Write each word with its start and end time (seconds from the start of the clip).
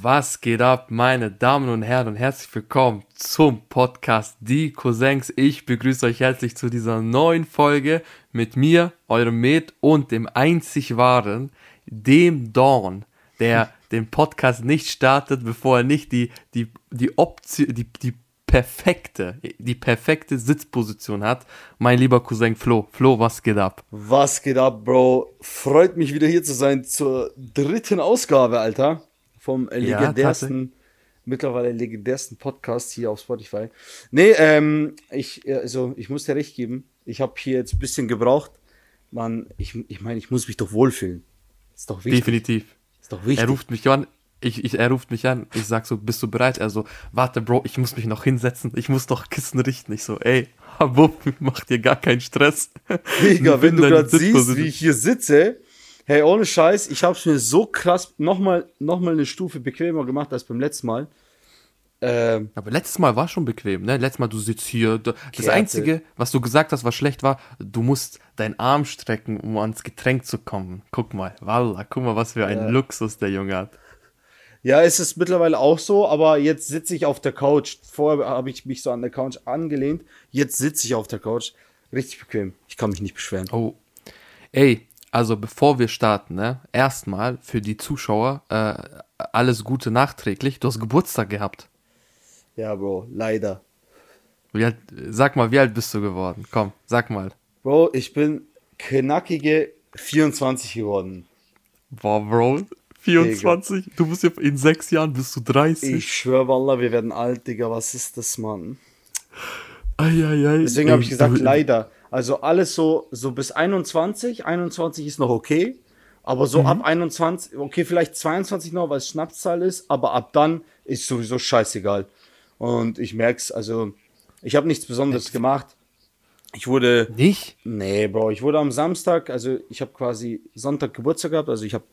Was 0.00 0.40
geht 0.40 0.62
ab, 0.62 0.92
meine 0.92 1.28
Damen 1.28 1.68
und 1.68 1.82
Herren 1.82 2.06
und 2.06 2.14
herzlich 2.14 2.54
willkommen 2.54 3.02
zum 3.16 3.62
Podcast 3.68 4.36
Die 4.38 4.72
Cousins. 4.72 5.32
Ich 5.34 5.66
begrüße 5.66 6.06
euch 6.06 6.20
herzlich 6.20 6.56
zu 6.56 6.70
dieser 6.70 7.02
neuen 7.02 7.44
Folge 7.44 8.02
mit 8.30 8.56
mir, 8.56 8.92
eurem 9.08 9.40
Med 9.40 9.74
und 9.80 10.12
dem 10.12 10.28
einzig 10.32 10.96
wahren, 10.96 11.50
dem 11.86 12.52
Dawn, 12.52 13.06
der 13.40 13.72
den 13.90 14.08
Podcast 14.08 14.64
nicht 14.64 14.88
startet, 14.88 15.44
bevor 15.44 15.78
er 15.78 15.84
nicht 15.84 16.12
die, 16.12 16.30
die, 16.54 16.70
die 16.92 17.18
Option, 17.18 17.74
die, 17.74 17.90
die 18.00 18.14
perfekte, 18.46 19.40
die 19.58 19.74
perfekte 19.74 20.38
Sitzposition 20.38 21.24
hat. 21.24 21.44
Mein 21.78 21.98
lieber 21.98 22.22
Cousin 22.22 22.54
Flo. 22.54 22.86
Flo, 22.92 23.18
was 23.18 23.42
geht 23.42 23.58
ab? 23.58 23.82
Was 23.90 24.42
geht 24.42 24.58
ab, 24.58 24.84
Bro? 24.84 25.34
Freut 25.40 25.96
mich 25.96 26.14
wieder 26.14 26.28
hier 26.28 26.44
zu 26.44 26.54
sein 26.54 26.84
zur 26.84 27.32
dritten 27.36 27.98
Ausgabe, 27.98 28.60
Alter. 28.60 29.07
Vom 29.48 29.66
legendärsten, 29.72 30.60
ja, 30.60 30.68
mittlerweile 31.24 31.72
legendärsten 31.72 32.36
Podcast 32.36 32.92
hier 32.92 33.10
auf 33.10 33.18
Spotify. 33.18 33.70
Nee, 34.10 34.32
ähm, 34.36 34.94
ich, 35.10 35.40
also, 35.48 35.94
ich 35.96 36.10
muss 36.10 36.24
dir 36.24 36.36
recht 36.36 36.54
geben. 36.54 36.84
Ich 37.06 37.22
habe 37.22 37.32
hier 37.38 37.56
jetzt 37.56 37.72
ein 37.72 37.78
bisschen 37.78 38.08
gebraucht. 38.08 38.50
Man, 39.10 39.46
ich, 39.56 39.74
ich 39.88 40.02
meine, 40.02 40.18
ich 40.18 40.30
muss 40.30 40.48
mich 40.48 40.58
doch 40.58 40.70
wohlfühlen. 40.72 41.24
Ist 41.74 41.88
doch 41.88 42.04
wichtig. 42.04 42.20
Definitiv. 42.20 42.76
Ist 43.00 43.10
doch 43.10 43.24
wichtig. 43.24 43.38
Er 43.38 43.48
ruft 43.48 43.70
mich 43.70 43.88
an, 43.88 44.06
ich, 44.42 44.62
ich, 44.66 44.78
er 44.78 44.90
ruft 44.90 45.10
mich 45.10 45.26
an, 45.26 45.46
ich 45.54 45.64
sag 45.64 45.86
so, 45.86 45.96
bist 45.96 46.22
du 46.22 46.28
bereit? 46.28 46.58
Er 46.58 46.68
so, 46.68 46.84
warte, 47.12 47.40
Bro, 47.40 47.62
ich 47.64 47.78
muss 47.78 47.96
mich 47.96 48.04
noch 48.04 48.24
hinsetzen, 48.24 48.72
ich 48.76 48.90
muss 48.90 49.06
doch 49.06 49.30
Kissen 49.30 49.60
richten. 49.60 49.94
Ich 49.94 50.04
so, 50.04 50.18
ey, 50.18 50.48
Wupp, 50.78 51.22
mach 51.40 51.60
dir 51.60 51.78
gar 51.78 51.96
keinen 51.96 52.20
Stress. 52.20 52.68
Digga, 53.22 53.62
wenn 53.62 53.76
du 53.76 53.88
gerade 53.88 54.10
siehst, 54.10 54.58
wie 54.58 54.66
ich 54.66 54.78
hier 54.78 54.92
sitze, 54.92 55.58
hey, 56.08 56.22
ohne 56.22 56.46
Scheiß, 56.46 56.88
ich 56.88 57.04
hab's 57.04 57.26
mir 57.26 57.38
so 57.38 57.66
krass 57.66 58.14
nochmal 58.16 58.66
noch 58.78 58.98
mal 58.98 59.12
eine 59.12 59.26
Stufe 59.26 59.60
bequemer 59.60 60.06
gemacht 60.06 60.32
als 60.32 60.42
beim 60.42 60.58
letzten 60.58 60.86
Mal. 60.86 61.06
Ähm, 62.00 62.50
aber 62.54 62.70
letztes 62.70 62.98
Mal 62.98 63.14
war 63.14 63.28
schon 63.28 63.44
bequem, 63.44 63.82
ne? 63.82 63.98
Letztes 63.98 64.18
Mal, 64.18 64.28
du 64.28 64.38
sitzt 64.38 64.66
hier. 64.66 64.98
Das 64.98 65.14
Kerte. 65.32 65.52
Einzige, 65.52 66.02
was 66.16 66.30
du 66.30 66.40
gesagt 66.40 66.72
hast, 66.72 66.84
was 66.84 66.94
schlecht 66.94 67.22
war, 67.22 67.38
du 67.58 67.82
musst 67.82 68.20
deinen 68.36 68.58
Arm 68.58 68.84
strecken, 68.86 69.38
um 69.38 69.58
ans 69.58 69.82
Getränk 69.82 70.24
zu 70.24 70.38
kommen. 70.38 70.82
Guck 70.92 71.12
mal, 71.12 71.34
Walla, 71.40 71.84
guck 71.84 72.04
mal, 72.04 72.16
was 72.16 72.32
für 72.32 72.46
ein 72.46 72.58
ja. 72.58 72.68
Luxus 72.68 73.18
der 73.18 73.30
Junge 73.30 73.56
hat. 73.56 73.78
Ja, 74.62 74.82
es 74.82 75.00
ist 75.00 75.16
mittlerweile 75.16 75.58
auch 75.58 75.78
so, 75.78 76.08
aber 76.08 76.38
jetzt 76.38 76.68
sitze 76.68 76.94
ich 76.94 77.04
auf 77.04 77.20
der 77.20 77.32
Couch. 77.32 77.76
Vorher 77.82 78.26
habe 78.26 78.48
ich 78.48 78.64
mich 78.64 78.82
so 78.82 78.90
an 78.92 79.02
der 79.02 79.10
Couch 79.10 79.36
angelehnt. 79.44 80.04
Jetzt 80.30 80.56
sitze 80.56 80.86
ich 80.86 80.94
auf 80.94 81.06
der 81.06 81.18
Couch. 81.18 81.52
Richtig 81.92 82.18
bequem. 82.18 82.54
Ich 82.66 82.76
kann 82.76 82.90
mich 82.90 83.02
nicht 83.02 83.14
beschweren. 83.14 83.48
Oh. 83.52 83.74
Ey, 84.52 84.87
also 85.10 85.36
bevor 85.36 85.78
wir 85.78 85.88
starten, 85.88 86.34
ne? 86.34 86.60
Erstmal 86.72 87.38
für 87.42 87.60
die 87.60 87.76
Zuschauer 87.76 88.42
äh, 88.48 88.74
alles 89.32 89.64
Gute 89.64 89.90
nachträglich. 89.90 90.60
Du 90.60 90.68
hast 90.68 90.80
Geburtstag 90.80 91.30
gehabt. 91.30 91.68
Ja, 92.56 92.74
Bro, 92.74 93.06
leider. 93.12 93.60
Wie 94.52 94.64
alt, 94.64 94.76
sag 95.10 95.36
mal, 95.36 95.50
wie 95.50 95.58
alt 95.58 95.74
bist 95.74 95.92
du 95.94 96.00
geworden? 96.00 96.44
Komm, 96.50 96.72
sag 96.86 97.10
mal. 97.10 97.30
Bro, 97.62 97.90
ich 97.92 98.12
bin 98.12 98.42
knackige 98.78 99.72
24 99.94 100.74
geworden. 100.74 101.26
Boah, 101.90 102.20
Bro, 102.20 102.62
24? 103.00 103.84
Digga. 103.84 103.96
Du 103.96 104.06
bist 104.06 104.22
ja 104.22 104.30
in 104.40 104.56
sechs 104.56 104.90
Jahren 104.90 105.12
bist 105.12 105.34
du 105.36 105.40
30. 105.40 105.94
Ich 105.94 106.12
schwör, 106.12 106.48
Wallah, 106.48 106.80
wir 106.80 106.92
werden 106.92 107.12
alt, 107.12 107.46
Digga. 107.46 107.70
Was 107.70 107.94
ist 107.94 108.16
das, 108.16 108.38
Mann? 108.38 108.78
Eieiei. 109.96 110.58
Deswegen 110.58 110.90
habe 110.90 111.02
ich 111.02 111.08
gesagt, 111.08 111.38
leider. 111.38 111.90
Also 112.10 112.40
alles 112.40 112.74
so, 112.74 113.08
so 113.10 113.32
bis 113.32 113.50
21. 113.50 114.44
21 114.44 115.06
ist 115.06 115.18
noch 115.18 115.30
okay. 115.30 115.76
Aber 116.22 116.46
so 116.46 116.60
mhm. 116.60 116.66
ab 116.66 116.84
21, 116.84 117.56
okay, 117.56 117.86
vielleicht 117.86 118.14
22 118.14 118.72
noch, 118.72 118.90
weil 118.90 118.98
es 118.98 119.08
Schnapszahl 119.08 119.62
ist, 119.62 119.90
aber 119.90 120.12
ab 120.12 120.32
dann 120.34 120.62
ist 120.84 121.06
sowieso 121.06 121.38
scheißegal. 121.38 122.06
Und 122.58 122.98
ich 122.98 123.14
merk's, 123.14 123.50
also 123.50 123.94
ich 124.42 124.54
habe 124.54 124.66
nichts 124.66 124.84
Besonderes 124.84 125.26
Echt? 125.26 125.32
gemacht. 125.32 125.66
Ich 126.54 126.66
wurde. 126.66 127.08
Nicht? 127.16 127.56
Nee, 127.64 128.08
Bro, 128.08 128.30
ich 128.30 128.42
wurde 128.42 128.58
am 128.58 128.72
Samstag, 128.72 129.30
also 129.30 129.58
ich 129.68 129.80
habe 129.80 129.92
quasi 129.92 130.42
Sonntag 130.54 130.94
Geburtstag 130.94 131.30
gehabt, 131.30 131.48
also 131.48 131.64
ich 131.64 131.74
habe 131.74 131.84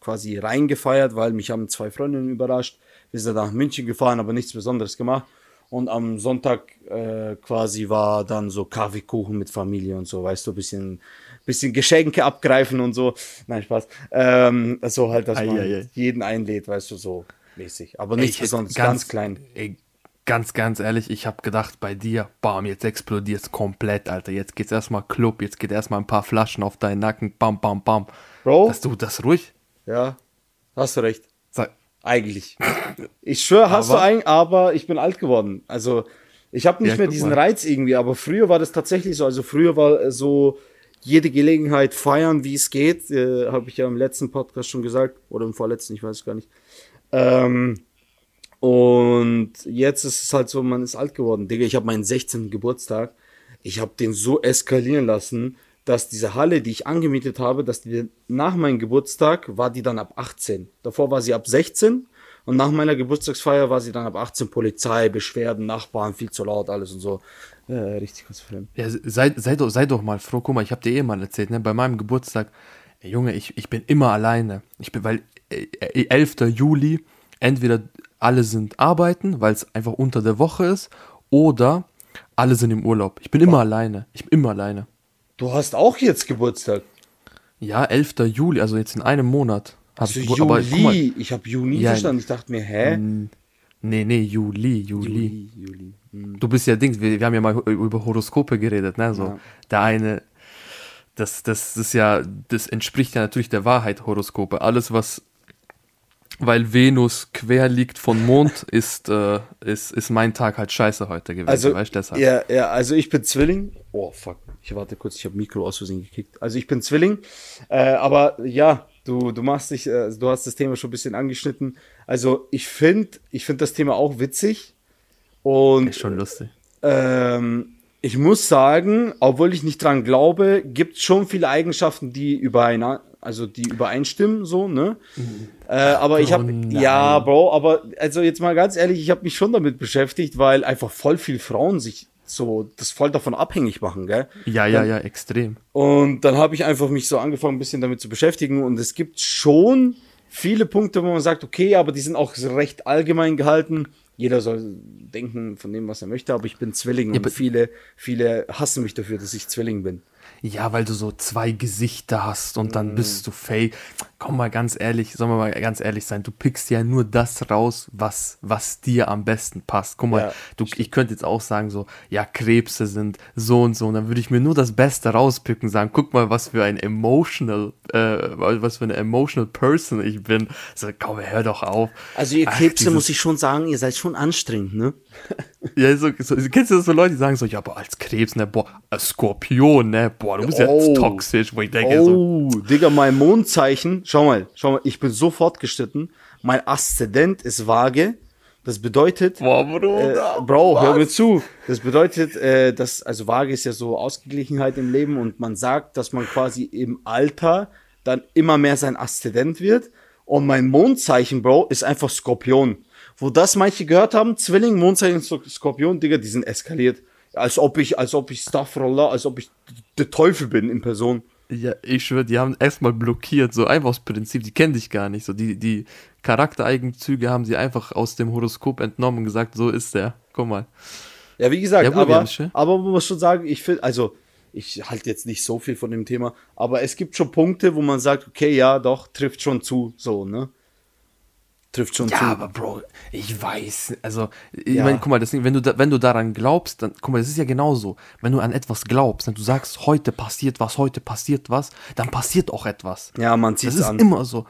quasi 0.00 0.38
reingefeiert, 0.38 1.16
weil 1.16 1.32
mich 1.32 1.50
haben 1.50 1.68
zwei 1.68 1.90
Freundinnen 1.90 2.28
überrascht. 2.28 2.78
Wir 3.10 3.20
sind 3.20 3.34
nach 3.34 3.50
München 3.50 3.86
gefahren, 3.86 4.20
aber 4.20 4.32
nichts 4.32 4.52
Besonderes 4.52 4.96
gemacht. 4.96 5.24
Und 5.68 5.88
am 5.88 6.18
Sonntag 6.18 6.72
äh, 6.88 7.36
quasi 7.36 7.88
war 7.88 8.24
dann 8.24 8.50
so 8.50 8.64
Kaffeekuchen 8.64 9.36
mit 9.36 9.50
Familie 9.50 9.96
und 9.96 10.06
so, 10.06 10.22
weißt 10.22 10.46
du, 10.46 10.54
bisschen, 10.54 11.00
bisschen 11.44 11.72
Geschenke 11.72 12.24
abgreifen 12.24 12.80
und 12.80 12.92
so. 12.92 13.14
Nein, 13.46 13.62
Spaß. 13.62 13.88
Ähm, 14.12 14.78
so 14.82 15.10
halt, 15.10 15.28
dass 15.28 15.38
man 15.38 15.58
ei, 15.58 15.78
ei. 15.78 15.88
jeden 15.92 16.22
einlädt, 16.22 16.68
weißt 16.68 16.90
du, 16.92 16.96
so 16.96 17.24
mäßig. 17.56 17.98
Aber 18.00 18.16
nichts 18.16 18.38
besonders, 18.38 18.74
ganz, 18.74 18.88
ganz 18.88 19.08
klein. 19.08 19.38
Ey, 19.54 19.76
ganz, 20.26 20.52
ganz 20.52 20.80
ehrlich, 20.80 21.10
ich 21.10 21.26
habe 21.26 21.42
gedacht, 21.42 21.80
bei 21.80 21.94
dir, 21.94 22.28
bam, 22.40 22.66
jetzt 22.66 22.84
explodiert 22.84 23.42
es 23.42 23.52
komplett, 23.52 24.08
Alter. 24.08 24.32
Jetzt 24.32 24.54
geht's 24.54 24.72
erstmal 24.72 25.02
Club, 25.02 25.42
jetzt 25.42 25.58
geht 25.58 25.72
erstmal 25.72 26.00
ein 26.00 26.06
paar 26.06 26.22
Flaschen 26.22 26.62
auf 26.62 26.76
deinen 26.76 26.98
Nacken, 26.98 27.34
bam, 27.38 27.60
bam, 27.60 27.82
bam. 27.82 28.06
Bro. 28.44 28.68
Dass 28.68 28.80
du 28.80 28.94
das 28.94 29.24
ruhig, 29.24 29.52
ja, 29.86 30.16
hast 30.74 30.96
du 30.96 31.00
recht. 31.00 31.24
Sag. 31.50 31.72
Eigentlich. 32.06 32.56
Ich 33.20 33.40
schwöre, 33.40 33.68
hast 33.70 33.90
aber, 33.90 33.98
du 33.98 34.04
eigentlich, 34.04 34.26
aber 34.28 34.74
ich 34.74 34.86
bin 34.86 34.96
alt 34.96 35.18
geworden. 35.18 35.64
Also, 35.66 36.04
ich 36.52 36.66
habe 36.66 36.82
nicht 36.82 36.92
ja, 36.92 36.98
mehr 36.98 37.08
diesen 37.08 37.30
mal. 37.30 37.38
Reiz 37.38 37.64
irgendwie, 37.64 37.96
aber 37.96 38.14
früher 38.14 38.48
war 38.48 38.60
das 38.60 38.70
tatsächlich 38.70 39.16
so. 39.16 39.24
Also, 39.24 39.42
früher 39.42 39.76
war 39.76 40.10
so 40.12 40.58
jede 41.02 41.30
Gelegenheit 41.30 41.94
feiern, 41.94 42.44
wie 42.44 42.54
es 42.54 42.70
geht. 42.70 43.10
Äh, 43.10 43.48
habe 43.50 43.68
ich 43.68 43.76
ja 43.76 43.88
im 43.88 43.96
letzten 43.96 44.30
Podcast 44.30 44.68
schon 44.68 44.82
gesagt. 44.82 45.18
Oder 45.30 45.46
im 45.46 45.52
vorletzten, 45.52 45.94
ich 45.94 46.02
weiß 46.04 46.18
es 46.18 46.24
gar 46.24 46.34
nicht. 46.34 46.48
Ähm, 47.10 47.80
und 48.60 49.52
jetzt 49.64 50.04
ist 50.04 50.22
es 50.22 50.32
halt 50.32 50.48
so, 50.48 50.62
man 50.62 50.84
ist 50.84 50.94
alt 50.94 51.14
geworden. 51.14 51.48
Digga, 51.48 51.64
ich 51.64 51.74
habe 51.74 51.86
meinen 51.86 52.04
16. 52.04 52.50
Geburtstag. 52.50 53.14
Ich 53.64 53.80
habe 53.80 53.92
den 53.98 54.12
so 54.12 54.40
eskalieren 54.42 55.06
lassen 55.06 55.56
dass 55.86 56.08
diese 56.08 56.34
Halle, 56.34 56.60
die 56.60 56.72
ich 56.72 56.86
angemietet 56.86 57.38
habe, 57.38 57.64
dass 57.64 57.80
die 57.80 58.08
nach 58.26 58.56
meinem 58.56 58.78
Geburtstag 58.78 59.56
war 59.56 59.70
die 59.70 59.82
dann 59.82 59.98
ab 59.98 60.14
18. 60.16 60.68
Davor 60.82 61.10
war 61.10 61.22
sie 61.22 61.32
ab 61.32 61.46
16 61.46 62.06
und 62.44 62.56
nach 62.56 62.72
meiner 62.72 62.96
Geburtstagsfeier 62.96 63.70
war 63.70 63.80
sie 63.80 63.92
dann 63.92 64.04
ab 64.04 64.16
18 64.16 64.50
Polizei, 64.50 65.08
Beschwerden, 65.08 65.64
Nachbarn, 65.64 66.12
viel 66.12 66.30
zu 66.30 66.44
laut, 66.44 66.70
alles 66.70 66.92
und 66.92 67.00
so. 67.00 67.20
Äh, 67.68 67.74
richtig 67.74 68.26
ganz 68.26 68.42
schlimm. 68.42 68.66
Ja, 68.74 68.86
sei, 68.88 69.32
sei, 69.36 69.54
doch, 69.54 69.70
sei 69.70 69.86
doch 69.86 70.02
mal 70.02 70.18
froh. 70.18 70.40
Guck 70.40 70.56
mal, 70.56 70.62
ich 70.62 70.72
habe 70.72 70.82
dir 70.82 70.92
eh 70.92 71.02
mal 71.04 71.20
erzählt, 71.20 71.50
ne? 71.50 71.60
bei 71.60 71.72
meinem 71.72 71.98
Geburtstag, 71.98 72.50
ey, 73.00 73.10
Junge, 73.12 73.32
ich, 73.32 73.56
ich 73.56 73.70
bin 73.70 73.82
immer 73.86 74.10
alleine. 74.10 74.62
Ich 74.80 74.90
bin, 74.90 75.04
weil 75.04 75.22
äh, 75.50 76.06
11. 76.08 76.52
Juli, 76.52 77.04
entweder 77.38 77.82
alle 78.18 78.42
sind 78.42 78.80
arbeiten, 78.80 79.40
weil 79.40 79.52
es 79.52 79.72
einfach 79.72 79.92
unter 79.92 80.20
der 80.20 80.40
Woche 80.40 80.66
ist, 80.66 80.90
oder 81.30 81.84
alle 82.34 82.56
sind 82.56 82.72
im 82.72 82.84
Urlaub. 82.84 83.20
Ich 83.20 83.30
bin 83.30 83.40
immer 83.40 83.60
alleine. 83.60 84.06
Ich 84.12 84.24
bin 84.24 84.40
immer 84.40 84.50
alleine. 84.50 84.88
Du 85.36 85.52
hast 85.52 85.74
auch 85.74 85.98
jetzt 85.98 86.26
Geburtstag. 86.26 86.82
Ja, 87.60 87.84
11. 87.84 88.14
Juli, 88.32 88.60
also 88.60 88.76
jetzt 88.76 88.96
in 88.96 89.02
einem 89.02 89.26
Monat. 89.26 89.76
Also 89.96 90.20
ich 90.20 90.28
Juli, 90.28 90.42
aber, 90.42 90.62
mal, 90.82 90.94
ich 90.94 91.32
habe 91.32 91.48
Juni 91.48 91.76
ja, 91.76 91.90
verstanden. 91.90 92.20
Ich 92.20 92.26
dachte 92.26 92.52
mir, 92.52 92.60
hä? 92.60 92.96
Nee, 92.96 94.04
nee, 94.04 94.20
Juli, 94.20 94.80
Juli. 94.80 95.08
Juli, 95.10 95.50
Juli. 95.54 95.94
Hm. 96.12 96.40
Du 96.40 96.48
bist 96.48 96.66
ja 96.66 96.76
Dings, 96.76 97.00
wir, 97.00 97.18
wir, 97.18 97.26
haben 97.26 97.34
ja 97.34 97.40
mal 97.40 97.54
über 97.66 98.04
Horoskope 98.04 98.58
geredet, 98.58 98.98
ne? 98.98 99.14
So, 99.14 99.24
ja. 99.24 99.38
der 99.70 99.80
eine, 99.82 100.22
das, 101.14 101.42
das 101.42 101.76
ist 101.76 101.92
ja, 101.92 102.22
das 102.48 102.66
entspricht 102.66 103.14
ja 103.14 103.22
natürlich 103.22 103.48
der 103.48 103.64
Wahrheit, 103.64 104.06
Horoskope. 104.06 104.60
Alles, 104.60 104.92
was 104.92 105.22
weil 106.38 106.72
Venus 106.72 107.30
quer 107.32 107.68
liegt 107.68 107.98
von 107.98 108.24
Mond, 108.24 108.62
ist, 108.70 109.08
äh, 109.08 109.40
ist, 109.64 109.92
ist 109.92 110.10
mein 110.10 110.34
Tag 110.34 110.58
halt 110.58 110.72
scheiße 110.72 111.08
heute 111.08 111.34
gewesen, 111.34 111.48
also, 111.48 111.74
weißt 111.74 111.94
du 111.94 111.98
deshalb? 111.98 112.20
Ja, 112.20 112.42
ja, 112.48 112.68
also 112.68 112.94
ich 112.94 113.08
bin 113.08 113.24
Zwilling. 113.24 113.72
Oh, 113.92 114.10
fuck. 114.10 114.38
Ich 114.62 114.74
warte 114.74 114.96
kurz, 114.96 115.16
ich 115.16 115.24
habe 115.24 115.36
Mikro 115.36 115.66
aus 115.66 115.78
Versehen 115.78 116.02
gekickt. 116.02 116.42
Also 116.42 116.58
ich 116.58 116.66
bin 116.66 116.82
Zwilling, 116.82 117.18
äh, 117.68 117.92
aber 117.92 118.36
ja, 118.44 118.86
du, 119.04 119.32
du 119.32 119.42
machst 119.42 119.70
dich, 119.70 119.86
äh, 119.86 120.10
du 120.10 120.28
hast 120.28 120.46
das 120.46 120.56
Thema 120.56 120.76
schon 120.76 120.88
ein 120.88 120.90
bisschen 120.90 121.14
angeschnitten. 121.14 121.78
Also 122.06 122.48
ich 122.50 122.66
finde, 122.66 123.18
ich 123.30 123.44
finde 123.44 123.60
das 123.62 123.72
Thema 123.72 123.94
auch 123.94 124.18
witzig. 124.18 124.74
Und 125.42 125.88
ist 125.88 126.00
schon 126.00 126.16
lustig. 126.16 126.48
Ähm, 126.82 127.76
ich 128.00 128.18
muss 128.18 128.48
sagen, 128.48 129.14
obwohl 129.20 129.54
ich 129.54 129.62
nicht 129.62 129.82
dran 129.82 130.04
glaube, 130.04 130.62
gibt 130.64 130.96
es 130.96 131.02
schon 131.02 131.26
viele 131.26 131.48
Eigenschaften, 131.48 132.12
die 132.12 132.36
übereinander, 132.36 133.02
also 133.26 133.46
die 133.46 133.68
übereinstimmen, 133.68 134.44
so, 134.44 134.68
ne? 134.68 134.96
Mhm. 135.16 135.48
Äh, 135.68 135.74
aber 135.74 136.20
ich 136.20 136.32
habe, 136.32 136.44
oh 136.44 136.68
ja, 136.70 137.18
Bro, 137.18 137.52
aber 137.52 137.82
also 137.98 138.22
jetzt 138.22 138.40
mal 138.40 138.54
ganz 138.54 138.76
ehrlich, 138.76 139.00
ich 139.00 139.10
habe 139.10 139.22
mich 139.24 139.36
schon 139.36 139.52
damit 139.52 139.78
beschäftigt, 139.78 140.38
weil 140.38 140.64
einfach 140.64 140.90
voll 140.90 141.18
viel 141.18 141.40
Frauen 141.40 141.80
sich 141.80 142.06
so 142.24 142.70
das 142.76 142.90
voll 142.90 143.10
davon 143.10 143.34
abhängig 143.34 143.80
machen, 143.80 144.06
gell? 144.06 144.28
Ja, 144.46 144.66
ja, 144.66 144.84
ja, 144.84 144.98
extrem. 144.98 145.56
Und 145.72 146.22
dann 146.24 146.36
habe 146.36 146.54
ich 146.54 146.64
einfach 146.64 146.88
mich 146.88 147.08
so 147.08 147.18
angefangen, 147.18 147.56
ein 147.56 147.58
bisschen 147.58 147.80
damit 147.80 148.00
zu 148.00 148.08
beschäftigen 148.08 148.62
und 148.62 148.78
es 148.78 148.94
gibt 148.94 149.20
schon 149.20 149.96
viele 150.28 150.66
Punkte, 150.66 151.02
wo 151.02 151.12
man 151.12 151.20
sagt, 151.20 151.44
okay, 151.44 151.74
aber 151.74 151.92
die 151.92 152.00
sind 152.00 152.16
auch 152.16 152.34
recht 152.36 152.86
allgemein 152.86 153.36
gehalten. 153.36 153.88
Jeder 154.16 154.40
soll 154.40 154.60
denken 154.62 155.56
von 155.56 155.72
dem, 155.72 155.88
was 155.88 156.02
er 156.02 156.08
möchte, 156.08 156.32
aber 156.32 156.46
ich 156.46 156.58
bin 156.58 156.72
Zwilling 156.72 157.12
ja, 157.12 157.20
und 157.20 157.30
viele, 157.30 157.70
viele 157.96 158.46
hassen 158.48 158.82
mich 158.82 158.94
dafür, 158.94 159.18
dass 159.18 159.34
ich 159.34 159.48
Zwilling 159.48 159.82
bin. 159.82 160.02
Ja, 160.46 160.72
weil 160.72 160.84
du 160.84 160.92
so 160.92 161.10
zwei 161.10 161.50
Gesichter 161.50 162.24
hast 162.24 162.56
und 162.56 162.76
dann 162.76 162.94
bist 162.94 163.26
du 163.26 163.32
fake. 163.32 163.76
Komm 164.18 164.36
mal 164.36 164.48
ganz 164.48 164.76
ehrlich, 164.78 165.12
sollen 165.12 165.30
wir 165.30 165.36
mal 165.36 165.50
ganz 165.50 165.80
ehrlich 165.80 166.06
sein, 166.06 166.22
du 166.22 166.30
pickst 166.30 166.70
ja 166.70 166.84
nur 166.84 167.04
das 167.04 167.50
raus, 167.50 167.88
was, 167.92 168.38
was 168.42 168.80
dir 168.80 169.08
am 169.08 169.24
besten 169.24 169.62
passt. 169.62 169.98
Guck 169.98 170.10
mal, 170.10 170.20
ja. 170.20 170.32
du, 170.56 170.64
ich 170.76 170.90
könnte 170.92 171.12
jetzt 171.12 171.24
auch 171.24 171.40
sagen 171.40 171.68
so, 171.68 171.86
ja, 172.10 172.24
Krebse 172.24 172.86
sind 172.86 173.18
so 173.34 173.62
und 173.62 173.76
so 173.76 173.88
und 173.88 173.94
dann 173.94 174.06
würde 174.06 174.20
ich 174.20 174.30
mir 174.30 174.40
nur 174.40 174.54
das 174.54 174.72
Beste 174.72 175.10
rauspicken, 175.10 175.68
sagen, 175.68 175.90
guck 175.92 176.14
mal, 176.14 176.30
was 176.30 176.48
für 176.48 176.62
ein 176.62 176.76
emotional, 176.78 177.72
äh, 177.92 177.98
was 178.36 178.76
für 178.76 178.84
eine 178.84 178.94
emotional 178.94 179.46
person 179.46 180.04
ich 180.06 180.22
bin. 180.22 180.48
So, 180.76 180.88
komm, 180.96 181.18
hör 181.20 181.42
doch 181.42 181.64
auf. 181.64 181.90
Also 182.14 182.36
ihr 182.36 182.46
Krebse, 182.46 182.90
Ach, 182.90 182.94
muss 182.94 183.08
ich 183.08 183.18
schon 183.18 183.36
sagen, 183.36 183.66
ihr 183.66 183.78
seid 183.78 183.96
schon 183.96 184.14
anstrengend, 184.14 184.74
ne? 184.74 184.94
ja, 185.76 185.96
so, 185.96 186.10
so, 186.18 186.36
kennst 186.50 186.70
du 186.70 186.76
das 186.76 186.84
so 186.84 186.92
Leute, 186.92 187.14
die 187.14 187.18
sagen 187.18 187.36
so, 187.36 187.46
ja, 187.46 187.58
aber 187.58 187.76
als 187.76 187.98
Krebs, 187.98 188.36
ne, 188.36 188.46
boah, 188.46 188.66
als 188.90 189.08
Skorpion, 189.08 189.90
ne, 189.90 190.10
boah, 190.16 190.38
du 190.38 190.46
bist 190.46 190.60
oh. 190.60 190.62
jetzt 190.62 190.96
toxisch, 190.96 191.54
wo 191.54 191.62
ich 191.62 191.70
denke 191.70 192.00
oh, 192.00 192.50
so. 192.50 192.60
Digga, 192.60 192.90
mein 192.90 193.16
Mondzeichen, 193.16 194.02
schau 194.04 194.26
mal, 194.26 194.46
schau 194.54 194.72
mal, 194.72 194.80
ich 194.84 195.00
bin 195.00 195.10
so 195.10 195.30
fortgeschritten, 195.30 196.10
mein 196.42 196.66
Aszendent 196.66 197.42
ist 197.42 197.66
vage, 197.66 198.14
das 198.66 198.80
bedeutet, 198.80 199.38
boah, 199.38 199.64
Bruder, 199.64 200.38
äh, 200.38 200.40
Bro, 200.42 200.74
was? 200.74 200.82
hör 200.82 200.94
mir 200.96 201.06
zu. 201.06 201.40
Das 201.68 201.78
bedeutet, 201.78 202.34
äh, 202.34 202.72
dass, 202.72 203.00
also 203.00 203.28
vage 203.28 203.52
ist 203.52 203.64
ja 203.64 203.70
so 203.70 203.96
Ausgeglichenheit 203.96 204.76
im 204.76 204.90
Leben 204.90 205.18
und 205.18 205.38
man 205.38 205.54
sagt, 205.54 205.96
dass 205.96 206.12
man 206.12 206.24
quasi 206.26 206.64
im 206.64 206.98
Alter 207.04 207.70
dann 208.02 208.22
immer 208.34 208.58
mehr 208.58 208.76
sein 208.76 208.96
Aszendent 208.96 209.60
wird. 209.60 209.90
Und 210.24 210.46
mein 210.46 210.66
Mondzeichen, 210.66 211.42
Bro, 211.42 211.66
ist 211.70 211.84
einfach 211.84 212.10
Skorpion 212.10 212.78
wo 213.16 213.30
das 213.30 213.56
manche 213.56 213.86
gehört 213.86 214.14
haben, 214.14 214.36
Zwilling, 214.36 214.78
Mondzeichen, 214.78 215.22
Skorpion, 215.22 216.00
Digga, 216.00 216.18
die 216.18 216.28
sind 216.28 216.46
eskaliert. 216.46 217.02
Als 217.34 217.58
ob 217.58 217.78
ich, 217.78 217.98
als 217.98 218.14
ob 218.14 218.30
ich 218.30 218.40
Staffroller, 218.40 219.10
als 219.10 219.26
ob 219.26 219.38
ich 219.38 219.50
der 219.98 220.10
Teufel 220.10 220.46
bin 220.46 220.70
in 220.70 220.80
Person. 220.80 221.22
Ja, 221.48 221.74
ich 221.82 222.04
schwöre, 222.04 222.24
die 222.24 222.38
haben 222.38 222.56
erstmal 222.58 222.92
blockiert, 222.92 223.54
so 223.54 223.66
einfach 223.66 223.90
aus 223.90 224.00
Prinzip, 224.00 224.42
die 224.42 224.50
kennen 224.50 224.72
dich 224.72 224.90
gar 224.90 225.08
nicht. 225.08 225.24
So, 225.24 225.32
die, 225.32 225.56
die 225.56 225.84
Charaktereigenzüge 226.22 227.30
haben 227.30 227.44
sie 227.44 227.56
einfach 227.56 227.92
aus 227.92 228.16
dem 228.16 228.32
Horoskop 228.32 228.80
entnommen 228.80 229.18
und 229.18 229.24
gesagt, 229.24 229.54
so 229.54 229.70
ist 229.70 229.94
der. 229.94 230.14
Guck 230.32 230.48
mal. 230.48 230.66
Ja, 231.38 231.50
wie 231.50 231.60
gesagt, 231.60 231.84
ja, 231.84 231.90
gut, 231.90 231.98
aber, 231.98 232.26
aber 232.52 232.78
man 232.78 232.90
muss 232.90 233.06
schon 233.06 233.18
sagen, 233.18 233.46
ich 233.46 233.62
finde, 233.62 233.82
also, 233.82 234.16
ich 234.52 234.82
halte 234.90 235.08
jetzt 235.10 235.26
nicht 235.26 235.44
so 235.44 235.58
viel 235.58 235.76
von 235.76 235.90
dem 235.90 236.04
Thema, 236.04 236.34
aber 236.56 236.82
es 236.82 236.96
gibt 236.96 237.14
schon 237.14 237.30
Punkte, 237.30 237.74
wo 237.74 237.82
man 237.82 238.00
sagt, 238.00 238.26
okay, 238.26 238.56
ja, 238.56 238.78
doch, 238.78 239.06
trifft 239.08 239.42
schon 239.42 239.60
zu, 239.60 239.92
so, 239.96 240.24
ne? 240.24 240.48
Trifft 241.76 241.96
schon 241.96 242.08
ja, 242.08 242.18
zu. 242.18 242.24
Ja, 242.24 242.32
aber 242.32 242.48
Bro, 242.48 242.82
ich 243.12 243.40
weiß, 243.40 243.98
also, 244.02 244.28
ich 244.52 244.74
ja. 244.74 244.84
meine, 244.84 244.98
guck 244.98 245.08
mal, 245.08 245.20
deswegen, 245.20 245.44
wenn 245.44 245.54
du, 245.54 245.62
da, 245.62 245.78
wenn 245.78 245.90
du 245.90 245.98
daran 245.98 246.32
glaubst, 246.32 246.82
dann, 246.82 246.92
guck 247.00 247.12
mal, 247.12 247.18
das 247.18 247.28
ist 247.28 247.36
ja 247.36 247.44
genauso. 247.44 247.96
Wenn 248.20 248.32
du 248.32 248.40
an 248.40 248.52
etwas 248.52 248.84
glaubst, 248.84 249.26
wenn 249.26 249.34
du 249.34 249.42
sagst, 249.42 249.86
heute 249.86 250.12
passiert 250.12 250.60
was, 250.60 250.78
heute 250.78 251.00
passiert 251.00 251.50
was, 251.50 251.70
dann 251.94 252.10
passiert 252.10 252.52
auch 252.52 252.66
etwas. 252.66 253.12
Ja, 253.18 253.36
man 253.36 253.56
zieht 253.56 253.70
es 253.70 253.82
an. 253.82 253.98
Das 253.98 254.06
ist 254.06 254.12
immer 254.12 254.24
so. 254.24 254.46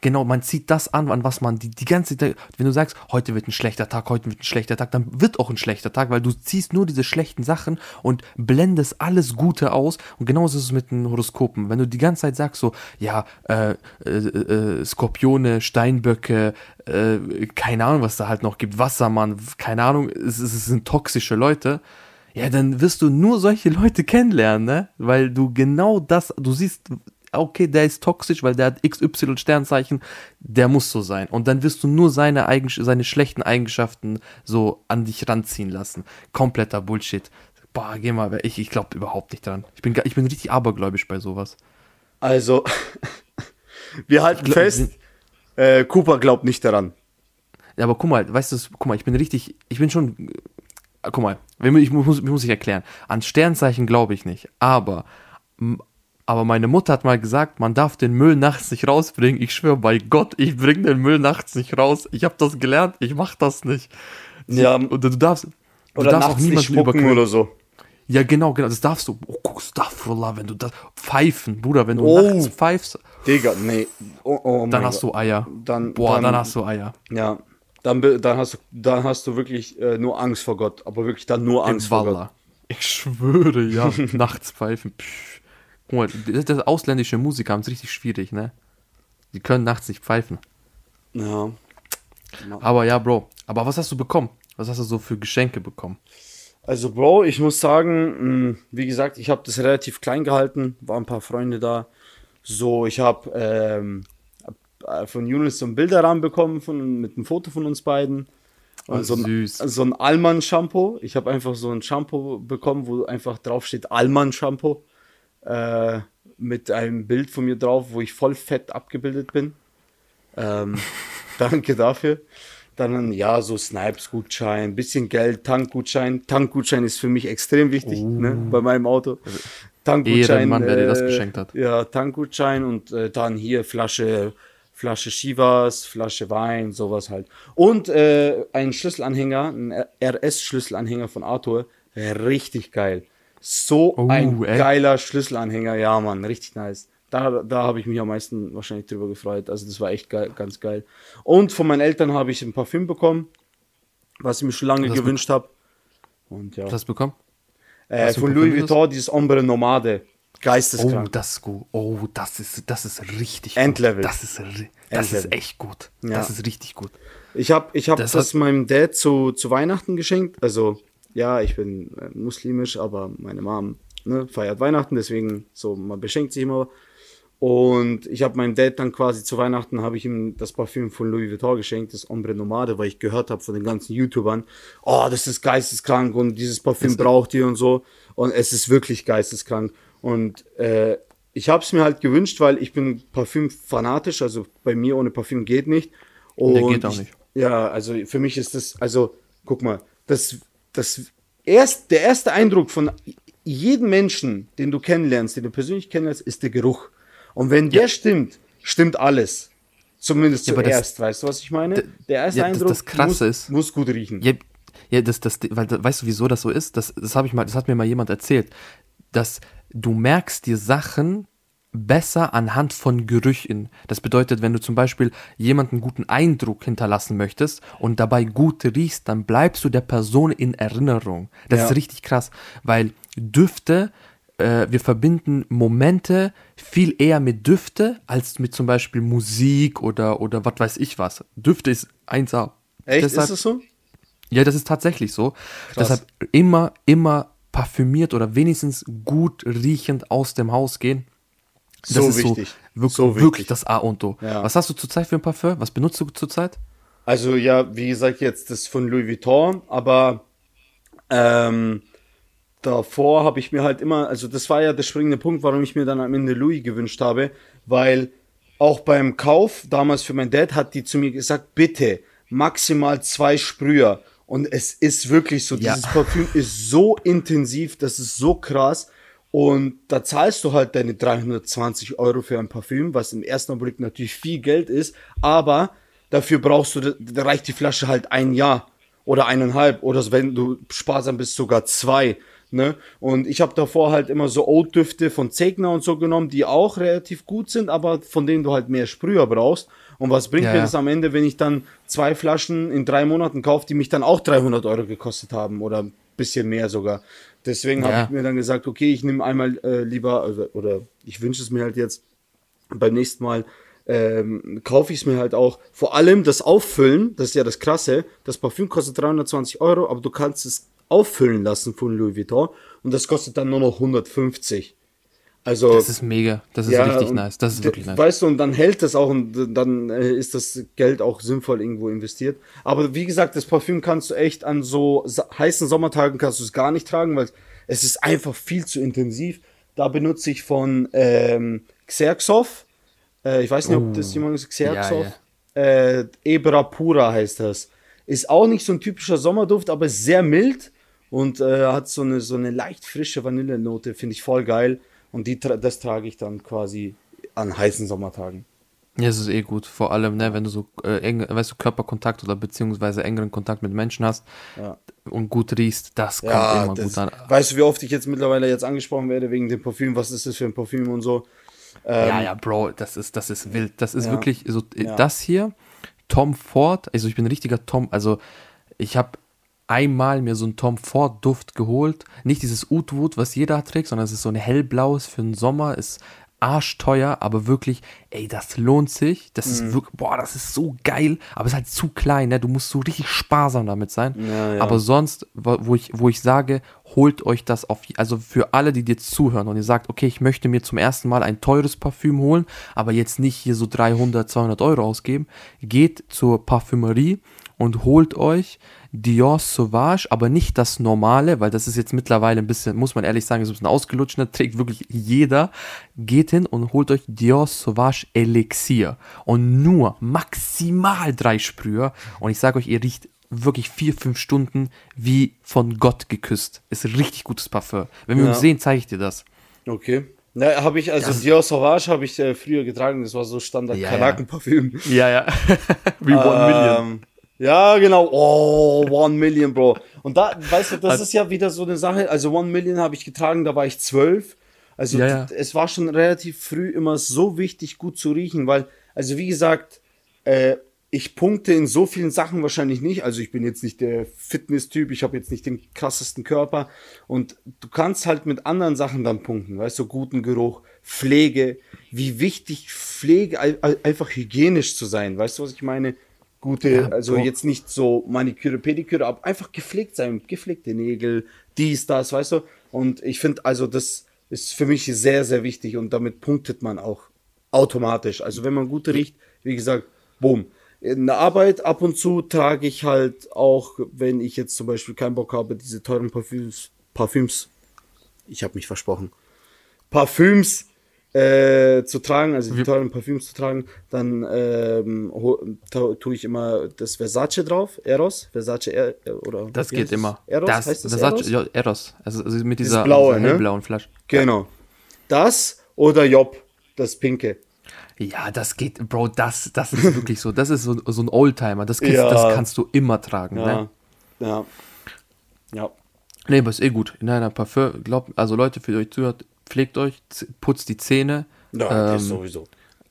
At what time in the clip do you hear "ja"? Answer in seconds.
12.98-13.24, 22.34-22.48, 47.76-47.84, 64.46-64.76, 68.06-68.22, 77.10-77.38, 83.62-83.90, 91.14-91.50, 92.84-92.96, 123.12-123.42, 131.54-131.84, 145.76-145.98, 156.56-156.66, 166.02-166.10, 171.14-171.40, 197.40-197.68, 210.46-210.54, 212.40-212.46, 214.22-214.32, 214.88-215.02, 231.60-231.66, 244.30-244.44, 254.20-254.42, 257.36-257.74, 264.62-264.72, 275.56-275.74, 300.46-300.54, 307.82-307.88, 317.34-317.44, 326.72-326.84, 345.54-345.62, 345.62-346.00, 358.98-359.08, 364.56-364.76, 366.32-366.64, 372.08-372.22, 372.22-372.34, 374.06-374.12, 394.18-394.54, 394.54-394.62, 428.24-428.30, 430.34-430.62, 433.76-433.90, 434.88-435.10, 435.10-435.26, 437.40-437.78, 441.14-441.30, 444.98-445.06, 445.06-445.26, 466.70-466.88, 501.30-501.44, 507.98-508.30, 511.96-512.08, 513.36-513.46, 514.20-514.44, 515.52-515.70, 521.52-521.68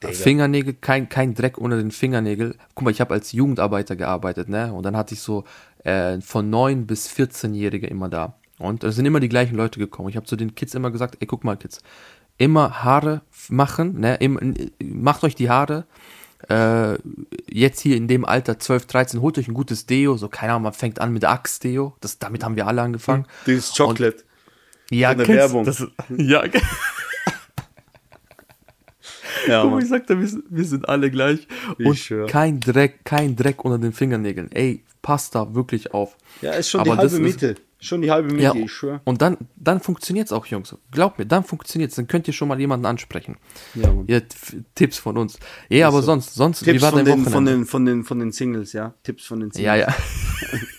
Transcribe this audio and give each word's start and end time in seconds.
Digga. 0.04 0.14
Fingernägel, 0.14 0.74
kein, 0.80 1.10
kein 1.10 1.34
Dreck 1.34 1.58
unter 1.58 1.78
den 1.78 1.92
Fingernägeln. 1.92 2.56
Guck 2.74 2.86
mal, 2.86 2.92
ich 2.92 3.02
habe 3.02 3.14
als 3.14 3.32
Jugendarbeiter 3.32 3.96
gearbeitet, 3.96 4.48
ne? 4.48 4.72
Und 4.72 4.84
dann 4.84 4.96
hatte 4.96 5.14
ich 5.14 5.20
so 5.20 5.44
äh, 5.84 6.22
von 6.22 6.50
9 6.50 6.88
bis 6.88 7.10
14-Jährige 7.10 7.88
immer 7.88 8.08
da. 8.08 8.36
Und 8.60 8.84
es 8.84 8.96
sind 8.96 9.06
immer 9.06 9.20
die 9.20 9.30
gleichen 9.30 9.56
Leute 9.56 9.80
gekommen. 9.80 10.10
Ich 10.10 10.16
habe 10.16 10.26
zu 10.26 10.36
den 10.36 10.56
Kids 10.56 10.74
immer 10.74 10.92
gesagt, 10.92 11.18
ey, 11.20 11.28
guck 11.28 11.44
mal, 11.44 11.58
Kids, 11.58 11.82
immer 12.38 12.84
Haare 12.84 13.22
machen, 13.50 14.00
ne? 14.00 14.16
Im, 14.16 14.70
macht 14.82 15.24
euch 15.24 15.36
die 15.36 15.50
Haare. 15.50 15.86
Äh, 16.48 16.98
jetzt 17.50 17.82
hier 17.82 17.98
in 17.98 18.08
dem 18.08 18.24
Alter 18.24 18.58
12, 18.58 18.86
13, 18.86 19.22
holt 19.22 19.38
euch 19.38 19.50
ein 19.50 19.54
gutes 19.54 19.86
Deo. 19.86 20.16
So, 20.16 20.30
keine 20.30 20.54
Ahnung, 20.54 20.64
man 20.64 20.74
fängt 20.74 21.02
an 21.02 21.12
mit 21.12 21.26
Axe-Deo. 21.26 21.96
Das, 22.00 22.20
damit 22.20 22.46
haben 22.46 22.56
wir 22.56 22.68
alle 22.68 22.82
angefangen. 22.82 23.26
Dieses 23.46 23.76
Chocolate. 23.76 24.24
Ja, 24.92 25.14
der 25.14 25.26
kennst- 25.26 25.40
Werbung. 25.40 25.66
Das, 25.66 25.80
ja, 26.18 26.44
ja, 29.48 29.62
Guck 29.62 29.72
Mann. 29.72 29.82
ich 29.82 29.90
sagte, 29.90 30.20
wir 30.20 30.28
sind, 30.28 30.44
wir 30.50 30.66
sind 30.66 30.90
alle 30.90 31.10
gleich. 31.12 31.48
Ich 31.78 31.86
und 31.86 31.96
schwör. 31.98 32.28
kein 32.28 32.60
Dreck, 32.60 33.06
kein 33.06 33.36
Dreck 33.36 33.64
unter 33.64 33.78
den 33.78 33.94
Fingernägeln. 33.94 34.52
Ey, 34.52 34.84
passt 35.02 35.36
da 35.36 35.54
wirklich 35.56 35.94
auf. 35.94 36.18
ja, 36.42 36.52
ist 36.52 36.70
schon 36.70 36.82
Aber 36.82 36.92
die 36.92 36.98
halbe 36.98 37.16
ist- 37.16 37.22
Miete. 37.22 37.56
Schon 37.82 38.02
die 38.02 38.12
halbe 38.12 38.28
Miete, 38.28 38.44
Ja, 38.44 38.54
ich 38.56 38.70
schwör. 38.74 39.00
und 39.06 39.22
dann, 39.22 39.38
dann 39.56 39.80
funktioniert's 39.80 40.34
auch, 40.34 40.46
Jungs. 40.48 40.76
Glaubt 40.92 41.18
mir, 41.18 41.26
dann 41.26 41.46
funktioniert's. 41.46 41.96
Dann 41.96 42.08
könnt 42.08 42.28
ihr 42.28 42.34
schon 42.34 42.50
mal 42.50 42.60
jemanden 42.60 42.86
ansprechen. 42.86 43.38
Ja, 43.74 43.94
Mann. 43.94 44.04
Ja, 44.10 44.20
Tipps 44.76 44.98
von 44.98 45.18
uns. 45.18 45.40
Ja, 45.70 45.88
aber 45.88 46.02
so. 46.02 46.08
sonst, 46.08 46.34
sonst, 46.36 46.62
wie 46.66 46.72
Tipps 46.72 46.82
war 46.82 46.90
von 46.92 46.98
dein 46.98 47.06
den, 47.06 47.12
Wochenende? 47.26 47.32
von, 47.32 47.46
den, 47.46 47.66
von, 47.66 47.86
den, 47.86 48.04
von 48.04 48.20
den 48.20 48.32
Singles, 48.34 48.74
ja. 48.74 48.96
Tipps 49.04 49.26
von 49.28 49.40
den 49.40 49.52
Singles. 49.52 49.66
ja, 49.66 49.76
ja. 49.78 49.88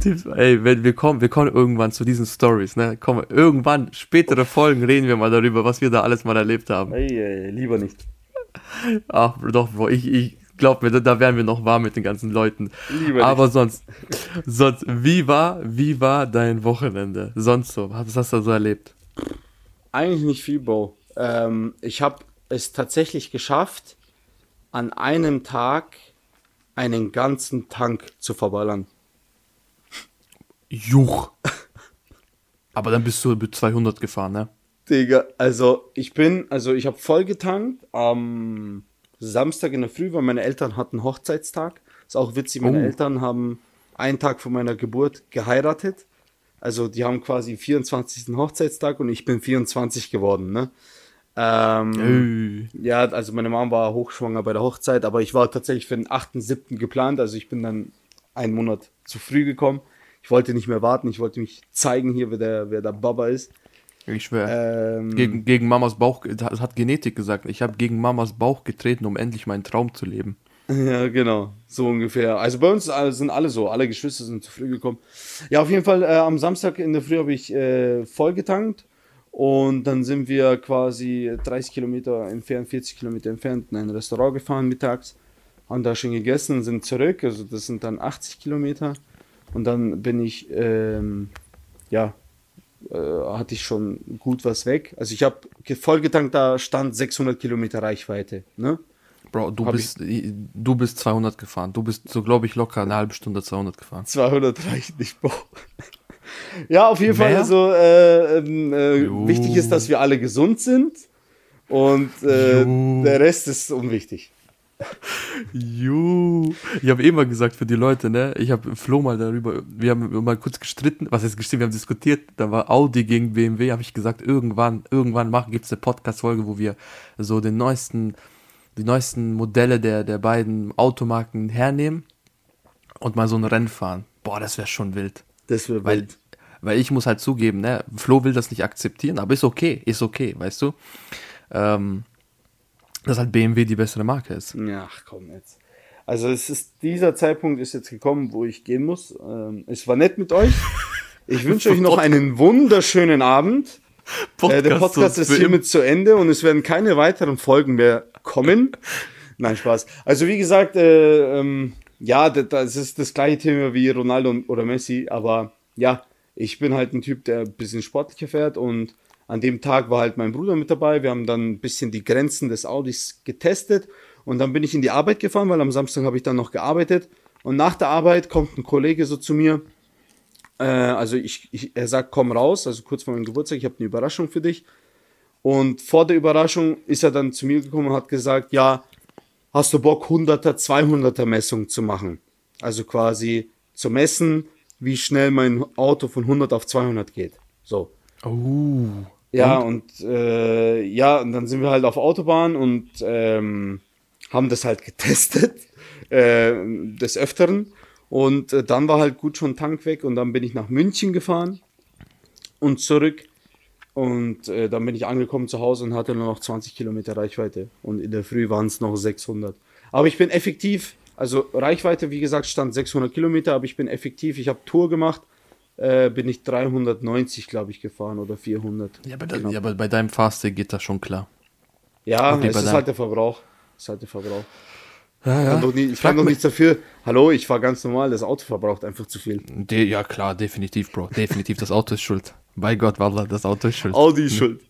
Tipps, 0.00 0.26
ey, 0.26 0.62
wenn 0.64 0.84
wir 0.84 0.92
kommen, 0.92 1.20
wir 1.20 1.28
kommen 1.28 1.52
irgendwann 1.52 1.92
zu 1.92 2.04
diesen 2.04 2.26
Stories, 2.26 2.76
ne? 2.76 2.96
Kommen, 2.96 3.24
irgendwann, 3.28 3.92
spätere 3.92 4.44
Folgen 4.44 4.84
reden 4.84 5.08
wir 5.08 5.16
mal 5.16 5.30
darüber, 5.30 5.64
was 5.64 5.80
wir 5.80 5.90
da 5.90 6.02
alles 6.02 6.24
mal 6.24 6.36
erlebt 6.36 6.70
haben. 6.70 6.92
Ey, 6.92 7.08
ey, 7.18 7.50
lieber 7.50 7.78
nicht. 7.78 7.96
Ach, 9.08 9.36
doch, 9.50 9.70
Bro, 9.70 9.88
ich, 9.88 10.06
ich 10.06 10.36
glaub 10.56 10.82
mir, 10.82 10.90
da, 10.90 11.00
da 11.00 11.20
wären 11.20 11.36
wir 11.36 11.44
noch 11.44 11.64
warm 11.64 11.82
mit 11.82 11.96
den 11.96 12.02
ganzen 12.02 12.30
Leuten. 12.30 12.70
Lieber 12.88 13.24
Aber 13.24 13.48
sonst, 13.48 13.84
sonst, 14.44 14.84
wie 14.86 15.26
war, 15.26 15.60
wie 15.62 16.00
war 16.00 16.26
dein 16.26 16.64
Wochenende? 16.64 17.32
Sonst 17.34 17.72
so, 17.72 17.90
was 17.90 18.16
hast 18.16 18.32
du 18.32 18.40
so 18.40 18.50
erlebt? 18.50 18.94
Eigentlich 19.92 20.22
nicht 20.22 20.42
viel, 20.42 20.60
Bro. 20.60 20.96
Ähm, 21.16 21.74
ich 21.80 22.02
habe 22.02 22.24
es 22.48 22.72
tatsächlich 22.72 23.30
geschafft, 23.30 23.96
an 24.72 24.92
einem 24.92 25.42
Tag 25.42 25.96
einen 26.74 27.12
ganzen 27.12 27.68
Tank 27.68 28.04
zu 28.18 28.34
verballern. 28.34 28.86
Juch. 30.68 31.32
Aber 32.74 32.90
dann 32.90 33.04
bist 33.04 33.24
du 33.24 33.34
mit 33.34 33.54
200 33.54 34.00
gefahren, 34.00 34.32
ne? 34.32 34.48
Digga, 34.88 35.24
also 35.38 35.90
ich 35.94 36.14
bin, 36.14 36.46
also 36.50 36.72
ich 36.74 36.86
habe 36.86 36.98
voll 36.98 37.24
getankt 37.24 37.86
am 37.92 38.84
Samstag 39.18 39.72
in 39.72 39.80
der 39.80 39.90
Früh, 39.90 40.12
weil 40.12 40.22
meine 40.22 40.42
Eltern 40.42 40.76
hatten 40.76 41.02
Hochzeitstag. 41.02 41.80
Ist 42.06 42.16
auch 42.16 42.36
witzig, 42.36 42.62
meine 42.62 42.78
Oh. 42.78 42.82
Eltern 42.82 43.20
haben 43.20 43.58
einen 43.94 44.18
Tag 44.18 44.40
vor 44.40 44.52
meiner 44.52 44.76
Geburt 44.76 45.24
geheiratet. 45.30 46.06
Also 46.60 46.88
die 46.88 47.04
haben 47.04 47.20
quasi 47.20 47.56
24. 47.56 48.36
Hochzeitstag 48.36 49.00
und 49.00 49.08
ich 49.08 49.24
bin 49.24 49.40
24 49.40 50.10
geworden, 50.10 50.52
ne? 50.52 50.70
Ähm. 51.34 52.68
Ja, 52.72 53.04
also 53.06 53.32
meine 53.32 53.48
Mom 53.50 53.70
war 53.70 53.92
hochschwanger 53.92 54.42
bei 54.42 54.52
der 54.52 54.62
Hochzeit, 54.62 55.04
aber 55.04 55.20
ich 55.20 55.34
war 55.34 55.50
tatsächlich 55.50 55.86
für 55.86 55.96
den 55.96 56.08
8.7. 56.08 56.76
geplant, 56.78 57.20
also 57.20 57.36
ich 57.36 57.48
bin 57.48 57.62
dann 57.62 57.92
einen 58.34 58.54
Monat 58.54 58.90
zu 59.04 59.18
früh 59.18 59.44
gekommen. 59.44 59.80
Ich 60.26 60.30
wollte 60.32 60.54
nicht 60.54 60.66
mehr 60.66 60.82
warten, 60.82 61.06
ich 61.08 61.20
wollte 61.20 61.38
mich 61.38 61.62
zeigen 61.70 62.12
hier, 62.12 62.32
wer 62.32 62.38
der, 62.38 62.68
wer 62.72 62.82
der 62.82 62.90
Baba 62.92 63.28
ist. 63.28 63.52
Ich 64.08 64.24
schwöre. 64.24 64.98
Ähm, 64.98 65.14
Gegen, 65.14 65.44
gegen 65.44 65.68
Mamas 65.68 65.96
Bauch, 66.00 66.24
das 66.26 66.60
hat 66.60 66.74
Genetik 66.74 67.14
gesagt. 67.14 67.46
Ich 67.46 67.62
habe 67.62 67.76
gegen 67.76 68.00
Mamas 68.00 68.32
Bauch 68.32 68.64
getreten, 68.64 69.06
um 69.06 69.16
endlich 69.16 69.46
meinen 69.46 69.62
Traum 69.62 69.94
zu 69.94 70.04
leben. 70.04 70.36
Ja, 70.68 71.06
genau, 71.06 71.52
so 71.68 71.86
ungefähr. 71.86 72.38
Also 72.38 72.58
bei 72.58 72.72
uns 72.72 72.88
alle- 72.88 73.12
sind 73.12 73.30
alle 73.30 73.48
so, 73.50 73.68
alle 73.68 73.86
Geschwister 73.86 74.24
sind 74.24 74.42
zu 74.42 74.50
früh 74.50 74.68
gekommen. 74.68 74.98
Ja, 75.48 75.62
auf 75.62 75.70
jeden 75.70 75.84
Fall, 75.84 76.02
äh, 76.02 76.06
am 76.16 76.38
Samstag 76.40 76.80
in 76.80 76.92
der 76.92 77.02
Früh 77.02 77.18
habe 77.18 77.32
ich 77.32 77.54
äh, 77.54 78.04
voll 78.04 78.34
getankt 78.34 78.84
und 79.30 79.84
dann 79.84 80.02
sind 80.02 80.26
wir 80.26 80.56
quasi 80.56 81.30
30 81.44 81.72
Kilometer 81.72 82.26
entfernt, 82.26 82.68
40 82.68 82.98
Kilometer 82.98 83.30
entfernt 83.30 83.70
in 83.70 83.76
ein 83.76 83.90
Restaurant 83.90 84.34
gefahren 84.34 84.66
mittags, 84.66 85.14
haben 85.68 85.84
da 85.84 85.94
schon 85.94 86.10
gegessen 86.10 86.56
und 86.56 86.62
sind 86.64 86.84
zurück, 86.84 87.22
also 87.22 87.44
das 87.44 87.66
sind 87.66 87.84
dann 87.84 88.00
80 88.00 88.40
Kilometer 88.40 88.94
und 89.54 89.64
dann 89.64 90.02
bin 90.02 90.20
ich, 90.20 90.48
ähm, 90.50 91.30
ja, 91.90 92.14
äh, 92.90 92.96
hatte 92.96 93.54
ich 93.54 93.62
schon 93.62 94.00
gut 94.18 94.44
was 94.44 94.66
weg. 94.66 94.94
Also 94.96 95.14
ich 95.14 95.22
habe 95.22 95.36
voll 95.80 96.00
getankt, 96.00 96.34
da 96.34 96.58
stand 96.58 96.94
600 96.94 97.38
Kilometer 97.38 97.82
Reichweite, 97.82 98.44
ne? 98.56 98.78
Bro, 99.32 99.50
du 99.50 99.66
Hab 99.66 99.72
bist, 99.72 99.98
du 99.98 100.74
bist 100.76 100.98
200 100.98 101.36
gefahren. 101.36 101.72
Du 101.72 101.82
bist 101.82 102.08
so, 102.08 102.22
glaube 102.22 102.46
ich, 102.46 102.54
locker 102.54 102.82
eine 102.82 102.94
halbe 102.94 103.12
Stunde 103.12 103.42
200 103.42 103.76
gefahren. 103.76 104.06
200 104.06 104.66
reicht 104.66 104.98
nicht, 104.98 105.20
Bro. 105.20 105.32
Ja, 106.68 106.88
auf 106.88 107.00
jeden 107.00 107.14
Fall, 107.14 107.30
Mehr? 107.30 107.38
also 107.38 107.72
äh, 107.72 108.38
ähm, 108.38 108.72
äh, 108.72 109.28
wichtig 109.28 109.56
ist, 109.56 109.70
dass 109.70 109.88
wir 109.88 110.00
alle 110.00 110.18
gesund 110.18 110.60
sind 110.60 110.96
und 111.68 112.10
äh, 112.22 112.64
der 113.04 113.20
Rest 113.20 113.46
ist 113.46 113.70
unwichtig. 113.70 114.32
Juhu. 115.52 116.54
Ich 116.82 116.90
habe 116.90 117.02
immer 117.02 117.24
gesagt 117.24 117.56
für 117.56 117.66
die 117.66 117.74
Leute, 117.74 118.10
ne? 118.10 118.34
Ich 118.36 118.50
habe 118.50 118.76
Flo 118.76 119.00
mal 119.02 119.18
darüber, 119.18 119.62
wir 119.66 119.90
haben 119.90 120.24
mal 120.24 120.36
kurz 120.36 120.60
gestritten, 120.60 121.06
was 121.10 121.22
ist 121.22 121.36
gestritten, 121.36 121.60
wir 121.60 121.66
haben 121.66 121.72
diskutiert, 121.72 122.28
da 122.36 122.50
war 122.50 122.70
Audi 122.70 123.04
gegen 123.04 123.32
BMW, 123.34 123.72
habe 123.72 123.82
ich 123.82 123.94
gesagt, 123.94 124.22
irgendwann, 124.22 124.84
irgendwann 124.90 125.30
machen, 125.30 125.52
gibt's 125.52 125.72
eine 125.72 125.80
Podcast-Folge, 125.80 126.46
wo 126.46 126.58
wir 126.58 126.76
so 127.18 127.40
den 127.40 127.56
neuesten, 127.56 128.14
die 128.76 128.84
neuesten 128.84 129.34
Modelle 129.34 129.80
der, 129.80 130.04
der 130.04 130.18
beiden 130.18 130.76
Automarken 130.76 131.48
hernehmen 131.48 132.04
und 133.00 133.16
mal 133.16 133.28
so 133.28 133.36
ein 133.36 133.44
Rennen 133.44 133.68
fahren. 133.68 134.04
Boah, 134.22 134.40
das 134.40 134.58
wäre 134.58 134.66
schon 134.68 134.94
wild. 134.94 135.24
Das 135.46 135.68
wäre 135.68 135.84
Weil, 135.84 136.00
wild. 136.00 136.18
weil 136.60 136.78
ich 136.78 136.90
muss 136.90 137.06
halt 137.06 137.20
zugeben, 137.20 137.60
ne, 137.60 137.84
Flo 137.96 138.24
will 138.24 138.32
das 138.32 138.50
nicht 138.50 138.64
akzeptieren, 138.64 139.18
aber 139.18 139.34
ist 139.34 139.44
okay, 139.44 139.80
ist 139.84 140.02
okay, 140.02 140.34
weißt 140.36 140.62
du? 140.62 140.74
Ähm, 141.50 142.04
dass 143.06 143.18
halt 143.18 143.32
BMW 143.32 143.64
die 143.64 143.76
bessere 143.76 144.04
Marke 144.04 144.34
ist. 144.34 144.56
Ach 144.70 145.02
komm 145.06 145.30
jetzt. 145.30 145.58
Also 146.04 146.28
es 146.28 146.50
ist, 146.50 146.74
dieser 146.82 147.14
Zeitpunkt 147.14 147.60
ist 147.60 147.72
jetzt 147.72 147.90
gekommen, 147.90 148.32
wo 148.32 148.44
ich 148.44 148.62
gehen 148.64 148.84
muss. 148.84 149.14
Ähm, 149.20 149.64
es 149.66 149.88
war 149.88 149.96
nett 149.96 150.18
mit 150.18 150.32
euch. 150.32 150.52
Ich 151.26 151.44
wünsche 151.46 151.70
euch 151.70 151.80
noch 151.80 151.98
einen 151.98 152.38
wunderschönen 152.38 153.22
Abend. 153.22 153.80
Äh, 154.42 154.62
der 154.62 154.76
Podcast 154.78 155.18
ist 155.18 155.32
hiermit 155.32 155.66
zu 155.66 155.80
Ende 155.80 156.14
und 156.16 156.28
es 156.28 156.44
werden 156.44 156.62
keine 156.62 156.96
weiteren 156.96 157.38
Folgen 157.38 157.74
mehr 157.74 158.04
kommen. 158.22 158.70
Nein, 159.38 159.56
Spaß. 159.56 159.86
Also 160.04 160.26
wie 160.28 160.38
gesagt, 160.38 160.76
äh, 160.76 161.38
ähm, 161.40 161.72
ja, 161.98 162.30
da- 162.30 162.42
das 162.42 162.76
ist 162.76 162.98
das 163.00 163.12
gleiche 163.12 163.38
Thema 163.38 163.74
wie 163.74 163.90
Ronaldo 163.90 164.30
und- 164.30 164.48
oder 164.48 164.64
Messi, 164.64 165.08
aber 165.10 165.52
ja, 165.74 166.02
ich 166.36 166.58
bin 166.60 166.74
halt 166.74 166.92
ein 166.92 167.02
Typ, 167.02 167.24
der 167.24 167.40
ein 167.40 167.52
bisschen 167.52 167.82
sportlicher 167.82 168.28
fährt 168.28 168.56
und 168.56 168.94
an 169.28 169.40
dem 169.40 169.60
Tag 169.60 169.90
war 169.90 170.00
halt 170.00 170.16
mein 170.16 170.32
Bruder 170.32 170.56
mit 170.56 170.70
dabei. 170.70 171.02
Wir 171.02 171.10
haben 171.10 171.26
dann 171.26 171.50
ein 171.50 171.58
bisschen 171.60 171.90
die 171.90 172.04
Grenzen 172.04 172.48
des 172.48 172.64
Audis 172.64 173.22
getestet 173.24 173.88
und 174.24 174.38
dann 174.38 174.52
bin 174.52 174.62
ich 174.62 174.74
in 174.74 174.82
die 174.82 174.90
Arbeit 174.90 175.20
gefahren, 175.20 175.48
weil 175.48 175.60
am 175.60 175.72
Samstag 175.72 176.04
habe 176.04 176.16
ich 176.16 176.22
dann 176.22 176.36
noch 176.36 176.50
gearbeitet 176.50 177.08
und 177.42 177.56
nach 177.56 177.74
der 177.74 177.88
Arbeit 177.88 178.28
kommt 178.28 178.56
ein 178.58 178.64
Kollege 178.64 179.06
so 179.06 179.16
zu 179.16 179.34
mir, 179.34 179.62
äh, 180.58 180.64
also 180.64 181.16
ich, 181.16 181.48
ich, 181.52 181.72
er 181.74 181.88
sagt, 181.88 182.10
komm 182.10 182.32
raus, 182.32 182.66
also 182.66 182.82
kurz 182.82 183.02
vor 183.02 183.14
meinem 183.14 183.24
Geburtstag, 183.24 183.58
ich 183.58 183.64
habe 183.64 183.76
eine 183.78 183.86
Überraschung 183.86 184.28
für 184.28 184.40
dich. 184.40 184.64
Und 185.42 185.80
vor 185.80 186.06
der 186.06 186.16
Überraschung 186.16 186.78
ist 186.86 187.04
er 187.04 187.12
dann 187.12 187.32
zu 187.32 187.46
mir 187.46 187.60
gekommen 187.60 187.88
und 187.88 187.94
hat 187.94 188.08
gesagt, 188.08 188.52
ja, 188.52 188.82
hast 189.52 189.72
du 189.72 189.78
Bock, 189.78 190.06
100er, 190.06 190.56
200er 190.56 191.24
Messung 191.24 191.68
zu 191.68 191.82
machen? 191.82 192.20
Also 192.60 192.84
quasi 192.84 193.50
zu 193.74 193.90
messen, 193.90 194.48
wie 194.80 194.96
schnell 194.96 195.30
mein 195.30 195.64
Auto 195.76 196.08
von 196.08 196.24
100 196.24 196.52
auf 196.52 196.66
200 196.66 197.12
geht. 197.12 197.34
So. 197.62 197.92
Oh. 198.24 199.06
Ja, 199.36 199.58
und, 199.58 199.84
äh, 200.00 200.82
ja, 200.82 201.20
und 201.20 201.32
dann 201.32 201.46
sind 201.46 201.60
wir 201.60 201.70
halt 201.70 201.84
auf 201.84 201.96
Autobahn 201.96 202.56
und 202.56 202.88
ähm, 203.02 203.80
haben 204.30 204.48
das 204.48 204.64
halt 204.64 204.82
getestet, 204.84 205.54
äh, 206.10 206.52
des 206.98 207.16
Öfteren. 207.16 207.72
Und 208.08 208.52
äh, 208.52 208.62
dann 208.62 208.88
war 208.88 209.00
halt 209.00 209.18
gut 209.18 209.36
schon 209.36 209.56
Tank 209.56 209.84
weg 209.84 210.04
und 210.04 210.14
dann 210.14 210.32
bin 210.32 210.44
ich 210.44 210.54
nach 210.54 210.68
München 210.68 211.12
gefahren 211.12 211.60
und 212.60 212.80
zurück. 212.80 213.24
Und 213.94 214.48
äh, 214.48 214.68
dann 214.68 214.84
bin 214.84 214.94
ich 214.94 215.06
angekommen 215.06 215.48
zu 215.48 215.58
Hause 215.58 215.84
und 215.84 215.94
hatte 215.94 216.14
nur 216.14 216.26
noch 216.26 216.40
20 216.40 216.76
Kilometer 216.76 217.16
Reichweite. 217.16 217.68
Und 217.82 218.00
in 218.00 218.10
der 218.10 218.24
Früh 218.24 218.50
waren 218.50 218.66
es 218.66 218.80
noch 218.80 218.94
600. 218.94 219.56
Aber 219.90 220.06
ich 220.06 220.18
bin 220.18 220.30
effektiv, 220.30 220.96
also 221.16 221.46
Reichweite, 221.54 222.10
wie 222.10 222.20
gesagt, 222.20 222.46
stand 222.46 222.74
600 222.74 223.12
Kilometer, 223.12 223.54
aber 223.54 223.64
ich 223.64 223.76
bin 223.76 223.88
effektiv, 223.88 224.38
ich 224.38 224.48
habe 224.48 224.58
Tour 224.66 224.90
gemacht, 224.90 225.22
äh, 225.76 226.10
bin 226.10 226.28
ich 226.28 226.42
390, 226.42 227.46
glaube 227.46 227.70
ich, 227.70 227.80
gefahren 227.80 228.18
oder 228.18 228.36
400. 228.36 229.00
Ja, 229.06 229.14
aber, 229.14 229.26
genau. 229.26 229.50
ja, 229.50 229.58
aber 229.58 229.74
bei 229.74 229.88
deinem 229.88 230.08
Faste 230.08 230.52
geht 230.52 230.72
das 230.72 230.82
schon 230.82 231.00
klar. 231.00 231.28
Ja, 232.04 232.34
okay, 232.34 232.48
es 232.48 232.56
ist 232.56 232.72
halt 232.72 232.86
der 232.86 232.94
Verbrauch. 232.94 233.40
Es 233.76 233.82
ist 233.84 233.88
halt 233.88 234.00
der 234.00 234.08
Verbrauch. 234.08 234.44
Ja, 235.24 235.42
ja. 235.42 235.60
Kann 235.60 235.70
nie, 235.70 235.86
ich 235.86 236.00
kann 236.00 236.16
doch 236.16 236.24
nichts 236.24 236.42
dafür. 236.42 236.78
Hallo, 237.04 237.32
ich 237.32 237.46
fahre 237.46 237.60
ganz 237.60 237.82
normal, 237.82 238.10
das 238.10 238.22
Auto 238.22 238.44
verbraucht 238.44 238.84
einfach 238.84 239.06
zu 239.06 239.18
viel. 239.18 239.42
De, 239.44 239.82
ja, 239.82 240.04
klar, 240.04 240.36
definitiv, 240.36 240.92
Bro. 240.92 241.10
Definitiv, 241.16 241.58
das 241.58 241.72
Auto 241.72 241.94
ist 241.94 242.02
schuld. 242.02 242.32
Bei 242.54 242.76
Gott, 242.76 243.00
Wallah, 243.00 243.26
das 243.26 243.44
Auto 243.44 243.68
ist 243.68 243.76
schuld. 243.76 243.94
Audi 243.94 244.26
ist 244.26 244.36
schuld. 244.36 244.60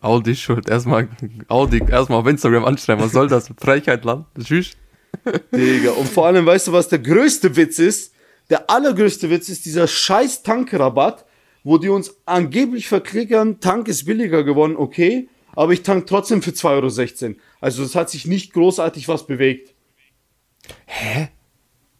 Audi 0.00 0.30
ist 0.30 0.40
schuld. 0.40 0.68
Erstmal 0.68 1.08
Audi, 1.48 1.82
erstmal 1.88 2.20
auf 2.20 2.26
Instagram 2.28 2.64
anschreiben. 2.64 3.04
Was 3.04 3.12
soll 3.12 3.26
das? 3.26 3.50
Frechheit, 3.58 4.04
Land. 4.04 4.26
Tschüss. 4.40 4.76
Digga, 5.52 5.90
und 5.92 6.08
vor 6.08 6.26
allem, 6.26 6.46
weißt 6.46 6.68
du, 6.68 6.72
was 6.72 6.88
der 6.88 7.00
größte 7.00 7.56
Witz 7.56 7.80
ist? 7.80 8.12
Der 8.50 8.70
allergrößte 8.70 9.30
Witz 9.30 9.48
ist 9.48 9.64
dieser 9.66 9.86
scheiß 9.86 10.42
Tankrabatt, 10.42 11.24
wo 11.64 11.78
die 11.78 11.88
uns 11.88 12.16
angeblich 12.26 12.86
verklickern, 12.88 13.60
Tank 13.60 13.88
ist 13.88 14.04
billiger 14.04 14.44
geworden, 14.44 14.76
okay, 14.76 15.28
aber 15.56 15.72
ich 15.72 15.82
tank 15.82 16.06
trotzdem 16.06 16.42
für 16.42 16.50
2,16 16.50 17.24
Euro. 17.24 17.34
Also 17.60 17.82
es 17.82 17.94
hat 17.96 18.10
sich 18.10 18.26
nicht 18.26 18.52
großartig 18.52 19.08
was 19.08 19.26
bewegt. 19.26 19.74
Hä? 20.84 21.28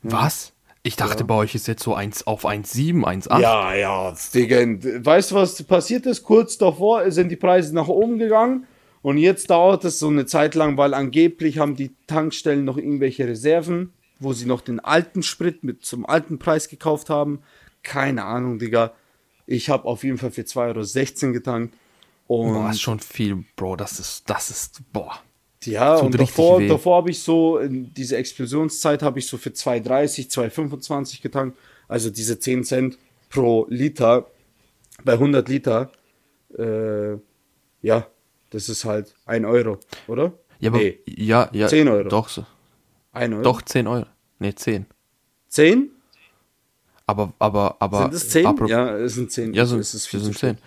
Was? 0.02 0.52
Ich 0.82 0.94
dachte, 0.94 1.20
ja. 1.20 1.26
bei 1.26 1.34
euch 1.34 1.56
ist 1.56 1.66
jetzt 1.66 1.82
so 1.82 1.94
1 1.94 2.28
auf 2.28 2.44
1,7, 2.44 3.02
1,8. 3.02 3.40
Ja, 3.40 3.74
ja, 3.74 4.14
Digga. 4.32 4.58
Weißt 5.04 5.32
du, 5.32 5.34
was 5.34 5.60
passiert 5.64 6.06
ist? 6.06 6.22
Kurz 6.22 6.58
davor 6.58 7.10
sind 7.10 7.30
die 7.30 7.36
Preise 7.36 7.74
nach 7.74 7.88
oben 7.88 8.18
gegangen. 8.18 8.66
Und 9.02 9.18
jetzt 9.18 9.50
dauert 9.50 9.84
es 9.84 9.98
so 9.98 10.08
eine 10.08 10.26
Zeit 10.26 10.54
lang, 10.54 10.76
weil 10.76 10.94
angeblich 10.94 11.58
haben 11.58 11.74
die 11.74 11.96
Tankstellen 12.06 12.64
noch 12.64 12.76
irgendwelche 12.76 13.26
Reserven, 13.26 13.92
wo 14.18 14.32
sie 14.32 14.46
noch 14.46 14.60
den 14.60 14.80
alten 14.80 15.22
Sprit 15.22 15.64
mit 15.64 15.84
zum 15.84 16.06
alten 16.06 16.38
Preis 16.38 16.68
gekauft 16.68 17.10
haben. 17.10 17.42
Keine 17.82 18.24
Ahnung, 18.24 18.58
Digga. 18.58 18.92
Ich 19.46 19.68
habe 19.70 19.84
auf 19.84 20.02
jeden 20.02 20.18
Fall 20.18 20.30
für 20.30 20.42
2,16 20.42 21.24
Euro 21.24 21.32
getankt. 21.32 21.74
Und 22.26 22.54
boah, 22.54 22.70
ist 22.70 22.80
schon 22.80 22.98
viel, 22.98 23.44
Bro. 23.54 23.76
Das 23.76 24.00
ist, 24.00 24.28
das 24.28 24.50
ist, 24.50 24.80
boah. 24.92 25.20
Ja, 25.64 25.96
und 25.96 26.18
davor, 26.18 26.62
davor 26.62 26.98
habe 26.98 27.10
ich 27.10 27.20
so, 27.20 27.58
in 27.58 27.92
diese 27.94 28.16
Explosionszeit 28.16 29.02
habe 29.02 29.18
ich 29.18 29.26
so 29.26 29.36
für 29.36 29.50
2,30, 29.50 30.30
2,25 30.30 31.22
getankt. 31.22 31.58
Also 31.88 32.10
diese 32.10 32.38
10 32.38 32.64
Cent 32.64 32.98
pro 33.30 33.66
Liter 33.68 34.26
bei 35.04 35.14
100 35.14 35.48
Liter. 35.48 35.90
Äh, 36.56 37.16
ja, 37.82 38.06
das 38.50 38.68
ist 38.68 38.84
halt 38.84 39.14
1 39.26 39.44
Euro, 39.44 39.78
oder? 40.06 40.32
Ja, 40.58 40.70
aber, 40.70 40.78
nee. 40.78 40.98
ja, 41.06 41.48
ja. 41.52 41.68
10 41.68 41.88
Euro. 41.88 42.08
Doch, 42.08 42.28
so. 42.28 42.46
1 43.16 43.34
Euro. 43.34 43.42
Doch, 43.42 43.62
10 43.62 43.86
Euro. 43.86 44.06
Nee, 44.38 44.54
10. 44.54 44.86
10? 45.48 45.90
Aber, 47.06 47.32
aber, 47.38 47.76
aber. 47.78 48.02
Sind 48.02 48.14
es 48.14 48.28
10? 48.30 48.66
Ja, 48.66 48.96
es 48.96 49.14
sind 49.14 49.30
10. 49.30 49.54
Ja, 49.54 49.64
so, 49.64 49.78
es 49.78 49.94
ist 49.94 50.10
sind 50.10 50.36
10. 50.36 50.58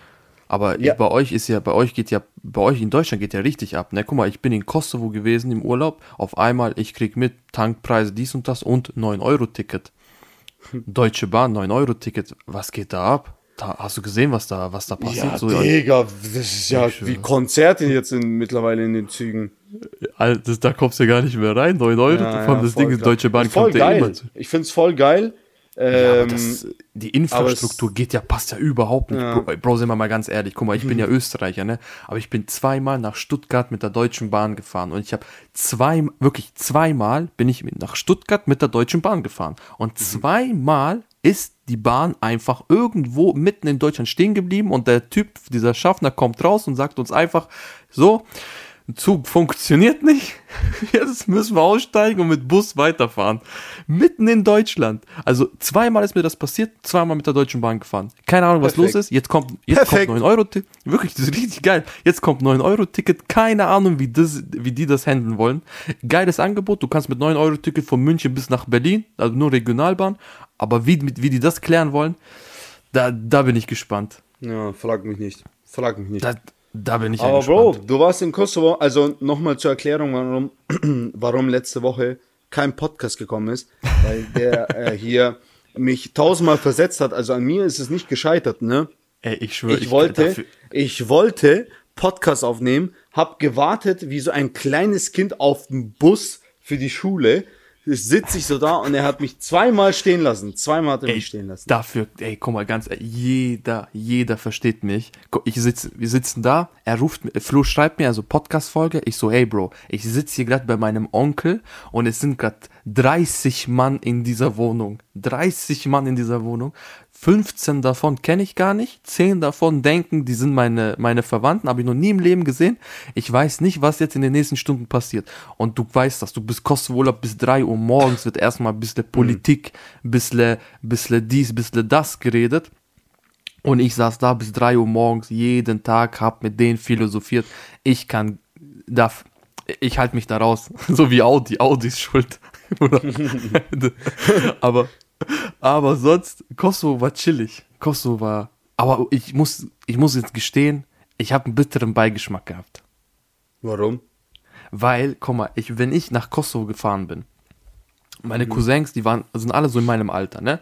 Aber 0.48 0.80
ja. 0.80 0.94
bei 0.94 1.08
euch 1.08 1.30
ist 1.30 1.46
ja, 1.46 1.60
bei 1.60 1.72
euch 1.72 1.94
geht 1.94 2.10
ja, 2.10 2.22
bei 2.42 2.60
euch 2.60 2.82
in 2.82 2.90
Deutschland 2.90 3.20
geht 3.20 3.34
ja 3.34 3.40
richtig 3.40 3.76
ab. 3.76 3.92
Ne, 3.92 4.02
guck 4.02 4.16
mal, 4.16 4.28
ich 4.28 4.40
bin 4.40 4.50
in 4.50 4.66
Kosovo 4.66 5.10
gewesen 5.10 5.52
im 5.52 5.62
Urlaub. 5.62 6.02
Auf 6.18 6.38
einmal, 6.38 6.72
ich 6.76 6.92
krieg 6.92 7.16
mit 7.16 7.34
Tankpreise 7.52 8.10
dies 8.10 8.34
und 8.34 8.48
das 8.48 8.64
und 8.64 8.94
9-Euro-Ticket. 8.96 9.92
Deutsche 10.72 11.28
Bahn, 11.28 11.56
9-Euro-Ticket. 11.56 12.34
Was 12.46 12.72
geht 12.72 12.92
da 12.92 13.14
ab? 13.14 13.39
Da, 13.60 13.76
hast 13.78 13.96
du 13.98 14.02
gesehen, 14.02 14.32
was 14.32 14.46
da, 14.46 14.72
was 14.72 14.86
da 14.86 14.96
passiert? 14.96 15.32
Ja, 15.32 15.38
so, 15.38 15.48
Digga, 15.48 16.06
das 16.22 16.34
ist 16.34 16.70
ja 16.70 16.88
wie 17.02 17.16
Konzerte 17.16 17.84
jetzt 17.84 18.10
in, 18.10 18.38
mittlerweile 18.38 18.84
in 18.84 18.94
den 18.94 19.08
Zügen. 19.10 19.50
Alter, 20.16 20.56
da 20.56 20.72
kommst 20.72 20.98
du 20.98 21.04
ja 21.04 21.10
gar 21.10 21.22
nicht 21.22 21.36
mehr 21.36 21.54
rein, 21.54 21.76
9 21.76 21.98
Euro. 21.98 22.22
Ja, 22.22 22.46
ja, 22.46 22.54
das 22.62 22.74
Ding 22.74 22.88
ist, 22.88 23.04
Deutsche 23.04 23.28
Bahn 23.28 23.50
voll 23.50 23.64
kommt 23.64 23.74
geil. 23.76 23.98
immer 23.98 24.12
zu. 24.14 24.24
Ich 24.32 24.48
find's 24.48 24.70
voll 24.70 24.94
geil. 24.94 25.34
Ähm, 25.76 26.28
das, 26.28 26.66
die 26.94 27.10
Infrastruktur 27.10 27.92
geht 27.92 28.12
ja, 28.12 28.20
passt 28.20 28.50
ja 28.52 28.58
überhaupt 28.58 29.10
nicht. 29.10 29.20
Bro, 29.20 29.56
Bro, 29.60 29.76
sind 29.76 29.88
wir 29.88 29.96
mal 29.96 30.08
ganz 30.08 30.28
ehrlich. 30.28 30.54
Guck 30.54 30.66
mal, 30.66 30.76
ich 30.76 30.86
bin 30.86 30.98
ja 30.98 31.06
Österreicher, 31.06 31.64
ne? 31.64 31.78
Aber 32.06 32.18
ich 32.18 32.30
bin 32.30 32.48
zweimal 32.48 32.98
nach 32.98 33.14
Stuttgart 33.14 33.70
mit 33.70 33.82
der 33.82 33.90
Deutschen 33.90 34.30
Bahn 34.30 34.56
gefahren. 34.56 34.90
Und 34.90 35.00
ich 35.00 35.12
habe 35.12 35.24
zwei, 35.52 36.04
wirklich 36.18 36.54
zweimal 36.54 37.28
bin 37.36 37.48
ich 37.48 37.62
nach 37.78 37.94
Stuttgart 37.94 38.48
mit 38.48 38.62
der 38.62 38.68
Deutschen 38.68 39.00
Bahn 39.00 39.22
gefahren. 39.22 39.56
Und 39.78 39.92
mhm. 39.92 39.96
zweimal 39.96 41.02
ist 41.22 41.56
die 41.68 41.76
Bahn 41.76 42.16
einfach 42.20 42.64
irgendwo 42.68 43.34
mitten 43.34 43.66
in 43.66 43.78
Deutschland 43.78 44.08
stehen 44.08 44.34
geblieben 44.34 44.70
und 44.70 44.88
der 44.88 45.10
Typ, 45.10 45.38
dieser 45.50 45.74
Schaffner 45.74 46.10
kommt 46.10 46.42
raus 46.42 46.66
und 46.66 46.76
sagt 46.76 46.98
uns 46.98 47.12
einfach 47.12 47.48
so, 47.90 48.24
Zug 48.96 49.26
funktioniert 49.26 50.02
nicht. 50.02 50.34
Jetzt 50.92 51.28
müssen 51.28 51.56
wir 51.56 51.62
aussteigen 51.62 52.20
und 52.20 52.28
mit 52.28 52.48
Bus 52.48 52.76
weiterfahren. 52.76 53.40
Mitten 53.86 54.28
in 54.28 54.44
Deutschland. 54.44 55.04
Also 55.24 55.48
zweimal 55.58 56.04
ist 56.04 56.14
mir 56.14 56.22
das 56.22 56.36
passiert, 56.36 56.70
zweimal 56.82 57.16
mit 57.16 57.26
der 57.26 57.34
Deutschen 57.34 57.60
Bahn 57.60 57.80
gefahren. 57.80 58.12
Keine 58.26 58.46
Ahnung, 58.46 58.62
was 58.62 58.74
Perfekt. 58.74 58.94
los 58.94 59.06
ist. 59.06 59.10
Jetzt 59.10 59.28
kommt, 59.28 59.52
jetzt 59.66 59.88
kommt 59.88 60.08
9 60.08 60.22
Euro 60.22 60.44
Ticket. 60.44 60.68
Wirklich, 60.84 61.14
das 61.14 61.28
ist 61.28 61.36
richtig 61.36 61.62
geil. 61.62 61.84
Jetzt 62.04 62.20
kommt 62.20 62.42
9 62.42 62.60
Euro 62.60 62.86
Ticket. 62.86 63.28
Keine 63.28 63.66
Ahnung, 63.66 63.98
wie, 63.98 64.08
das, 64.08 64.42
wie 64.50 64.72
die 64.72 64.86
das 64.86 65.06
handeln 65.06 65.38
wollen. 65.38 65.62
Geiles 66.06 66.40
Angebot. 66.40 66.82
Du 66.82 66.88
kannst 66.88 67.08
mit 67.08 67.18
9 67.18 67.36
Euro 67.36 67.56
Ticket 67.56 67.84
von 67.84 68.00
München 68.00 68.34
bis 68.34 68.50
nach 68.50 68.66
Berlin, 68.66 69.04
also 69.16 69.34
nur 69.34 69.52
Regionalbahn. 69.52 70.18
Aber 70.58 70.86
wie, 70.86 71.00
wie 71.00 71.30
die 71.30 71.40
das 71.40 71.60
klären 71.60 71.92
wollen, 71.92 72.16
da, 72.92 73.10
da 73.10 73.42
bin 73.42 73.56
ich 73.56 73.66
gespannt. 73.66 74.22
Ja, 74.40 74.72
frag 74.72 75.04
mich 75.04 75.18
nicht. 75.18 75.44
Frag 75.64 75.98
mich 75.98 76.08
nicht. 76.08 76.24
Da, 76.24 76.34
da 76.72 76.98
bin 76.98 77.14
ich 77.14 77.20
Aber 77.20 77.40
Bro, 77.40 77.78
du 77.86 77.98
warst 77.98 78.22
in 78.22 78.32
Kosovo, 78.32 78.74
also 78.74 79.16
nochmal 79.20 79.58
zur 79.58 79.72
Erklärung, 79.72 80.14
warum, 80.14 80.50
warum 81.14 81.48
letzte 81.48 81.82
Woche 81.82 82.18
kein 82.50 82.76
Podcast 82.76 83.18
gekommen 83.18 83.48
ist, 83.48 83.68
weil 84.02 84.24
der 84.36 84.76
äh, 84.76 84.96
hier 84.96 85.38
mich 85.74 86.14
tausendmal 86.14 86.58
versetzt 86.58 87.00
hat. 87.00 87.12
Also 87.12 87.32
an 87.32 87.44
mir 87.44 87.64
ist 87.64 87.78
es 87.78 87.90
nicht 87.90 88.08
gescheitert, 88.08 88.62
ne? 88.62 88.88
Ey, 89.22 89.36
ich 89.36 89.56
schwöre, 89.56 89.76
ich, 89.76 89.84
ich 89.84 89.90
wollte, 89.90 90.44
ich 90.72 91.08
wollte 91.08 91.68
Podcast 91.94 92.44
aufnehmen, 92.44 92.94
hab 93.12 93.38
gewartet 93.38 94.08
wie 94.08 94.20
so 94.20 94.30
ein 94.30 94.52
kleines 94.52 95.12
Kind 95.12 95.40
auf 95.40 95.66
dem 95.66 95.92
Bus 95.92 96.40
für 96.60 96.78
die 96.78 96.90
Schule 96.90 97.44
sitze 97.96 98.38
ich 98.38 98.46
so 98.46 98.58
da 98.58 98.76
und 98.76 98.94
er 98.94 99.04
hat 99.04 99.20
mich 99.20 99.38
zweimal 99.38 99.92
stehen 99.92 100.20
lassen. 100.20 100.56
Zweimal 100.56 100.94
hat 100.94 101.02
er 101.02 101.10
ey, 101.10 101.14
mich 101.16 101.26
stehen 101.26 101.48
lassen. 101.48 101.68
Dafür, 101.68 102.06
ey, 102.18 102.36
guck 102.36 102.54
mal, 102.54 102.66
ganz, 102.66 102.88
jeder, 102.98 103.88
jeder 103.92 104.36
versteht 104.36 104.84
mich. 104.84 105.12
Ich 105.44 105.56
sitze, 105.56 105.90
wir 105.96 106.08
sitzen 106.08 106.42
da, 106.42 106.70
er 106.84 106.98
ruft, 106.98 107.22
Flo 107.38 107.64
schreibt 107.64 107.98
mir 107.98 108.08
also 108.08 108.22
Podcast-Folge, 108.22 109.02
ich 109.04 109.16
so, 109.16 109.30
hey 109.30 109.46
Bro, 109.46 109.70
ich 109.88 110.04
sitze 110.04 110.36
hier 110.36 110.44
gerade 110.44 110.66
bei 110.66 110.76
meinem 110.76 111.08
Onkel 111.12 111.62
und 111.92 112.06
es 112.06 112.20
sind 112.20 112.38
gerade 112.38 112.58
30 112.86 113.68
Mann 113.68 113.98
in 113.98 114.24
dieser 114.24 114.56
Wohnung. 114.56 115.02
30 115.14 115.86
Mann 115.86 116.06
in 116.06 116.16
dieser 116.16 116.44
Wohnung. 116.44 116.72
15 117.22 117.82
davon 117.82 118.22
kenne 118.22 118.42
ich 118.42 118.54
gar 118.54 118.72
nicht, 118.72 119.06
10 119.06 119.42
davon 119.42 119.82
denken, 119.82 120.24
die 120.24 120.32
sind 120.32 120.54
meine, 120.54 120.94
meine 120.96 121.22
Verwandten, 121.22 121.68
habe 121.68 121.82
ich 121.82 121.86
noch 121.86 121.92
nie 121.92 122.08
im 122.08 122.18
Leben 122.18 122.44
gesehen. 122.44 122.78
Ich 123.14 123.30
weiß 123.30 123.60
nicht, 123.60 123.82
was 123.82 123.98
jetzt 123.98 124.16
in 124.16 124.22
den 124.22 124.32
nächsten 124.32 124.56
Stunden 124.56 124.86
passiert. 124.86 125.30
Und 125.58 125.78
du 125.78 125.86
weißt 125.92 126.22
das, 126.22 126.32
du 126.32 126.40
bist 126.40 126.64
Kosovo-Urlaub 126.64 127.20
bis 127.20 127.36
3 127.36 127.64
Uhr 127.64 127.76
morgens, 127.76 128.24
wird 128.24 128.38
erstmal 128.38 128.72
ein 128.72 128.80
bisschen 128.80 129.04
Politik, 129.04 129.72
ein 130.02 130.12
bisschen, 130.12 130.56
bisschen 130.80 131.28
dies, 131.28 131.50
ein 131.52 131.56
bisschen 131.56 131.86
das 131.86 132.20
geredet. 132.20 132.70
Und 133.62 133.80
ich 133.80 133.94
saß 133.94 134.16
da 134.16 134.32
bis 134.32 134.52
3 134.52 134.78
Uhr 134.78 134.86
morgens, 134.86 135.28
jeden 135.28 135.82
Tag, 135.82 136.22
hab 136.22 136.42
mit 136.42 136.58
denen 136.58 136.78
philosophiert. 136.78 137.44
Ich 137.82 138.08
kann, 138.08 138.38
darf, 138.86 139.26
ich 139.80 139.98
halte 139.98 140.16
mich 140.16 140.26
da 140.26 140.38
raus. 140.38 140.70
So 140.88 141.10
wie 141.10 141.20
Audi, 141.20 141.60
Audi 141.60 141.88
ist 141.88 142.00
schuld. 142.00 142.40
aber 144.62 144.88
aber 145.60 145.96
sonst, 145.96 146.44
Kosovo 146.56 147.00
war 147.00 147.12
chillig. 147.12 147.64
Kosovo 147.78 148.20
war. 148.20 148.50
Aber 148.76 149.06
ich 149.10 149.34
muss, 149.34 149.66
ich 149.86 149.98
muss 149.98 150.14
jetzt 150.14 150.32
gestehen, 150.32 150.84
ich 151.18 151.32
habe 151.32 151.46
einen 151.46 151.54
bitteren 151.54 151.92
Beigeschmack 151.92 152.46
gehabt. 152.46 152.82
Warum? 153.62 154.00
Weil, 154.70 155.16
guck 155.16 155.36
mal, 155.36 155.50
ich, 155.54 155.76
wenn 155.76 155.92
ich 155.92 156.10
nach 156.10 156.30
Kosovo 156.30 156.66
gefahren 156.66 157.06
bin, 157.06 157.24
meine 158.22 158.46
mhm. 158.46 158.50
Cousins, 158.50 158.92
die 158.92 159.04
waren, 159.04 159.24
sind 159.34 159.52
alle 159.52 159.68
so 159.68 159.78
in 159.78 159.84
meinem 159.84 160.10
Alter, 160.10 160.40
ne? 160.40 160.60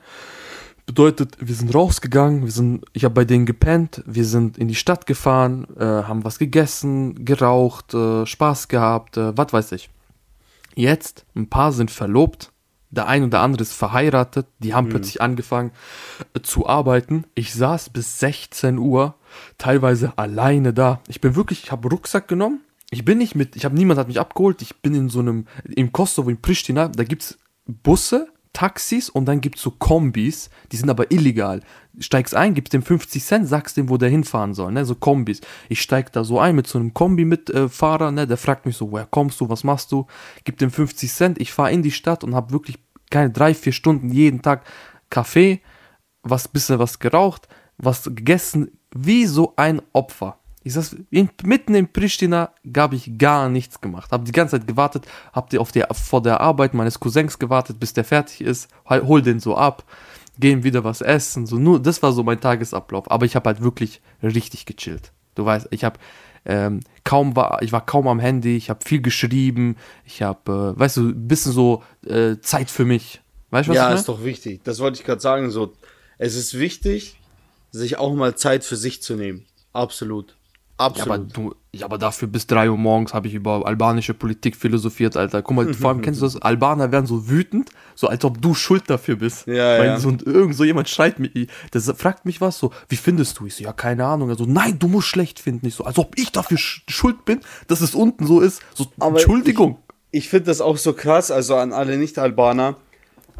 Bedeutet, 0.86 1.36
wir 1.38 1.54
sind 1.54 1.74
rausgegangen, 1.74 2.44
wir 2.44 2.50
sind, 2.50 2.84
ich 2.94 3.04
habe 3.04 3.14
bei 3.14 3.26
denen 3.26 3.44
gepennt, 3.44 4.02
wir 4.06 4.24
sind 4.24 4.56
in 4.56 4.68
die 4.68 4.74
Stadt 4.74 5.06
gefahren, 5.06 5.66
äh, 5.76 5.84
haben 5.84 6.24
was 6.24 6.38
gegessen, 6.38 7.26
geraucht, 7.26 7.92
äh, 7.92 8.24
Spaß 8.24 8.68
gehabt, 8.68 9.18
äh, 9.18 9.36
was 9.36 9.52
weiß 9.52 9.72
ich. 9.72 9.90
Jetzt, 10.74 11.26
ein 11.36 11.50
paar 11.50 11.72
sind 11.72 11.90
verlobt, 11.90 12.52
der 12.90 13.06
ein 13.06 13.24
oder 13.24 13.40
andere 13.40 13.62
ist 13.62 13.74
verheiratet, 13.74 14.46
die 14.58 14.74
haben 14.74 14.86
mhm. 14.86 14.90
plötzlich 14.90 15.20
angefangen 15.20 15.72
äh, 16.34 16.40
zu 16.40 16.66
arbeiten. 16.66 17.24
Ich 17.34 17.54
saß 17.54 17.90
bis 17.90 18.18
16 18.20 18.78
Uhr, 18.78 19.14
teilweise 19.58 20.16
alleine 20.16 20.72
da. 20.72 21.00
Ich 21.08 21.20
bin 21.20 21.36
wirklich, 21.36 21.64
ich 21.64 21.72
habe 21.72 21.88
Rucksack 21.88 22.28
genommen. 22.28 22.60
Ich 22.90 23.04
bin 23.04 23.18
nicht 23.18 23.34
mit, 23.34 23.56
ich 23.56 23.64
habe 23.66 23.74
niemand 23.74 24.00
hat 24.00 24.08
mich 24.08 24.20
abgeholt. 24.20 24.62
Ich 24.62 24.76
bin 24.76 24.94
in 24.94 25.10
so 25.10 25.20
einem, 25.20 25.46
im 25.64 25.92
Kosovo, 25.92 26.30
in 26.30 26.40
Pristina, 26.40 26.88
da 26.88 27.04
gibt 27.04 27.22
es 27.22 27.38
Busse, 27.66 28.28
Taxis 28.52 29.08
und 29.08 29.26
dann 29.26 29.40
gibt 29.40 29.56
es 29.56 29.62
so 29.62 29.70
Kombis, 29.70 30.50
die 30.72 30.76
sind 30.76 30.90
aber 30.90 31.10
illegal. 31.10 31.60
Steigst 31.98 32.34
ein, 32.34 32.54
gibst 32.54 32.72
dem 32.72 32.82
50 32.82 33.24
Cent, 33.24 33.48
sagst 33.48 33.76
dem, 33.76 33.88
wo 33.88 33.96
der 33.96 34.08
hinfahren 34.08 34.54
soll, 34.54 34.72
ne? 34.72 34.84
So 34.84 34.94
Kombis. 34.94 35.40
Ich 35.68 35.80
steig 35.80 36.12
da 36.12 36.24
so 36.24 36.38
ein 36.38 36.56
mit 36.56 36.66
so 36.66 36.78
einem 36.78 36.94
Kombi-Mitfahrer, 36.94 38.08
äh, 38.08 38.12
ne? 38.12 38.26
Der 38.26 38.36
fragt 38.36 38.66
mich 38.66 38.76
so, 38.76 38.90
woher 38.90 39.06
kommst 39.06 39.40
du, 39.40 39.48
was 39.48 39.64
machst 39.64 39.92
du? 39.92 40.06
Gib 40.44 40.58
dem 40.58 40.70
50 40.70 41.12
Cent, 41.12 41.40
ich 41.40 41.52
fahre 41.52 41.72
in 41.72 41.82
die 41.82 41.90
Stadt 41.90 42.24
und 42.24 42.34
habe 42.34 42.52
wirklich 42.52 42.78
keine 43.10 43.30
drei, 43.30 43.54
vier 43.54 43.72
Stunden 43.72 44.10
jeden 44.10 44.42
Tag 44.42 44.64
Kaffee, 45.10 45.60
was 46.22 46.48
bisschen 46.48 46.78
was 46.78 46.98
geraucht, 46.98 47.48
was 47.78 48.04
gegessen, 48.04 48.78
wie 48.94 49.26
so 49.26 49.54
ein 49.56 49.80
Opfer. 49.92 50.38
Ich 50.68 50.74
saß 50.74 50.96
in, 51.08 51.30
mitten 51.44 51.74
in 51.74 51.90
Pristina, 51.90 52.52
habe 52.76 52.94
ich 52.94 53.16
gar 53.16 53.48
nichts 53.48 53.80
gemacht. 53.80 54.12
Habe 54.12 54.24
die 54.24 54.32
ganze 54.32 54.58
Zeit 54.58 54.66
gewartet, 54.66 55.06
habe 55.32 55.58
auf 55.60 55.72
der, 55.72 55.88
vor 55.94 56.20
der 56.20 56.42
Arbeit 56.42 56.74
meines 56.74 57.00
Cousins 57.00 57.38
gewartet, 57.38 57.80
bis 57.80 57.94
der 57.94 58.04
fertig 58.04 58.42
ist, 58.42 58.68
hol 58.86 59.22
den 59.22 59.40
so 59.40 59.56
ab, 59.56 59.84
gehen 60.38 60.64
wieder 60.64 60.84
was 60.84 61.00
essen. 61.00 61.46
So 61.46 61.56
nur, 61.56 61.80
das 61.80 62.02
war 62.02 62.12
so 62.12 62.22
mein 62.22 62.38
Tagesablauf. 62.38 63.10
Aber 63.10 63.24
ich 63.24 63.34
habe 63.34 63.48
halt 63.48 63.62
wirklich 63.62 64.02
richtig 64.22 64.66
gechillt. 64.66 65.10
Du 65.36 65.46
weißt, 65.46 65.68
ich 65.70 65.84
habe 65.84 65.98
ähm, 66.44 66.80
kaum 67.02 67.34
war, 67.34 67.62
ich 67.62 67.72
war 67.72 67.86
kaum 67.86 68.06
am 68.06 68.20
Handy, 68.20 68.58
ich 68.58 68.68
habe 68.68 68.84
viel 68.84 69.00
geschrieben, 69.00 69.76
ich 70.04 70.20
habe, 70.20 70.74
äh, 70.76 70.78
weißt 70.78 70.98
du, 70.98 71.08
ein 71.08 71.28
bisschen 71.28 71.52
so 71.52 71.82
äh, 72.06 72.36
Zeit 72.42 72.70
für 72.70 72.84
mich. 72.84 73.22
Weißt 73.48 73.68
du 73.68 73.70
was? 73.70 73.76
Ja, 73.76 73.94
ist 73.94 74.06
doch 74.06 74.22
wichtig. 74.22 74.60
Das 74.64 74.80
wollte 74.80 75.00
ich 75.00 75.06
gerade 75.06 75.22
sagen. 75.22 75.50
So, 75.50 75.72
es 76.18 76.34
ist 76.34 76.58
wichtig, 76.58 77.18
sich 77.70 77.96
auch 77.96 78.14
mal 78.14 78.36
Zeit 78.36 78.64
für 78.64 78.76
sich 78.76 79.00
zu 79.00 79.16
nehmen. 79.16 79.46
Absolut. 79.72 80.37
Absolut. 80.78 81.08
Ja, 81.08 81.14
aber, 81.14 81.24
du, 81.24 81.54
ja, 81.72 81.86
aber 81.86 81.98
dafür 81.98 82.28
bis 82.28 82.46
3 82.46 82.70
Uhr 82.70 82.78
morgens 82.78 83.12
habe 83.12 83.26
ich 83.26 83.34
über 83.34 83.66
albanische 83.66 84.14
Politik 84.14 84.54
philosophiert, 84.54 85.16
Alter. 85.16 85.42
Guck 85.42 85.56
mal, 85.56 85.74
vor 85.74 85.90
allem 85.90 86.02
kennst 86.02 86.20
du 86.22 86.26
das? 86.26 86.40
Albaner 86.40 86.92
werden 86.92 87.06
so 87.06 87.28
wütend, 87.28 87.70
so 87.96 88.06
als 88.06 88.24
ob 88.24 88.40
du 88.40 88.54
schuld 88.54 88.84
dafür 88.88 89.16
bist. 89.16 89.48
Ja, 89.48 89.78
Weil 89.78 89.86
ja. 89.86 89.98
So, 89.98 90.08
und 90.08 90.24
irgend 90.24 90.54
so 90.54 90.62
jemand 90.62 90.88
schreit 90.88 91.18
mich, 91.18 91.48
das 91.72 91.92
fragt 91.96 92.24
mich 92.24 92.40
was 92.40 92.58
so, 92.58 92.72
wie 92.88 92.96
findest 92.96 93.40
du? 93.40 93.46
Ich 93.46 93.56
so, 93.56 93.64
ja, 93.64 93.72
keine 93.72 94.04
Ahnung. 94.06 94.30
Also, 94.30 94.44
nein, 94.46 94.78
du 94.78 94.86
musst 94.86 95.08
schlecht 95.08 95.40
finden. 95.40 95.66
Ich 95.66 95.74
so, 95.74 95.84
als 95.84 95.98
ob 95.98 96.16
ich 96.16 96.30
dafür 96.30 96.58
schuld 96.58 97.24
bin, 97.24 97.40
dass 97.66 97.80
es 97.80 97.96
unten 97.96 98.24
so 98.24 98.40
ist. 98.40 98.62
So, 98.72 98.86
aber 99.00 99.18
Entschuldigung. 99.18 99.78
Ich, 100.12 100.24
ich 100.24 100.28
finde 100.28 100.46
das 100.46 100.60
auch 100.60 100.76
so 100.76 100.92
krass, 100.92 101.32
also 101.32 101.56
an 101.56 101.72
alle 101.72 101.98
Nicht-Albaner. 101.98 102.76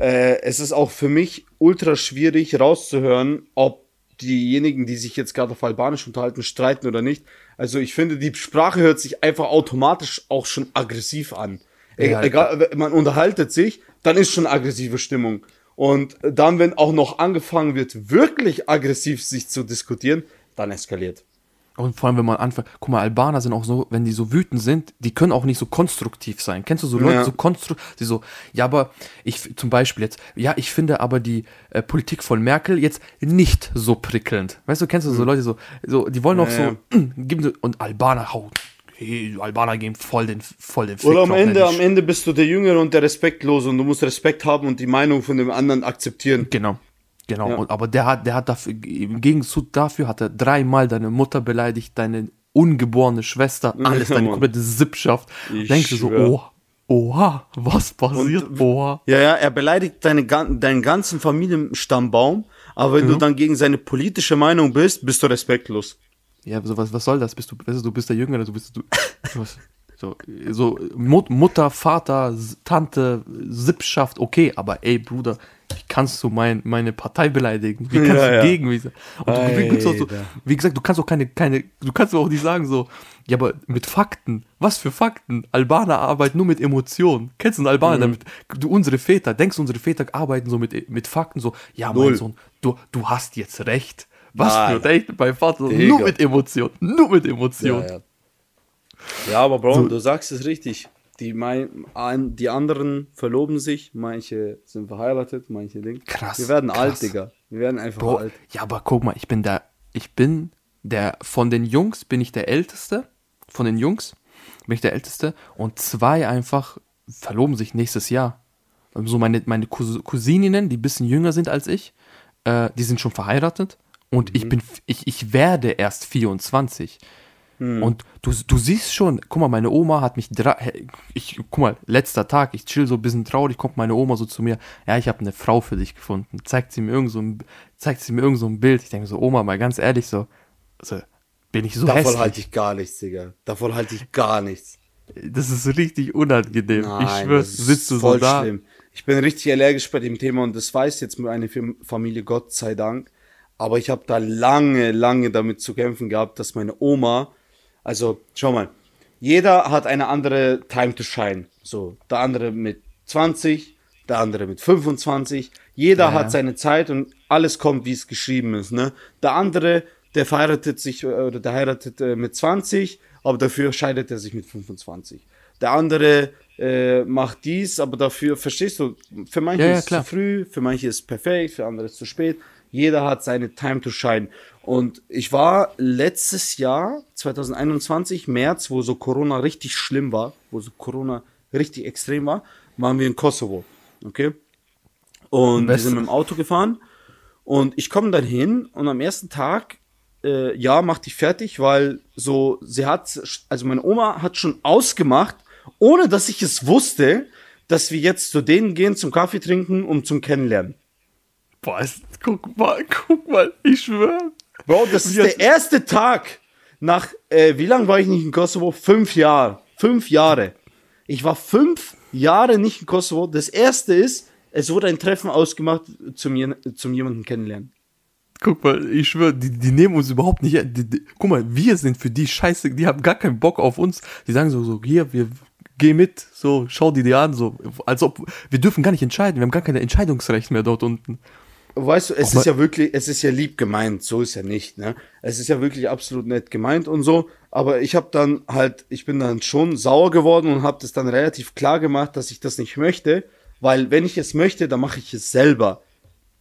Äh, 0.01 0.42
es 0.42 0.59
ist 0.59 0.72
auch 0.72 0.90
für 0.90 1.09
mich 1.09 1.46
ultra 1.59 1.94
schwierig 1.94 2.59
rauszuhören, 2.59 3.46
ob 3.55 3.88
diejenigen, 4.20 4.87
die 4.87 4.96
sich 4.96 5.16
jetzt 5.16 5.35
gerade 5.35 5.52
auf 5.52 5.64
Albanisch 5.64 6.07
unterhalten, 6.07 6.42
streiten 6.42 6.87
oder 6.87 7.02
nicht. 7.02 7.24
Also 7.57 7.78
ich 7.78 7.94
finde, 7.94 8.18
die 8.18 8.35
Sprache 8.35 8.81
hört 8.81 9.00
sich 9.00 9.22
einfach 9.22 9.46
automatisch 9.46 10.22
auch 10.28 10.46
schon 10.46 10.68
aggressiv 10.74 11.33
an. 11.33 11.61
Ja, 11.96 12.22
Egal, 12.22 12.70
man 12.76 12.92
unterhaltet 12.92 13.52
sich, 13.52 13.81
dann 14.02 14.16
ist 14.16 14.31
schon 14.33 14.46
aggressive 14.46 14.98
Stimmung. 14.98 15.44
Und 15.74 16.16
dann, 16.22 16.59
wenn 16.59 16.74
auch 16.74 16.92
noch 16.92 17.18
angefangen 17.18 17.74
wird, 17.74 18.11
wirklich 18.11 18.68
aggressiv 18.68 19.22
sich 19.22 19.48
zu 19.48 19.62
diskutieren, 19.62 20.24
dann 20.57 20.70
eskaliert. 20.70 21.24
Und 21.79 21.95
vor 21.95 22.09
allem, 22.09 22.17
wenn 22.17 22.25
man 22.25 22.37
anfängt, 22.37 22.69
guck 22.81 22.88
mal, 22.88 23.01
Albaner 23.01 23.41
sind 23.41 23.53
auch 23.53 23.64
so, 23.64 23.87
wenn 23.91 24.05
die 24.05 24.11
so 24.11 24.33
wütend 24.33 24.61
sind, 24.61 24.95
die 24.99 25.14
können 25.14 25.31
auch 25.31 25.45
nicht 25.45 25.59
so 25.59 25.67
konstruktiv 25.67 26.43
sein. 26.43 26.64
Kennst 26.64 26.83
du 26.83 26.88
so 26.88 26.99
Leute, 26.99 27.14
ja. 27.14 27.25
so 27.25 27.31
konstruktiv, 27.31 27.95
die 28.01 28.05
so, 28.05 28.23
ja, 28.53 28.64
aber 28.64 28.91
ich, 29.23 29.57
zum 29.57 29.71
Beispiel 29.71 30.03
jetzt, 30.03 30.19
ja, 30.35 30.55
ich 30.57 30.73
finde 30.73 31.01
aber 31.01 31.21
die 31.21 31.45
äh, 31.71 31.81
Politik 31.81 32.25
von 32.25 32.43
Merkel 32.43 32.79
jetzt 32.79 33.01
nicht 33.21 33.71
so 33.75 33.95
prickelnd. 33.95 34.61
Weißt 34.67 34.81
du, 34.81 34.88
kennst 34.88 35.07
du 35.07 35.12
so 35.12 35.23
mhm. 35.23 35.29
Leute, 35.29 35.43
so, 35.43 35.57
so, 35.87 36.09
die 36.09 36.25
wollen 36.25 36.41
auch 36.41 36.49
ja, 36.49 36.77
so, 36.91 36.99
ja. 36.99 37.07
geben, 37.17 37.53
und 37.61 37.81
Albaner 37.81 38.33
hauen. 38.33 38.51
Hey, 38.97 39.37
Albaner 39.38 39.79
geben 39.79 39.95
voll 39.95 40.27
den, 40.27 40.41
voll 40.41 40.88
den 40.88 40.99
Fick 40.99 41.09
Oder 41.09 41.23
am 41.23 41.31
Ende, 41.31 41.64
am 41.64 41.79
Ende 41.79 42.03
bist 42.03 42.27
du 42.27 42.33
der 42.33 42.47
Jüngere 42.47 42.81
und 42.81 42.93
der 42.93 43.03
Respektlose 43.03 43.69
und 43.69 43.79
du 43.79 43.85
musst 43.85 44.03
Respekt 44.03 44.45
haben 44.45 44.67
und 44.67 44.81
die 44.81 44.88
Meinung 44.88 45.23
von 45.23 45.37
dem 45.37 45.53
anderen 45.53 45.85
akzeptieren. 45.85 46.49
Genau. 46.51 46.81
Genau, 47.29 47.51
ja. 47.51 47.57
und, 47.57 47.71
aber 47.71 47.87
der 47.87 48.07
hat, 48.07 48.27
der 48.27 48.35
hat 48.35 48.49
dafür, 48.49 48.73
im 48.73 49.21
Gegenzug 49.21 49.73
dafür 49.73 50.09
hat 50.09 50.23
er 50.23 50.31
dreimal 50.31 50.88
deine 50.88 51.11
Mutter 51.11 51.43
beleidigt, 51.43 51.97
deine 51.97 52.31
ungeborene 52.55 53.23
Schwester, 53.23 53.75
alles, 53.85 54.09
deine 54.09 54.31
komplette 54.31 54.61
Sippschaft. 54.61 55.29
Ich 55.55 55.69
Denkst 55.69 55.91
du 55.91 55.97
so, 55.97 56.11
oh, 56.11 56.43
oha, 56.88 57.47
was 57.55 57.93
passiert, 57.93 58.49
und, 58.49 58.61
oha. 58.61 59.03
Ja, 59.07 59.19
ja, 59.21 59.35
er 59.35 59.51
beleidigt 59.51 59.97
deine, 60.05 60.25
deinen 60.25 60.81
ganzen 60.81 61.21
Familienstammbaum, 61.21 62.47
aber 62.75 62.95
wenn 62.95 63.05
mhm. 63.05 63.11
du 63.11 63.17
dann 63.17 63.37
gegen 63.37 63.57
seine 63.57 63.77
politische 63.77 64.35
Meinung 64.35 64.73
bist, 64.73 65.05
bist 65.05 65.23
du 65.23 65.27
respektlos. 65.27 65.99
Ja, 66.45 66.62
so 66.64 66.79
was, 66.79 66.91
was 66.95 67.05
soll 67.05 67.19
das? 67.19 67.35
Bist 67.35 67.53
du, 67.53 67.57
weißt 67.62 67.81
du, 67.81 67.83
du 67.83 67.93
bist 67.93 68.09
der 68.09 68.17
Jüngere, 68.17 68.43
du 68.43 68.55
bist, 68.55 68.75
du, 68.75 68.83
was, 69.35 69.59
so, 69.97 70.17
so 70.51 70.79
Mut, 70.97 71.29
Mutter, 71.29 71.69
Vater, 71.69 72.35
Tante, 72.64 73.23
Sippschaft, 73.51 74.19
okay, 74.19 74.53
aber 74.57 74.83
ey, 74.83 74.99
Bruder, 74.99 75.37
wie 75.70 75.83
kannst 75.88 76.22
du 76.22 76.31
mein, 76.31 76.61
meine 76.64 76.92
Partei 76.92 77.28
beleidigen? 77.28 77.88
Wie 77.90 77.98
kannst 77.98 78.22
ja, 78.22 78.28
du 78.28 78.35
ja. 78.37 78.42
gegen 78.42 78.68
mich 78.68 78.85
Und 78.85 78.94
du, 79.26 79.81
so, 79.81 80.07
wie 80.44 80.57
gesagt, 80.57 80.76
du 80.76 80.81
kannst 80.81 81.00
auch 81.00 81.07
keine, 81.07 81.26
keine, 81.26 81.64
du 81.81 81.92
kannst 81.92 82.14
auch 82.14 82.28
nicht 82.28 82.42
sagen 82.42 82.66
so, 82.66 82.88
ja, 83.26 83.37
aber 83.37 83.54
mit 83.66 83.85
Fakten. 83.85 84.44
Was 84.59 84.78
für 84.78 84.90
Fakten? 84.90 85.46
Albaner 85.52 85.98
arbeiten 85.98 86.38
nur 86.38 86.46
mit 86.46 86.61
Emotionen. 86.61 87.31
Kennst 87.38 87.59
du 87.59 87.62
einen 87.62 87.68
Albaner 87.68 87.96
mhm. 87.96 88.00
damit? 88.00 88.20
Du, 88.59 88.70
unsere 88.70 88.96
Väter, 88.98 89.35
denkst 89.35 89.57
du, 89.57 89.62
unsere 89.62 89.78
Väter 89.78 90.07
arbeiten 90.12 90.48
so 90.48 90.59
mit, 90.59 90.88
mit 90.88 91.07
Fakten 91.07 91.40
so, 91.40 91.54
ja, 91.74 91.92
Null. 91.92 92.07
mein 92.07 92.16
Sohn, 92.16 92.35
du, 92.62 92.76
du 92.90 93.09
hast 93.09 93.37
jetzt 93.37 93.66
recht. 93.66 94.09
Was 94.35 94.54
Nein. 94.54 94.81
für 94.81 94.85
Recht 94.85 95.16
bei 95.16 95.35
Vater? 95.35 95.64
Nur 95.64 96.00
mit 96.00 96.20
Emotionen. 96.20 96.70
Nur 96.81 97.11
mit 97.11 97.26
Emotionen. 97.26 98.02
Ja 99.31 99.44
aber 99.44 99.59
Bro, 99.59 99.74
so. 99.74 99.88
du 99.88 99.98
sagst 99.98 100.33
es 100.33 100.44
richtig. 100.44 100.88
Die, 101.20 101.35
mein, 101.35 101.87
die 102.37 102.48
anderen 102.48 103.09
verloben 103.12 103.59
sich, 103.59 103.92
manche 103.92 104.61
sind 104.64 104.87
verheiratet, 104.87 105.50
manche 105.50 105.81
Dinge. 105.81 105.98
Krass. 106.00 106.38
Wir 106.38 106.48
werden 106.48 106.70
krass. 106.70 106.78
alt, 106.78 107.02
Digga. 107.02 107.33
Wir 107.50 107.61
werden 107.61 107.81
einfach 107.81 108.00
Bro, 108.00 108.16
alt. 108.16 108.33
Ja, 108.50 108.62
aber 108.62 108.83
guck 108.85 109.02
mal, 109.02 109.14
ich 109.16 109.26
bin 109.26 109.42
der, 109.42 109.64
ich 109.92 110.14
bin 110.14 110.52
der, 110.83 111.18
von 111.20 111.50
den 111.50 111.64
Jungs 111.64 112.04
bin 112.04 112.20
ich 112.20 112.31
der 112.31 112.48
Älteste. 112.48 113.09
Von 113.48 113.66
den 113.66 113.78
Jungs 113.78 114.14
bin 114.66 114.74
ich 114.74 114.81
der 114.81 114.92
Älteste. 114.92 115.35
Und 115.57 115.78
zwei 115.78 116.28
einfach 116.28 116.78
verloben 117.09 117.57
sich 117.57 117.74
nächstes 117.74 118.11
Jahr. 118.11 118.44
So 118.94 119.00
also 119.00 119.18
meine, 119.18 119.42
meine 119.46 119.66
Cousininnen, 119.66 120.68
die 120.68 120.76
ein 120.76 120.83
bisschen 120.83 121.07
jünger 121.07 121.33
sind 121.33 121.48
als 121.48 121.66
ich, 121.66 121.94
äh, 122.44 122.70
die 122.76 122.83
sind 122.83 123.00
schon 123.00 123.12
verheiratet. 123.12 123.78
Und 124.11 124.31
mhm. 124.31 124.37
ich 124.37 124.48
bin, 124.48 124.62
ich, 124.87 125.07
ich 125.07 125.33
werde 125.33 125.70
erst 125.70 126.04
24. 126.07 126.98
Hm. 127.59 127.83
Und 127.83 128.05
du, 128.23 128.33
du 128.47 128.57
siehst 128.57 128.94
schon, 128.94 129.21
guck 129.29 129.40
mal, 129.40 129.49
meine 129.49 129.71
Oma 129.71 130.01
hat 130.01 130.16
mich, 130.16 130.31
ich, 131.14 131.40
guck 131.51 131.59
mal, 131.59 131.77
letzter 131.87 132.29
Tag, 132.29 132.55
ich 132.55 132.64
chill 132.64 132.87
so 132.87 132.94
ein 132.94 133.03
bisschen 133.03 133.25
traurig, 133.25 133.57
kommt 133.57 133.77
meine 133.77 133.94
Oma 133.94 134.16
so 134.16 134.25
zu 134.25 134.42
mir, 134.42 134.59
ja, 134.87 134.97
ich 134.97 135.09
habe 135.09 135.21
eine 135.21 135.33
Frau 135.33 135.61
für 135.61 135.77
dich 135.77 135.94
gefunden, 135.94 136.38
zeigt 136.44 136.73
sie 136.73 136.81
mir 136.81 136.92
irgend 136.92 137.11
so 137.11 137.21
ein, 137.21 137.38
zeigt 137.77 138.01
sie 138.01 138.12
mir 138.12 138.23
irgend 138.23 138.38
so 138.38 138.47
ein 138.47 138.61
Bild, 138.61 138.83
ich 138.83 138.90
denke 138.90 139.07
so, 139.07 139.18
Oma, 139.18 139.42
mal 139.42 139.59
ganz 139.59 139.79
ehrlich, 139.79 140.07
so, 140.07 140.27
so 140.81 141.01
bin 141.51 141.64
ich 141.64 141.75
so 141.75 141.87
Davon 141.87 142.03
hässlich. 142.03 142.18
halte 142.18 142.40
ich 142.40 142.51
gar 142.51 142.75
nichts, 142.75 142.99
Digga, 142.99 143.35
davon 143.44 143.75
halte 143.75 143.94
ich 143.94 144.12
gar 144.12 144.40
nichts. 144.40 144.79
Das 145.14 145.51
ist 145.51 145.66
richtig 145.77 146.14
unangenehm, 146.14 146.83
Nein, 146.83 147.07
ich 147.07 147.25
schwör, 147.25 147.42
sitzt 147.42 147.90
du 147.90 147.99
so 147.99 148.16
da. 148.18 148.42
Schlimm. 148.42 148.62
Ich 148.92 149.05
bin 149.05 149.18
richtig 149.18 149.53
allergisch 149.53 149.90
bei 149.90 150.01
dem 150.01 150.18
Thema 150.18 150.42
und 150.42 150.55
das 150.55 150.73
weiß 150.73 151.01
jetzt 151.01 151.18
meine 151.18 151.49
Familie, 151.83 152.25
Gott 152.25 152.53
sei 152.53 152.75
Dank. 152.75 153.11
Aber 153.57 153.79
ich 153.79 153.90
habe 153.90 154.05
da 154.07 154.18
lange, 154.18 154.92
lange 154.92 155.31
damit 155.31 155.61
zu 155.61 155.75
kämpfen 155.75 156.09
gehabt, 156.09 156.38
dass 156.38 156.55
meine 156.55 156.75
Oma 156.81 157.33
also, 157.88 158.20
schau 158.35 158.53
mal. 158.53 158.68
Jeder 159.18 159.70
hat 159.70 159.87
eine 159.87 160.09
andere 160.09 160.61
Time 160.68 160.94
to 160.94 161.03
Shine. 161.03 161.46
So, 161.62 161.96
der 162.11 162.18
andere 162.18 162.53
mit 162.53 162.83
20, 163.07 163.77
der 164.11 164.18
andere 164.18 164.46
mit 164.46 164.61
25. 164.61 165.51
Jeder 165.74 166.05
ja, 166.05 166.12
hat 166.12 166.31
seine 166.31 166.55
Zeit 166.55 166.90
und 166.90 167.14
alles 167.31 167.59
kommt, 167.59 167.87
wie 167.87 167.92
es 167.92 168.07
geschrieben 168.07 168.53
ist. 168.53 168.72
Ne? 168.72 168.92
Der 169.22 169.33
andere, 169.33 169.85
der 170.14 170.27
verheiratet 170.27 170.79
sich 170.81 171.03
äh, 171.03 171.07
oder 171.07 171.40
der 171.40 171.55
heiratet 171.55 171.98
äh, 172.03 172.14
mit 172.14 172.37
20, 172.37 173.01
aber 173.24 173.38
dafür 173.38 173.72
scheidet 173.72 174.11
er 174.11 174.18
sich 174.18 174.35
mit 174.35 174.44
25. 174.44 175.22
Der 175.62 175.70
andere 175.70 176.35
äh, 176.59 177.05
macht 177.05 177.38
dies, 177.46 177.81
aber 177.81 177.96
dafür, 177.96 178.37
verstehst 178.37 178.81
du, 178.81 178.96
für 179.31 179.40
manche 179.40 179.64
ja, 179.64 179.72
ist 179.79 179.90
es 179.90 179.98
zu 179.98 180.05
früh, 180.05 180.44
für 180.44 180.61
manche 180.61 180.88
ist 180.88 180.96
es 180.96 181.07
perfekt, 181.07 181.55
für 181.55 181.64
andere 181.64 181.87
ist 181.87 181.92
es 181.92 181.98
zu 181.98 182.05
spät. 182.05 182.37
Jeder 182.70 183.05
hat 183.05 183.24
seine 183.24 183.55
Time 183.55 183.81
to 183.81 183.88
Shine. 183.90 184.29
Und 184.68 185.00
ich 185.09 185.33
war 185.33 185.72
letztes 185.78 186.59
Jahr, 186.59 187.02
2021, 187.14 188.28
März, 188.28 188.68
wo 188.68 188.83
so 188.83 188.96
Corona 188.96 189.38
richtig 189.38 189.74
schlimm 189.74 190.12
war, 190.12 190.35
wo 190.50 190.61
so 190.61 190.70
Corona 190.76 191.22
richtig 191.54 191.87
extrem 191.87 192.26
war, 192.26 192.44
waren 192.76 192.98
wir 192.98 193.07
in 193.07 193.16
Kosovo. 193.16 193.64
Okay? 194.04 194.33
Und 195.31 195.68
wir 195.68 195.78
sind 195.78 195.94
mit 195.94 196.04
dem 196.04 196.11
Auto 196.11 196.35
gefahren. 196.35 196.83
Und 197.44 197.78
ich 197.78 197.88
komme 197.88 198.11
dann 198.11 198.24
hin 198.24 198.66
und 198.74 198.88
am 198.88 199.00
ersten 199.00 199.31
Tag, 199.31 199.78
äh, 200.22 200.54
ja, 200.54 200.83
mach 200.83 200.98
dich 200.98 201.14
fertig, 201.14 201.59
weil 201.61 202.00
so, 202.14 202.59
sie 202.61 202.85
hat, 202.85 203.18
also 203.48 203.64
meine 203.64 203.83
Oma 203.83 204.20
hat 204.20 204.37
schon 204.37 204.59
ausgemacht, 204.64 205.37
ohne 205.78 206.11
dass 206.11 206.28
ich 206.28 206.42
es 206.42 206.66
wusste, 206.66 207.26
dass 207.68 207.90
wir 207.90 208.00
jetzt 208.00 208.33
zu 208.33 208.42
denen 208.42 208.74
gehen 208.74 208.96
zum 208.96 209.12
Kaffee 209.12 209.40
trinken, 209.40 209.85
um 209.85 210.04
zum 210.04 210.20
Kennenlernen. 210.20 210.74
Boah, 211.62 211.87
guck 212.22 212.54
mal, 212.59 212.85
guck 213.07 213.26
mal, 213.28 213.54
ich 213.62 213.85
schwöre. 213.85 214.33
Bro, 214.66 214.88
das 214.92 215.07
ist 215.07 215.16
der 215.16 215.38
erste 215.38 215.85
Tag 215.85 216.40
nach, 216.81 217.09
äh, 217.29 217.57
wie 217.57 217.66
lange 217.66 217.88
war 217.88 218.01
ich 218.01 218.07
nicht 218.07 218.25
in 218.25 218.33
Kosovo? 218.33 218.71
Fünf 218.71 219.16
Jahre. 219.16 219.62
Fünf 219.77 220.11
Jahre. 220.11 220.55
Ich 221.07 221.25
war 221.25 221.37
fünf 221.37 221.97
Jahre 222.12 222.59
nicht 222.59 222.81
in 222.81 222.87
Kosovo. 222.87 223.27
Das 223.27 223.49
erste 223.49 223.94
ist, 223.94 224.29
es 224.51 224.71
wurde 224.71 224.88
ein 224.88 224.99
Treffen 224.99 225.31
ausgemacht 225.31 225.83
zum, 226.14 226.55
zum 226.75 226.94
jemanden 226.94 227.25
kennenlernen. 227.25 227.73
Guck 228.40 228.62
mal, 228.62 228.88
ich 228.92 229.09
schwöre, 229.09 229.35
die, 229.35 229.51
die 229.51 229.73
nehmen 229.73 229.97
uns 229.97 230.11
überhaupt 230.11 230.42
nicht. 230.42 230.57
Die, 230.77 230.88
die, 230.88 231.03
guck 231.18 231.31
mal, 231.31 231.44
wir 231.49 231.77
sind 231.77 231.97
für 231.97 232.11
die 232.11 232.27
scheiße, 232.27 232.71
die 232.71 232.87
haben 232.87 233.03
gar 233.03 233.16
keinen 233.16 233.40
Bock 233.40 233.59
auf 233.59 233.79
uns. 233.79 234.01
Die 234.27 234.33
sagen 234.33 234.51
so, 234.51 234.62
so, 234.62 234.81
hier, 234.85 235.12
wir 235.12 235.29
geh 235.77 235.92
mit, 235.94 236.25
so, 236.33 236.66
schau 236.68 236.90
die 236.90 237.03
dir 237.03 237.18
an, 237.18 237.35
so, 237.35 237.57
als 237.87 238.03
ob, 238.03 238.21
wir 238.51 238.61
dürfen 238.61 238.83
gar 238.83 238.90
nicht 238.90 239.03
entscheiden, 239.03 239.37
wir 239.37 239.42
haben 239.42 239.51
gar 239.51 239.62
kein 239.62 239.77
Entscheidungsrecht 239.77 240.51
mehr 240.51 240.62
dort 240.62 240.83
unten. 240.83 241.18
Weißt 241.87 242.11
du, 242.11 242.14
es 242.14 242.35
ist 242.35 242.47
ja 242.47 242.59
wirklich, 242.59 242.91
es 242.93 243.09
ist 243.09 243.23
ja 243.23 243.31
lieb 243.31 243.57
gemeint, 243.57 244.03
so 244.03 244.23
ist 244.23 244.35
ja 244.35 244.43
nicht, 244.43 244.79
ne? 244.79 244.97
Es 245.23 245.38
ist 245.38 245.49
ja 245.49 245.61
wirklich 245.61 245.88
absolut 245.88 246.27
nett 246.27 246.51
gemeint 246.51 246.88
und 246.88 247.03
so, 247.03 247.29
aber 247.51 247.81
ich 247.81 247.95
habe 247.95 248.09
dann 248.11 248.43
halt, 248.49 248.85
ich 248.88 249.05
bin 249.05 249.21
dann 249.21 249.43
schon 249.43 249.77
sauer 249.77 250.11
geworden 250.11 250.53
und 250.53 250.62
habe 250.62 250.79
das 250.81 250.93
dann 250.93 251.09
relativ 251.09 251.55
klar 251.55 251.81
gemacht, 251.81 252.17
dass 252.17 252.31
ich 252.31 252.41
das 252.41 252.59
nicht 252.59 252.77
möchte, 252.77 253.25
weil 253.61 253.91
wenn 253.91 254.05
ich 254.05 254.19
es 254.19 254.35
möchte, 254.35 254.69
dann 254.69 254.81
mache 254.81 254.99
ich 254.99 255.14
es 255.14 255.31
selber. 255.31 255.83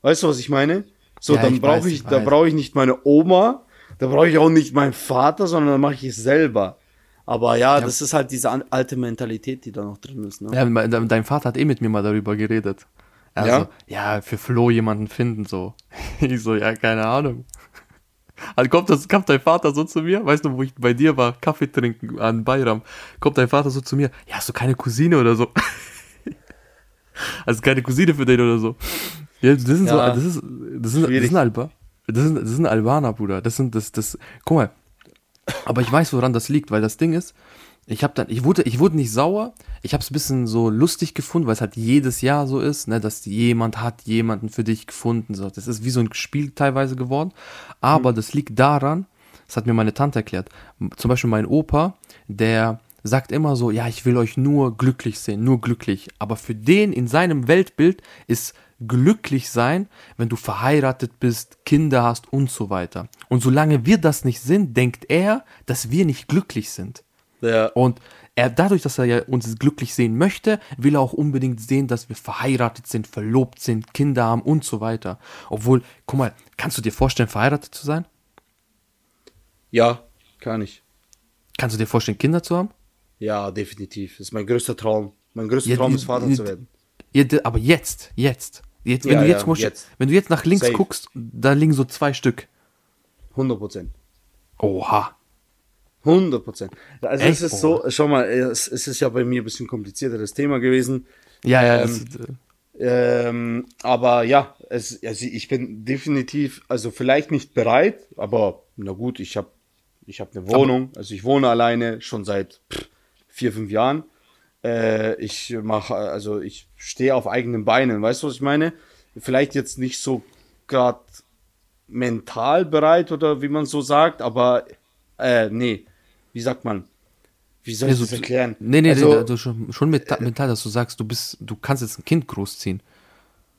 Weißt 0.01 0.23
du, 0.23 0.27
was 0.27 0.39
ich 0.39 0.49
meine? 0.49 0.83
So, 1.19 1.35
ja, 1.35 1.41
dann 1.41 1.59
brauche 1.59 1.87
ich, 1.87 1.95
ich 1.95 2.03
da 2.03 2.19
brauche 2.19 2.47
ich 2.47 2.53
nicht 2.53 2.75
meine 2.75 2.97
Oma, 3.05 3.65
da 3.99 4.07
brauche 4.07 4.29
ich 4.29 4.37
auch 4.37 4.49
nicht 4.49 4.73
meinen 4.73 4.93
Vater, 4.93 5.47
sondern 5.47 5.73
dann 5.73 5.81
mache 5.81 5.95
ich 5.95 6.03
es 6.03 6.17
selber. 6.17 6.77
Aber 7.25 7.57
ja, 7.57 7.77
ja, 7.77 7.85
das 7.85 8.01
ist 8.01 8.13
halt 8.13 8.31
diese 8.31 8.49
alte 8.71 8.95
Mentalität, 8.95 9.65
die 9.65 9.71
da 9.73 9.83
noch 9.83 9.97
drin 9.97 10.23
ist. 10.23 10.41
Ne? 10.41 10.49
Ja, 10.53 10.87
dein 10.87 11.23
Vater 11.25 11.49
hat 11.49 11.57
eh 11.57 11.65
mit 11.65 11.81
mir 11.81 11.89
mal 11.89 12.03
darüber 12.03 12.35
geredet. 12.37 12.87
Also, 13.37 13.69
ja? 13.87 14.15
ja, 14.15 14.21
für 14.21 14.37
Flo 14.37 14.69
jemanden 14.69 15.07
finden, 15.07 15.45
so. 15.45 15.73
Ich 16.21 16.41
so, 16.41 16.55
ja, 16.55 16.73
keine 16.75 17.05
Ahnung. 17.05 17.45
Also 18.55 18.69
kommt, 18.69 18.89
das, 18.89 19.07
kommt 19.07 19.29
dein 19.29 19.39
Vater 19.39 19.73
so 19.73 19.83
zu 19.83 20.01
mir, 20.01 20.23
weißt 20.23 20.45
du, 20.45 20.55
wo 20.55 20.63
ich 20.63 20.73
bei 20.75 20.93
dir 20.93 21.17
war, 21.17 21.33
Kaffee 21.39 21.71
trinken 21.71 22.19
an 22.19 22.43
Bayram, 22.43 22.83
kommt 23.19 23.37
dein 23.37 23.47
Vater 23.47 23.69
so 23.71 23.81
zu 23.81 23.95
mir, 23.95 24.11
ja, 24.27 24.35
hast 24.35 24.47
du 24.49 24.53
keine 24.53 24.75
Cousine 24.75 25.17
oder 25.17 25.35
so? 25.35 25.51
also 27.45 27.61
keine 27.61 27.81
Cousine 27.81 28.13
für 28.13 28.25
den 28.25 28.39
oder 28.39 28.59
so. 28.59 28.75
Ja, 29.41 29.53
das 29.53 29.63
sind 29.63 29.87
ja, 29.87 29.91
so, 29.91 29.97
das 29.97 30.23
ist, 30.23 30.41
das 30.79 30.91
sind, 30.91 31.03
das 31.03 31.23
sind 31.23 31.35
Alba. 31.35 31.71
Das 32.07 32.23
sind, 32.23 32.35
das 32.35 32.49
sind 32.49 32.65
Albaner, 32.65 33.13
Bruder. 33.13 33.41
Das 33.41 33.55
sind, 33.55 33.75
das, 33.75 33.91
das, 33.91 34.17
guck 34.45 34.57
mal, 34.57 34.71
aber 35.65 35.81
ich 35.81 35.91
weiß, 35.91 36.13
woran 36.13 36.33
das 36.33 36.49
liegt, 36.49 36.71
weil 36.71 36.81
das 36.81 36.97
Ding 36.97 37.13
ist, 37.13 37.33
ich 37.89 38.03
habe 38.03 38.13
dann, 38.13 38.27
ich 38.29 38.43
wurde, 38.43 38.63
ich 38.63 38.79
wurde 38.79 38.97
nicht 38.97 39.11
sauer. 39.11 39.53
Ich 39.81 39.93
habe 39.93 40.01
es 40.01 40.11
ein 40.11 40.13
bisschen 40.13 40.45
so 40.45 40.69
lustig 40.69 41.13
gefunden, 41.13 41.47
weil 41.47 41.53
es 41.53 41.61
halt 41.61 41.77
jedes 41.77 42.21
Jahr 42.21 42.45
so 42.45 42.59
ist, 42.59 42.89
ne, 42.89 42.99
dass 42.99 43.23
jemand 43.25 43.81
hat 43.81 44.01
jemanden 44.01 44.49
für 44.49 44.65
dich 44.65 44.87
gefunden. 44.87 45.35
So, 45.35 45.49
das 45.49 45.67
ist 45.67 45.85
wie 45.85 45.89
so 45.89 46.01
ein 46.01 46.13
Spiel 46.13 46.51
teilweise 46.51 46.97
geworden. 46.97 47.31
Aber 47.79 48.11
mhm. 48.11 48.15
das 48.15 48.33
liegt 48.33 48.59
daran, 48.59 49.05
das 49.47 49.55
hat 49.55 49.65
mir 49.65 49.73
meine 49.73 49.93
Tante 49.93 50.19
erklärt. 50.19 50.49
Zum 50.97 51.07
Beispiel 51.07 51.29
mein 51.29 51.45
Opa, 51.45 51.95
der 52.27 52.81
sagt 53.03 53.31
immer 53.31 53.55
so, 53.55 53.71
ja, 53.71 53.87
ich 53.87 54.05
will 54.05 54.17
euch 54.17 54.35
nur 54.35 54.75
glücklich 54.75 55.19
sehen, 55.19 55.45
nur 55.45 55.61
glücklich. 55.61 56.09
Aber 56.19 56.35
für 56.35 56.55
den 56.55 56.91
in 56.91 57.07
seinem 57.07 57.47
Weltbild 57.47 58.01
ist 58.27 58.53
glücklich 58.85 59.49
sein, 59.49 59.87
wenn 60.17 60.27
du 60.27 60.35
verheiratet 60.35 61.21
bist, 61.21 61.65
Kinder 61.65 62.03
hast 62.03 62.31
und 62.33 62.51
so 62.51 62.69
weiter. 62.69 63.07
Und 63.29 63.41
solange 63.41 63.85
wir 63.85 63.97
das 63.97 64.25
nicht 64.25 64.41
sind, 64.41 64.75
denkt 64.75 65.05
er, 65.07 65.45
dass 65.65 65.89
wir 65.89 66.05
nicht 66.05 66.27
glücklich 66.27 66.69
sind. 66.69 67.03
Ja. 67.41 67.67
Und 67.67 67.99
er, 68.35 68.49
dadurch, 68.49 68.83
dass 68.83 68.99
er 68.99 69.05
ja 69.05 69.23
uns 69.23 69.57
glücklich 69.57 69.95
sehen 69.95 70.17
möchte, 70.17 70.59
will 70.77 70.95
er 70.95 71.01
auch 71.01 71.13
unbedingt 71.13 71.59
sehen, 71.59 71.87
dass 71.87 72.07
wir 72.07 72.15
verheiratet 72.15 72.85
sind, 72.85 73.07
verlobt 73.07 73.59
sind, 73.59 73.93
Kinder 73.93 74.25
haben 74.25 74.43
und 74.43 74.63
so 74.63 74.79
weiter. 74.79 75.19
Obwohl, 75.49 75.81
guck 76.05 76.19
mal, 76.19 76.35
kannst 76.55 76.77
du 76.77 76.81
dir 76.81 76.91
vorstellen, 76.91 77.29
verheiratet 77.29 77.73
zu 77.73 77.85
sein? 77.85 78.05
Ja, 79.71 80.03
kann 80.39 80.61
ich. 80.61 80.83
Kannst 81.57 81.75
du 81.75 81.77
dir 81.79 81.87
vorstellen, 81.87 82.19
Kinder 82.19 82.43
zu 82.43 82.55
haben? 82.55 82.69
Ja, 83.19 83.49
definitiv. 83.49 84.17
Das 84.17 84.27
ist 84.27 84.31
mein 84.33 84.45
größter 84.45 84.77
Traum. 84.77 85.13
Mein 85.33 85.47
größter 85.47 85.71
ja, 85.71 85.77
Traum 85.77 85.95
ist 85.95 86.03
Vater 86.03 86.31
zu 86.31 86.45
werden. 86.45 86.67
Ja, 87.13 87.25
aber 87.43 87.57
jetzt, 87.57 88.11
jetzt. 88.15 88.61
Jetzt, 88.83 89.05
wenn, 89.05 89.19
du 89.19 89.27
jetzt, 89.27 89.45
ja, 89.45 89.53
jetzt. 89.55 89.87
wenn 89.97 90.07
du 90.07 90.13
jetzt 90.13 90.29
nach 90.29 90.45
links 90.45 90.65
Safe. 90.65 90.77
guckst, 90.77 91.09
da 91.13 91.53
liegen 91.53 91.73
so 91.73 91.83
zwei 91.83 92.13
Stück. 92.13 92.47
100 93.31 93.57
Prozent. 93.57 93.91
Oha. 94.59 95.16
100 96.03 96.43
Prozent. 96.43 96.71
Also 97.01 97.23
Echt? 97.23 97.41
es 97.41 97.53
ist 97.53 97.59
so, 97.59 97.83
schau 97.89 98.07
mal, 98.07 98.25
es, 98.25 98.67
es, 98.67 98.87
ist 98.87 98.99
ja 98.99 99.09
bei 99.09 99.23
mir 99.23 99.41
ein 99.41 99.45
bisschen 99.45 99.67
komplizierter 99.67 100.17
das 100.17 100.33
Thema 100.33 100.59
gewesen. 100.59 101.05
Ja, 101.43 101.63
ja. 101.63 101.83
Ähm, 101.83 102.05
ähm, 102.79 103.65
aber 103.81 104.23
ja, 104.23 104.55
es, 104.69 105.03
also 105.03 105.25
ich 105.25 105.47
bin 105.47 105.83
definitiv, 105.83 106.61
also 106.67 106.91
vielleicht 106.91 107.31
nicht 107.31 107.53
bereit, 107.53 108.07
aber 108.15 108.63
na 108.75 108.91
gut, 108.91 109.19
ich 109.19 109.35
habe 109.35 109.49
ich 110.05 110.21
hab 110.21 110.35
eine 110.35 110.47
Wohnung, 110.47 110.91
also 110.95 111.13
ich 111.13 111.23
wohne 111.23 111.49
alleine 111.49 111.99
schon 112.01 112.23
seit 112.23 112.61
pff, 112.71 112.87
vier, 113.27 113.51
fünf 113.51 113.71
Jahren. 113.71 114.03
Äh, 114.63 115.19
ich 115.21 115.57
mache, 115.61 115.95
also 115.95 116.39
ich 116.39 116.69
stehe 116.75 117.15
auf 117.15 117.27
eigenen 117.27 117.65
Beinen, 117.65 118.01
weißt 118.01 118.23
du, 118.23 118.27
was 118.27 118.35
ich 118.35 118.41
meine? 118.41 118.73
Vielleicht 119.17 119.55
jetzt 119.55 119.77
nicht 119.77 119.99
so 119.99 120.23
gerade 120.67 121.01
mental 121.87 122.65
bereit 122.65 123.11
oder 123.11 123.41
wie 123.41 123.47
man 123.47 123.65
so 123.65 123.81
sagt, 123.81 124.21
aber 124.21 124.65
äh, 125.19 125.49
nee, 125.49 125.85
wie 126.33 126.41
sagt 126.41 126.65
man? 126.65 126.83
Wie 127.63 127.75
soll 127.75 127.89
ich 127.89 127.99
das 127.99 128.13
erklären? 128.13 128.55
Nee, 128.59 128.81
nee, 128.81 128.91
also, 128.91 129.23
nee, 129.27 129.37
schon, 129.37 129.73
schon 129.73 129.89
mental, 129.89 130.47
dass 130.47 130.63
du 130.63 130.69
sagst, 130.69 130.99
du 130.99 131.03
bist, 131.03 131.37
du 131.41 131.55
kannst 131.55 131.83
jetzt 131.83 131.99
ein 131.99 132.05
Kind 132.05 132.25
großziehen. 132.27 132.81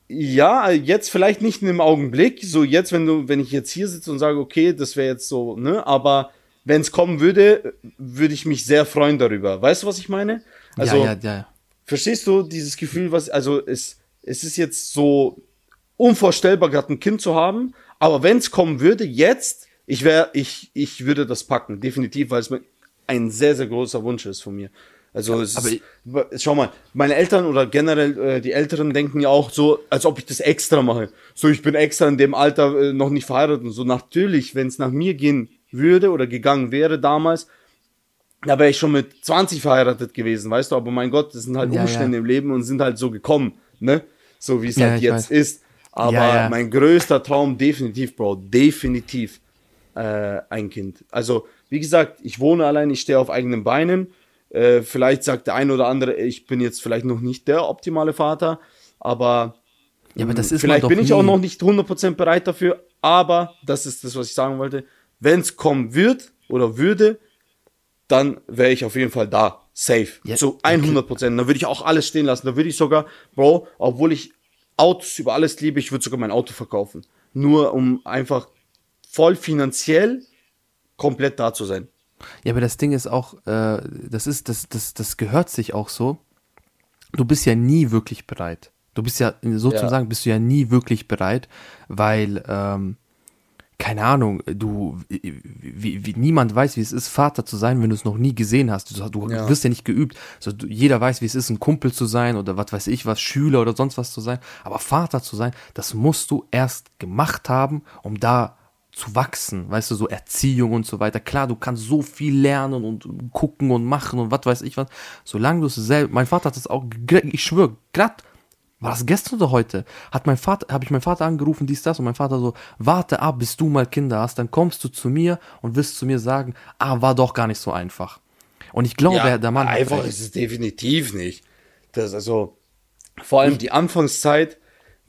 Ja, 0.07 0.71
jetzt 0.71 1.11
vielleicht 1.11 1.43
nicht 1.43 1.61
in 1.61 1.67
dem 1.67 1.79
Augenblick, 1.79 2.43
so 2.43 2.63
jetzt, 2.63 2.91
wenn 2.91 3.05
du, 3.05 3.27
wenn 3.27 3.39
ich 3.39 3.51
jetzt 3.51 3.69
hier 3.69 3.87
sitze 3.87 4.11
und 4.11 4.17
sage, 4.17 4.39
okay, 4.39 4.73
das 4.73 4.95
wäre 4.95 5.07
jetzt 5.07 5.27
so, 5.29 5.55
ne, 5.55 5.85
aber 5.85 6.31
wenn 6.65 6.81
es 6.81 6.91
kommen 6.91 7.19
würde, 7.19 7.75
würde 7.99 8.33
ich 8.33 8.45
mich 8.45 8.65
sehr 8.65 8.85
freuen 8.85 9.19
darüber. 9.19 9.61
Weißt 9.61 9.83
du, 9.83 9.87
was 9.87 9.99
ich 9.99 10.09
meine? 10.09 10.41
Also, 10.75 10.97
ja, 10.97 11.13
ja, 11.13 11.19
ja. 11.21 11.47
Verstehst 11.85 12.25
du 12.25 12.41
dieses 12.41 12.77
Gefühl, 12.77 13.11
was, 13.11 13.29
also 13.29 13.63
es, 13.65 13.97
es 14.23 14.43
ist 14.43 14.57
jetzt 14.57 14.93
so 14.93 15.41
unvorstellbar, 15.97 16.69
gerade 16.69 16.93
ein 16.93 16.99
Kind 16.99 17.21
zu 17.21 17.35
haben, 17.35 17.75
aber 17.99 18.23
wenn 18.23 18.37
es 18.37 18.49
kommen 18.49 18.79
würde, 18.79 19.03
jetzt, 19.03 19.67
ich 19.89 20.03
wäre, 20.03 20.29
ich, 20.33 20.69
ich 20.75 21.07
würde 21.07 21.25
das 21.25 21.43
packen, 21.43 21.79
definitiv, 21.81 22.29
weil 22.29 22.41
es 22.41 22.53
ein 23.07 23.31
sehr, 23.31 23.55
sehr 23.55 23.65
großer 23.65 24.03
Wunsch 24.03 24.27
ist 24.27 24.43
von 24.43 24.55
mir. 24.55 24.69
Also 25.15 25.41
es 25.41 25.57
aber 25.57 26.31
ist, 26.31 26.43
schau 26.43 26.53
mal, 26.53 26.69
meine 26.93 27.15
Eltern 27.15 27.45
oder 27.45 27.65
generell 27.65 28.15
äh, 28.19 28.39
die 28.39 28.51
Älteren 28.51 28.93
denken 28.93 29.19
ja 29.19 29.29
auch 29.29 29.49
so, 29.49 29.79
als 29.89 30.05
ob 30.05 30.19
ich 30.19 30.27
das 30.27 30.41
extra 30.41 30.83
mache. 30.83 31.09
So, 31.33 31.49
ich 31.49 31.63
bin 31.63 31.73
extra 31.73 32.07
in 32.07 32.19
dem 32.19 32.35
Alter 32.35 32.79
äh, 32.79 32.93
noch 32.93 33.09
nicht 33.09 33.25
verheiratet 33.25 33.63
und 33.63 33.71
so. 33.71 33.83
Natürlich, 33.83 34.53
wenn 34.53 34.67
es 34.67 34.77
nach 34.77 34.91
mir 34.91 35.15
gehen 35.15 35.49
würde 35.71 36.11
oder 36.11 36.27
gegangen 36.27 36.71
wäre 36.71 36.99
damals, 36.99 37.47
da 38.43 38.59
wäre 38.59 38.69
ich 38.69 38.77
schon 38.77 38.91
mit 38.91 39.25
20 39.25 39.59
verheiratet 39.59 40.13
gewesen, 40.13 40.51
weißt 40.51 40.71
du, 40.71 40.75
aber 40.75 40.91
mein 40.91 41.09
Gott, 41.09 41.33
das 41.33 41.45
sind 41.45 41.57
halt 41.57 41.73
ja, 41.73 41.81
Umstände 41.81 42.17
ja. 42.17 42.19
im 42.19 42.25
Leben 42.25 42.51
und 42.51 42.61
sind 42.61 42.79
halt 42.79 42.99
so 42.99 43.09
gekommen, 43.09 43.53
ne? 43.79 44.03
So 44.37 44.61
wie 44.61 44.67
es 44.67 44.75
ja, 44.75 44.91
halt 44.91 45.01
jetzt 45.01 45.31
weiß. 45.31 45.37
ist. 45.37 45.63
Aber 45.91 46.47
mein 46.51 46.69
größter 46.69 47.23
Traum 47.23 47.57
definitiv, 47.57 48.15
Bro, 48.15 48.35
definitiv 48.35 49.41
äh, 49.99 50.41
ein 50.49 50.69
Kind. 50.69 51.03
Also, 51.11 51.45
wie 51.67 51.79
gesagt, 51.79 52.19
ich 52.23 52.39
wohne 52.39 52.65
allein, 52.65 52.89
ich 52.89 53.01
stehe 53.01 53.19
auf 53.19 53.29
eigenen 53.29 53.65
Beinen. 53.65 54.13
Äh, 54.49 54.81
vielleicht 54.81 55.23
sagt 55.25 55.47
der 55.47 55.55
ein 55.55 55.71
oder 55.71 55.87
andere, 55.87 56.15
ich 56.15 56.47
bin 56.47 56.61
jetzt 56.61 56.81
vielleicht 56.81 57.05
noch 57.05 57.19
nicht 57.19 57.47
der 57.49 57.67
optimale 57.67 58.13
Vater, 58.13 58.59
aber, 58.99 59.55
ja, 60.15 60.23
aber 60.23 60.33
das 60.33 60.51
ist 60.51 60.61
vielleicht 60.61 60.87
bin 60.87 60.99
ich 60.99 61.09
nie. 61.09 61.13
auch 61.13 61.23
noch 61.23 61.37
nicht 61.37 61.61
100% 61.61 62.11
bereit 62.11 62.47
dafür, 62.47 62.83
aber 63.01 63.55
das 63.65 63.85
ist 63.85 64.03
das, 64.03 64.15
was 64.15 64.27
ich 64.27 64.33
sagen 64.33 64.57
wollte. 64.57 64.85
Wenn 65.19 65.41
es 65.41 65.57
kommen 65.57 65.93
wird 65.93 66.31
oder 66.47 66.77
würde, 66.77 67.19
dann 68.07 68.39
wäre 68.47 68.71
ich 68.71 68.85
auf 68.85 68.95
jeden 68.95 69.11
Fall 69.11 69.27
da. 69.27 69.65
Safe. 69.73 70.07
Ja, 70.23 70.35
Zu 70.35 70.59
100 70.63 71.07
Prozent. 71.07 71.39
Dann 71.39 71.47
würde 71.47 71.57
ich 71.57 71.65
auch 71.65 71.85
alles 71.85 72.05
stehen 72.05 72.25
lassen. 72.25 72.47
Da 72.47 72.55
würde 72.57 72.67
ich 72.67 72.75
sogar, 72.75 73.05
Bro, 73.33 73.67
obwohl 73.77 74.11
ich 74.11 74.33
Autos 74.75 75.19
über 75.19 75.33
alles 75.33 75.59
liebe, 75.61 75.79
ich 75.79 75.91
würde 75.91 76.03
sogar 76.03 76.19
mein 76.19 76.31
Auto 76.31 76.53
verkaufen. 76.53 77.05
Nur 77.33 77.73
um 77.73 78.01
einfach 78.05 78.49
voll 79.09 79.35
finanziell 79.35 80.23
komplett 80.95 81.39
da 81.39 81.53
zu 81.53 81.65
sein. 81.65 81.87
Ja, 82.43 82.51
aber 82.53 82.61
das 82.61 82.77
Ding 82.77 82.91
ist 82.91 83.07
auch, 83.07 83.35
äh, 83.45 83.81
das 84.09 84.27
ist, 84.27 84.49
das, 84.49 84.67
das, 84.69 84.93
das 84.93 85.17
gehört 85.17 85.49
sich 85.49 85.73
auch 85.73 85.89
so. 85.89 86.17
Du 87.13 87.25
bist 87.25 87.45
ja 87.45 87.55
nie 87.55 87.91
wirklich 87.91 88.27
bereit. 88.27 88.71
Du 88.93 89.01
bist 89.01 89.19
ja, 89.19 89.33
sozusagen 89.41 90.05
ja. 90.05 90.09
bist 90.09 90.25
du 90.25 90.29
ja 90.29 90.39
nie 90.39 90.69
wirklich 90.69 91.07
bereit, 91.07 91.47
weil 91.87 92.43
ähm, 92.47 92.97
keine 93.77 94.03
Ahnung, 94.03 94.43
du, 94.45 94.99
wie, 95.07 96.05
wie, 96.05 96.13
niemand 96.17 96.53
weiß, 96.53 96.75
wie 96.75 96.81
es 96.81 96.91
ist, 96.91 97.07
Vater 97.07 97.45
zu 97.45 97.55
sein, 97.55 97.81
wenn 97.81 97.89
du 97.89 97.95
es 97.95 98.03
noch 98.03 98.17
nie 98.17 98.35
gesehen 98.35 98.69
hast. 98.69 98.91
Du, 98.91 99.09
du 99.09 99.29
ja. 99.29 99.47
wirst 99.47 99.63
ja 99.63 99.69
nicht 99.69 99.85
geübt. 99.85 100.17
Also, 100.35 100.51
du, 100.51 100.67
jeder 100.67 100.99
weiß, 100.99 101.21
wie 101.21 101.25
es 101.25 101.33
ist, 101.33 101.49
ein 101.49 101.61
Kumpel 101.61 101.93
zu 101.93 102.05
sein 102.05 102.35
oder 102.35 102.57
was 102.57 102.73
weiß 102.73 102.87
ich 102.87 103.05
was, 103.05 103.21
Schüler 103.21 103.61
oder 103.61 103.73
sonst 103.73 103.97
was 103.97 104.11
zu 104.11 104.19
sein. 104.19 104.39
Aber 104.65 104.79
Vater 104.79 105.23
zu 105.23 105.37
sein, 105.37 105.53
das 105.73 105.93
musst 105.93 106.29
du 106.29 106.45
erst 106.51 106.99
gemacht 106.99 107.47
haben, 107.47 107.83
um 108.03 108.19
da 108.19 108.58
zu 108.99 109.15
wachsen, 109.15 109.69
weißt 109.69 109.91
du, 109.91 109.95
so 109.95 110.07
Erziehung 110.07 110.73
und 110.73 110.85
so 110.85 110.99
weiter. 110.99 111.19
Klar, 111.19 111.47
du 111.47 111.55
kannst 111.55 111.83
so 111.83 112.01
viel 112.01 112.37
lernen 112.37 112.83
und 112.83 113.31
gucken 113.31 113.71
und 113.71 113.85
machen 113.85 114.19
und 114.19 114.31
was 114.31 114.41
weiß 114.45 114.61
ich 114.63 114.77
was. 114.77 114.87
Solange 115.23 115.61
du 115.61 115.67
es 115.67 115.75
selbst, 115.75 116.13
mein 116.13 116.25
Vater 116.25 116.49
hat 116.49 116.57
es 116.57 116.67
auch, 116.67 116.85
ich 117.23 117.43
schwöre, 117.43 117.75
gerade 117.93 118.15
war 118.79 118.91
das 118.91 119.05
gestern 119.05 119.35
oder 119.35 119.51
heute? 119.51 119.85
Hat 120.11 120.25
mein 120.25 120.37
Vater, 120.37 120.73
habe 120.73 120.85
ich 120.85 120.91
meinen 120.91 121.01
Vater 121.01 121.25
angerufen, 121.25 121.67
dies, 121.67 121.81
das, 121.83 121.99
und 121.99 122.05
mein 122.05 122.15
Vater 122.15 122.39
so, 122.39 122.53
warte 122.77 123.21
ab, 123.21 123.39
bis 123.39 123.57
du 123.57 123.67
mal 123.67 123.85
Kinder 123.85 124.19
hast, 124.19 124.39
dann 124.39 124.51
kommst 124.51 124.83
du 124.83 124.87
zu 124.87 125.09
mir 125.09 125.39
und 125.61 125.75
wirst 125.75 125.97
zu 125.97 126.05
mir 126.05 126.19
sagen, 126.19 126.53
ah, 126.77 127.01
war 127.01 127.13
doch 127.13 127.33
gar 127.33 127.47
nicht 127.47 127.59
so 127.59 127.73
einfach. 127.73 128.19
Und 128.71 128.85
ich 128.85 128.95
glaube, 128.95 129.17
ja, 129.17 129.37
der 129.37 129.51
Mann. 129.51 129.67
Einfach 129.67 130.05
ist 130.05 130.21
es 130.21 130.31
definitiv 130.31 131.13
nicht. 131.13 131.43
Das, 131.91 132.13
also, 132.13 132.57
vor 133.21 133.41
allem 133.41 133.57
die 133.57 133.71
Anfangszeit, 133.71 134.57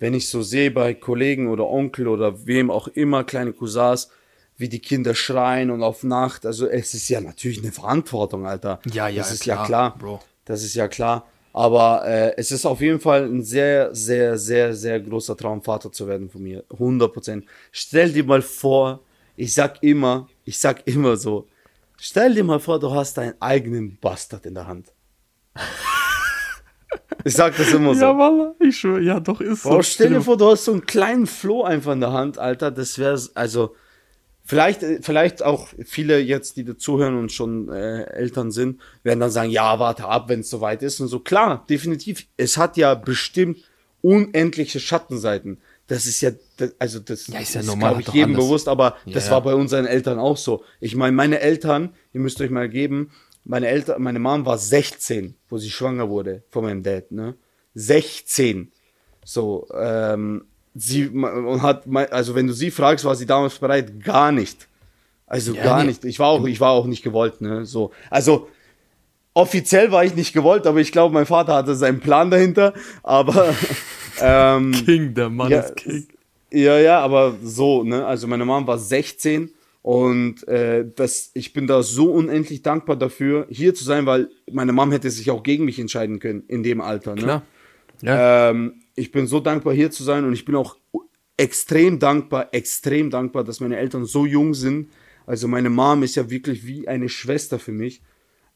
wenn 0.01 0.14
ich 0.14 0.28
so 0.28 0.42
sehe 0.42 0.70
bei 0.70 0.94
Kollegen 0.94 1.48
oder 1.48 1.68
Onkel 1.68 2.09
oder 2.09 2.46
wem 2.46 2.70
auch 2.70 2.88
immer, 2.88 3.22
kleine 3.22 3.53
Cousins, 3.53 4.09
wie 4.57 4.68
die 4.68 4.80
Kinder 4.80 5.14
schreien 5.14 5.70
und 5.70 5.82
auf 5.82 6.03
Nacht. 6.03 6.44
Also 6.46 6.66
es 6.66 6.94
ist 6.94 7.09
ja 7.11 7.20
natürlich 7.20 7.59
eine 7.59 7.70
Verantwortung, 7.70 8.46
Alter. 8.46 8.80
Ja, 8.92 9.09
ja, 9.09 9.22
das 9.22 9.32
ist 9.32 9.42
klar, 9.42 9.59
ja 9.59 9.66
klar. 9.66 9.98
Bro. 9.98 10.20
Das 10.46 10.64
ist 10.64 10.74
ja 10.74 10.88
klar. 10.88 11.26
Aber 11.53 12.07
äh, 12.07 12.34
es 12.36 12.51
ist 12.51 12.64
auf 12.64 12.80
jeden 12.80 13.01
Fall 13.01 13.24
ein 13.24 13.42
sehr, 13.42 13.94
sehr, 13.94 14.38
sehr, 14.38 14.74
sehr 14.74 15.01
großer 15.01 15.36
Traum, 15.36 15.62
Vater 15.62 15.92
zu 15.92 16.07
werden 16.07 16.30
von 16.30 16.42
mir. 16.42 16.64
100 16.70 17.12
Prozent. 17.12 17.44
Stell 17.70 18.12
dir 18.12 18.24
mal 18.24 18.42
vor, 18.42 19.01
ich 19.36 19.53
sag 19.53 19.82
immer, 19.82 20.28
ich 20.44 20.59
sag 20.59 20.86
immer 20.86 21.16
so, 21.16 21.46
stell 21.98 22.34
dir 22.34 22.44
mal 22.44 22.61
vor, 22.61 22.80
du 22.80 22.90
hast 22.90 23.18
deinen 23.18 23.34
eigenen 23.40 23.98
Bastard 24.01 24.46
in 24.46 24.55
der 24.55 24.66
Hand. 24.66 24.92
Ich 27.24 27.34
sag 27.34 27.56
das 27.56 27.72
immer 27.72 27.94
so. 27.94 28.00
Ja, 28.00 28.12
Mann, 28.12 28.52
ich 28.60 28.76
schwöre, 28.76 29.00
ja, 29.00 29.20
doch 29.20 29.40
ist 29.40 29.62
so. 29.62 29.82
stell 29.82 30.10
dir 30.10 30.20
vor, 30.20 30.36
du 30.36 30.50
hast 30.50 30.64
so 30.64 30.72
einen 30.72 30.86
kleinen 30.86 31.26
Floh 31.26 31.62
einfach 31.62 31.92
in 31.92 32.00
der 32.00 32.12
Hand, 32.12 32.38
Alter. 32.38 32.70
Das 32.70 32.98
wäre, 32.98 33.20
also, 33.34 33.74
Vielleicht, 34.50 34.82
äh, 34.82 34.98
vielleicht 35.00 35.44
auch 35.44 35.68
viele 35.84 36.18
jetzt, 36.18 36.56
die 36.56 36.64
dazuhören 36.64 37.16
und 37.16 37.30
schon 37.30 37.68
äh, 37.68 38.02
Eltern 38.06 38.50
sind, 38.50 38.80
werden 39.04 39.20
dann 39.20 39.30
sagen, 39.30 39.50
ja, 39.50 39.78
warte 39.78 40.06
ab, 40.06 40.28
wenn 40.28 40.40
es 40.40 40.50
soweit 40.50 40.82
ist 40.82 40.98
und 40.98 41.06
so. 41.06 41.20
Klar, 41.20 41.64
definitiv. 41.70 42.26
Es 42.36 42.56
hat 42.56 42.76
ja 42.76 42.96
bestimmt 42.96 43.58
unendliche 44.02 44.80
Schattenseiten. 44.80 45.58
Das 45.86 46.04
ist 46.06 46.20
ja, 46.20 46.32
das, 46.56 46.74
also 46.80 46.98
das 46.98 47.28
ja, 47.28 47.38
ist, 47.38 47.54
ja 47.54 47.60
ist 47.60 47.78
glaube 47.78 48.00
ich, 48.00 48.08
jedem 48.08 48.30
anders. 48.30 48.44
bewusst, 48.44 48.66
aber 48.66 48.96
ja, 49.04 49.14
das 49.14 49.30
war 49.30 49.40
bei 49.40 49.54
unseren 49.54 49.86
Eltern 49.86 50.18
auch 50.18 50.36
so. 50.36 50.64
Ich 50.80 50.96
meine, 50.96 51.14
meine 51.14 51.38
Eltern, 51.38 51.90
ihr 52.12 52.20
müsst 52.20 52.40
euch 52.40 52.50
mal 52.50 52.68
geben, 52.68 53.12
meine 53.51 53.66
Eltern, 53.66 54.01
meine 54.01 54.20
Mom 54.20 54.46
war 54.46 54.57
16, 54.57 55.34
wo 55.48 55.59
sie 55.59 55.70
schwanger 55.70 56.09
wurde 56.09 56.44
von 56.51 56.62
meinem 56.62 56.84
Dad, 56.84 57.11
ne? 57.11 57.34
16. 57.74 58.70
So, 59.24 59.66
ähm, 59.76 60.44
sie 60.74 61.09
und 61.09 61.61
hat 61.61 61.84
also 62.12 62.36
wenn 62.36 62.46
du 62.46 62.53
sie 62.53 62.70
fragst, 62.70 63.05
war 63.05 63.16
sie 63.16 63.26
damals 63.26 63.59
bereit, 63.59 64.05
gar 64.05 64.30
nicht. 64.30 64.68
Also 65.26 65.53
ja, 65.53 65.64
gar 65.64 65.80
nee. 65.80 65.88
nicht. 65.88 66.05
Ich 66.05 66.20
war 66.20 66.28
auch, 66.28 66.46
ich 66.46 66.61
war 66.61 66.70
auch 66.70 66.86
nicht 66.86 67.03
gewollt, 67.03 67.40
ne? 67.40 67.66
So. 67.66 67.90
Also 68.09 68.48
offiziell 69.34 69.90
war 69.90 70.05
ich 70.05 70.14
nicht 70.14 70.32
gewollt, 70.32 70.64
aber 70.68 70.78
ich 70.78 70.92
glaube, 70.92 71.12
mein 71.12 71.26
Vater 71.26 71.55
hatte 71.57 71.74
seinen 71.74 71.98
Plan 71.98 72.30
dahinter. 72.30 72.72
Aber 73.03 73.53
ähm, 74.20 74.70
King, 74.70 75.12
der 75.14 75.28
Mann 75.28 75.51
ja, 75.51 75.61
ist 75.61 75.74
King. 75.74 76.07
Ja, 76.53 76.78
ja, 76.78 77.01
aber 77.01 77.34
so, 77.42 77.82
ne? 77.82 78.07
Also 78.07 78.28
meine 78.28 78.44
Mom 78.44 78.64
war 78.68 78.78
16 78.78 79.51
und 79.83 80.47
äh, 80.47 80.85
das, 80.95 81.31
ich 81.35 81.53
bin 81.53 81.66
da 81.66 81.83
so 81.83 82.12
unendlich 82.12 82.62
dankbar 82.62 82.97
dafür, 82.97 83.47
hier 83.49 83.74
zu 83.74 83.85
sein, 83.85 84.05
weil 84.05 84.28
meine 84.51 84.72
Mom 84.72 84.93
hätte 84.93 85.11
sich 85.11 85.31
auch 85.31 85.43
gegen 85.43 85.64
mich 85.64 85.78
entscheiden 85.78 86.18
können 86.18 86.45
in 86.49 86.62
dem 86.62 86.81
Alter. 86.81 87.14
Ne? 87.14 87.22
Klar. 87.22 87.43
Ja. 88.03 88.51
Ähm, 88.51 88.83
ich 88.95 89.11
bin 89.11 89.26
so 89.26 89.41
dankbar 89.41 89.72
hier 89.72 89.91
zu 89.91 90.03
sein 90.03 90.24
und 90.24 90.35
ich 90.35 90.45
bin 90.45 90.55
auch 90.55 90.76
extrem 91.37 91.99
dankbar, 91.99 92.49
extrem 92.53 93.09
dankbar, 93.09 93.45
dass 93.45 93.61
meine 93.61 93.78
Eltern 93.78 94.05
so 94.05 94.26
jung 94.26 94.53
sind. 94.53 94.91
Also 95.24 95.49
meine 95.49 95.70
Mom 95.70 96.03
ist 96.03 96.16
ja 96.16 96.28
wirklich 96.28 96.66
wie 96.66 96.87
eine 96.87 97.09
Schwester 97.09 97.59
für 97.59 97.72
mich. 97.72 98.03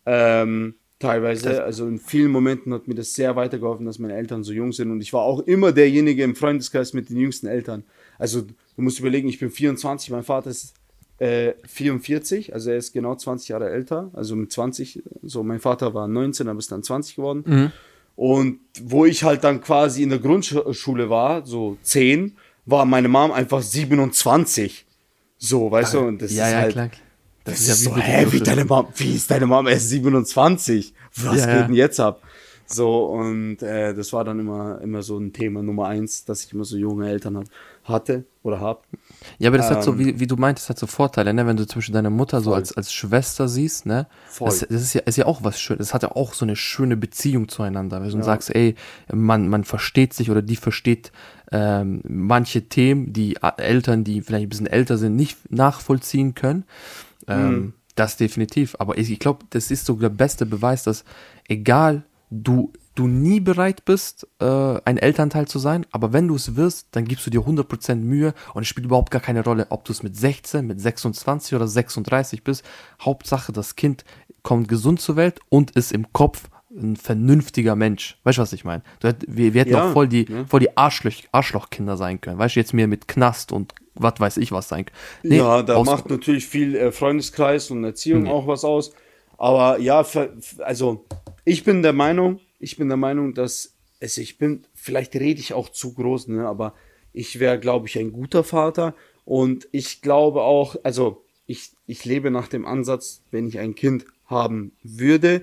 Ähm, 0.04 0.74
teilweise. 0.98 1.64
Also 1.64 1.86
in 1.86 1.98
vielen 1.98 2.30
Momenten 2.30 2.74
hat 2.74 2.86
mir 2.86 2.94
das 2.94 3.14
sehr 3.14 3.36
weitergeholfen, 3.36 3.86
dass 3.86 3.98
meine 3.98 4.14
Eltern 4.14 4.42
so 4.42 4.52
jung 4.52 4.72
sind. 4.72 4.90
Und 4.90 5.00
ich 5.00 5.14
war 5.14 5.22
auch 5.22 5.40
immer 5.40 5.72
derjenige 5.72 6.22
im 6.22 6.36
Freundeskreis 6.36 6.92
mit 6.92 7.08
den 7.08 7.16
jüngsten 7.16 7.46
Eltern. 7.46 7.84
Also 8.18 8.42
du 8.42 8.82
musst 8.82 9.00
überlegen, 9.00 9.28
ich 9.28 9.38
bin 9.38 9.50
24, 9.50 10.10
mein 10.10 10.22
Vater 10.22 10.50
ist 10.50 10.74
äh, 11.18 11.52
44, 11.66 12.54
also 12.54 12.70
er 12.70 12.76
ist 12.76 12.92
genau 12.92 13.14
20 13.14 13.48
Jahre 13.48 13.70
älter. 13.70 14.10
Also 14.14 14.36
mit 14.36 14.52
20, 14.52 15.02
so 15.22 15.42
mein 15.42 15.60
Vater 15.60 15.94
war 15.94 16.08
19, 16.08 16.48
aber 16.48 16.58
ist 16.58 16.72
dann 16.72 16.82
20 16.82 17.16
geworden. 17.16 17.44
Mhm. 17.46 17.72
Und 18.16 18.60
wo 18.82 19.04
ich 19.04 19.24
halt 19.24 19.44
dann 19.44 19.60
quasi 19.60 20.02
in 20.02 20.10
der 20.10 20.18
Grundschule 20.18 21.10
war, 21.10 21.46
so 21.46 21.78
10, 21.82 22.36
war 22.66 22.84
meine 22.84 23.08
Mom 23.08 23.32
einfach 23.32 23.60
27. 23.62 24.86
So, 25.38 25.70
weißt 25.70 25.94
ja, 25.94 26.00
du, 26.00 26.06
und 26.06 26.22
das 26.22 26.32
ja, 26.32 26.46
ist 26.46 26.52
ja, 26.52 26.58
halt. 26.58 26.72
Klar. 26.72 26.90
Das, 27.44 27.54
das 27.54 27.60
ist 27.60 27.84
ja 27.84 27.90
so, 27.90 27.96
hä, 27.96 28.26
wie 28.30 28.40
deine 28.40 28.64
Mom, 28.64 28.86
wie 28.96 29.14
ist 29.14 29.30
deine 29.30 29.46
Mom 29.46 29.66
erst 29.66 29.90
27? 29.90 30.94
Was 31.16 31.40
ja, 31.40 31.58
geht 31.58 31.68
denn 31.68 31.74
jetzt 31.74 32.00
ab? 32.00 32.22
So, 32.66 33.04
und 33.06 33.62
äh, 33.62 33.92
das 33.92 34.12
war 34.12 34.24
dann 34.24 34.40
immer, 34.40 34.80
immer 34.80 35.02
so 35.02 35.18
ein 35.18 35.32
Thema 35.32 35.62
Nummer 35.62 35.88
eins, 35.88 36.24
dass 36.24 36.44
ich 36.44 36.52
immer 36.54 36.64
so 36.64 36.78
junge 36.78 37.08
Eltern 37.08 37.36
hat, 37.36 37.46
hatte 37.84 38.24
oder 38.42 38.60
habe. 38.60 38.80
Ja, 39.38 39.48
aber 39.50 39.58
das 39.58 39.70
ähm, 39.70 39.76
hat 39.76 39.84
so, 39.84 39.92
ähm, 39.92 39.98
wie, 39.98 40.20
wie 40.20 40.26
du 40.26 40.36
meintest, 40.36 40.68
hat 40.68 40.78
so 40.78 40.86
Vorteile, 40.86 41.32
ne? 41.32 41.46
Wenn 41.46 41.56
du 41.56 41.66
zwischen 41.66 41.92
deiner 41.92 42.10
Mutter 42.10 42.38
voll. 42.38 42.44
so 42.44 42.54
als, 42.54 42.76
als 42.76 42.92
Schwester 42.92 43.48
siehst, 43.48 43.86
ne? 43.86 44.06
Voll. 44.26 44.48
Das, 44.48 44.60
das, 44.60 44.82
ist, 44.82 44.94
ja, 44.94 45.02
ist 45.02 45.16
ja 45.16 45.26
auch 45.26 45.44
was 45.44 45.60
Schönes. 45.60 45.88
Das 45.88 45.94
hat 45.94 46.02
ja 46.02 46.12
auch 46.12 46.34
so 46.34 46.44
eine 46.44 46.56
schöne 46.56 46.96
Beziehung 46.96 47.48
zueinander. 47.48 48.02
Wenn 48.02 48.10
du 48.10 48.16
ja. 48.16 48.22
sagst, 48.22 48.54
ey, 48.54 48.74
man, 49.12 49.48
man 49.48 49.64
versteht 49.64 50.12
sich 50.14 50.30
oder 50.30 50.42
die 50.42 50.56
versteht 50.56 51.12
ähm, 51.52 52.00
manche 52.06 52.68
Themen, 52.68 53.12
die 53.12 53.36
Eltern, 53.58 54.04
die 54.04 54.22
vielleicht 54.22 54.46
ein 54.46 54.48
bisschen 54.48 54.66
älter 54.66 54.98
sind, 54.98 55.14
nicht 55.16 55.50
nachvollziehen 55.50 56.34
können. 56.34 56.64
Ähm, 57.28 57.50
mhm. 57.50 57.74
Das 57.94 58.16
definitiv. 58.16 58.76
Aber 58.78 58.98
ich, 58.98 59.10
ich 59.10 59.18
glaube, 59.18 59.44
das 59.50 59.70
ist 59.70 59.86
so 59.86 59.94
der 59.94 60.08
beste 60.08 60.46
Beweis, 60.46 60.82
dass 60.82 61.04
egal 61.48 62.04
du 62.30 62.72
du 62.94 63.06
nie 63.06 63.40
bereit 63.40 63.84
bist, 63.84 64.26
äh, 64.40 64.44
ein 64.84 64.96
Elternteil 64.96 65.48
zu 65.48 65.58
sein, 65.58 65.86
aber 65.90 66.12
wenn 66.12 66.28
du 66.28 66.36
es 66.36 66.56
wirst, 66.56 66.88
dann 66.92 67.04
gibst 67.04 67.26
du 67.26 67.30
dir 67.30 67.40
100% 67.40 67.96
Mühe 67.96 68.34
und 68.54 68.62
es 68.62 68.68
spielt 68.68 68.86
überhaupt 68.86 69.10
gar 69.10 69.20
keine 69.20 69.42
Rolle, 69.42 69.66
ob 69.70 69.84
du 69.84 69.92
es 69.92 70.02
mit 70.02 70.16
16, 70.16 70.66
mit 70.66 70.80
26 70.80 71.54
oder 71.54 71.66
36 71.66 72.44
bist. 72.44 72.64
Hauptsache, 73.00 73.52
das 73.52 73.76
Kind 73.76 74.04
kommt 74.42 74.68
gesund 74.68 75.00
zur 75.00 75.16
Welt 75.16 75.40
und 75.48 75.72
ist 75.72 75.92
im 75.92 76.12
Kopf 76.12 76.48
ein 76.76 76.96
vernünftiger 76.96 77.76
Mensch. 77.76 78.18
Weißt 78.24 78.38
du, 78.38 78.42
was 78.42 78.52
ich 78.52 78.64
meine? 78.64 78.82
Wir, 79.00 79.54
wir 79.54 79.60
hätten 79.60 79.72
ja, 79.72 79.88
auch 79.88 79.92
voll 79.92 80.08
die, 80.08 80.26
ja. 80.28 80.44
voll 80.44 80.60
die 80.60 80.76
Arschloch, 80.76 81.14
Arschlochkinder 81.32 81.96
sein 81.96 82.20
können. 82.20 82.38
Weißt 82.38 82.56
du, 82.56 82.60
jetzt 82.60 82.74
mehr 82.74 82.88
mit 82.88 83.08
Knast 83.08 83.52
und 83.52 83.74
was 83.94 84.14
weiß 84.18 84.36
ich 84.38 84.50
was 84.50 84.68
sein 84.68 84.86
können. 84.86 84.96
Nee, 85.22 85.38
ja, 85.38 85.62
da 85.62 85.82
macht 85.84 86.10
natürlich 86.10 86.46
viel 86.46 86.74
äh, 86.74 86.90
Freundeskreis 86.90 87.70
und 87.70 87.84
Erziehung 87.84 88.22
mhm. 88.22 88.28
auch 88.28 88.46
was 88.46 88.64
aus. 88.64 88.92
Aber 89.38 89.78
ja, 89.78 90.04
für, 90.04 90.32
also 90.58 91.04
ich 91.44 91.64
bin 91.64 91.82
der 91.82 91.92
Meinung, 91.92 92.40
ich 92.64 92.78
bin 92.78 92.88
der 92.88 92.96
Meinung, 92.96 93.34
dass 93.34 93.74
es, 94.00 94.16
ich 94.16 94.38
bin, 94.38 94.66
vielleicht 94.74 95.14
rede 95.14 95.38
ich 95.38 95.52
auch 95.52 95.68
zu 95.68 95.92
groß, 95.92 96.28
ne, 96.28 96.48
aber 96.48 96.74
ich 97.12 97.38
wäre, 97.38 97.60
glaube 97.60 97.86
ich, 97.86 97.98
ein 97.98 98.10
guter 98.10 98.42
Vater 98.42 98.94
und 99.26 99.68
ich 99.70 100.00
glaube 100.00 100.42
auch, 100.42 100.74
also 100.82 101.24
ich, 101.46 101.72
ich 101.86 102.06
lebe 102.06 102.30
nach 102.30 102.48
dem 102.48 102.64
Ansatz, 102.64 103.22
wenn 103.30 103.46
ich 103.46 103.58
ein 103.58 103.74
Kind 103.74 104.06
haben 104.24 104.72
würde, 104.82 105.42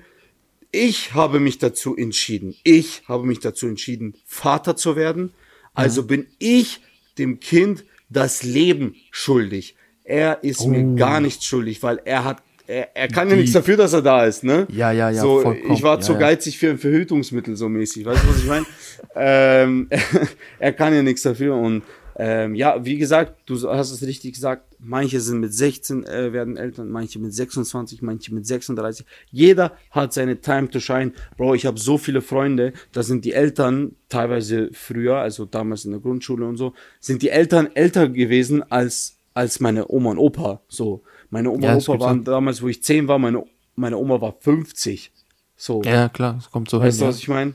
ich 0.71 1.13
habe 1.13 1.39
mich 1.39 1.59
dazu 1.59 1.95
entschieden, 1.95 2.55
ich 2.63 3.03
habe 3.07 3.27
mich 3.27 3.39
dazu 3.39 3.67
entschieden, 3.67 4.15
Vater 4.25 4.75
zu 4.75 4.95
werden, 4.95 5.31
also 5.75 6.01
mhm. 6.01 6.07
bin 6.07 6.27
ich 6.39 6.81
dem 7.19 7.39
Kind 7.39 7.85
das 8.09 8.41
Leben 8.41 8.95
schuldig. 9.11 9.75
Er 10.03 10.43
ist 10.43 10.61
oh. 10.61 10.69
mir 10.69 10.95
gar 10.95 11.21
nichts 11.21 11.45
schuldig, 11.45 11.83
weil 11.83 12.01
er 12.03 12.23
hat 12.23 12.41
er, 12.71 12.95
er 12.95 13.07
kann 13.07 13.27
die, 13.27 13.35
ja 13.35 13.41
nichts 13.41 13.53
dafür, 13.53 13.77
dass 13.77 13.93
er 13.93 14.01
da 14.01 14.25
ist, 14.25 14.43
ne? 14.43 14.65
Ja, 14.71 14.91
ja, 14.91 15.09
ja. 15.09 15.21
So, 15.21 15.53
ich 15.53 15.83
war 15.83 15.97
ja, 15.97 16.01
zu 16.01 16.17
geizig 16.17 16.57
für 16.57 16.69
ein 16.69 16.77
Verhütungsmittel, 16.77 17.55
so 17.55 17.67
mäßig. 17.67 18.05
Weißt 18.05 18.23
du, 18.23 18.29
was 18.29 18.37
ich 18.37 18.47
meine? 18.47 18.65
ähm, 19.15 19.89
er 20.59 20.73
kann 20.73 20.93
ja 20.93 21.03
nichts 21.03 21.21
dafür 21.23 21.55
und 21.55 21.83
ähm, 22.17 22.55
ja, 22.55 22.83
wie 22.83 22.97
gesagt, 22.97 23.41
du 23.45 23.55
hast 23.69 23.91
es 23.91 24.01
richtig 24.03 24.33
gesagt, 24.33 24.75
manche 24.79 25.19
sind 25.21 25.39
mit 25.39 25.53
16 25.53 26.05
äh, 26.05 26.33
werden 26.33 26.57
Eltern, 26.57 26.89
manche 26.89 27.19
mit 27.19 27.33
26, 27.33 28.01
manche 28.01 28.33
mit 28.33 28.45
36. 28.45 29.05
Jeder 29.31 29.77
hat 29.91 30.13
seine 30.13 30.39
Time 30.39 30.69
to 30.69 30.79
shine. 30.79 31.13
Bro, 31.37 31.55
ich 31.55 31.65
habe 31.65 31.79
so 31.79 31.97
viele 31.97 32.21
Freunde, 32.21 32.73
da 32.91 33.01
sind 33.01 33.25
die 33.25 33.33
Eltern 33.33 33.95
teilweise 34.09 34.69
früher, 34.73 35.17
also 35.17 35.45
damals 35.45 35.85
in 35.85 35.91
der 35.91 36.01
Grundschule 36.01 36.45
und 36.45 36.57
so, 36.57 36.73
sind 36.99 37.21
die 37.21 37.29
Eltern 37.29 37.69
älter 37.73 38.09
gewesen 38.09 38.63
als 38.69 39.17
als 39.33 39.59
meine 39.59 39.89
Oma 39.89 40.11
und 40.11 40.17
Opa, 40.17 40.61
so. 40.67 41.03
Meine 41.31 41.49
Oma 41.49 41.67
ja, 41.67 41.73
und 41.73 41.89
Opa 41.89 41.99
waren 41.99 42.23
damals, 42.23 42.61
wo 42.61 42.67
ich 42.67 42.83
zehn 42.83 43.07
war, 43.07 43.17
meine, 43.17 43.43
meine 43.75 43.97
Oma 43.97 44.21
war 44.21 44.35
50. 44.39 45.11
So. 45.55 45.81
Ja, 45.83 46.09
klar, 46.09 46.35
das 46.35 46.51
kommt 46.51 46.69
so 46.69 46.79
weißt 46.79 46.99
hin. 46.99 47.07
Weißt 47.07 47.17
du, 47.17 47.17
was 47.17 47.19
ich 47.19 47.27
meine? 47.27 47.53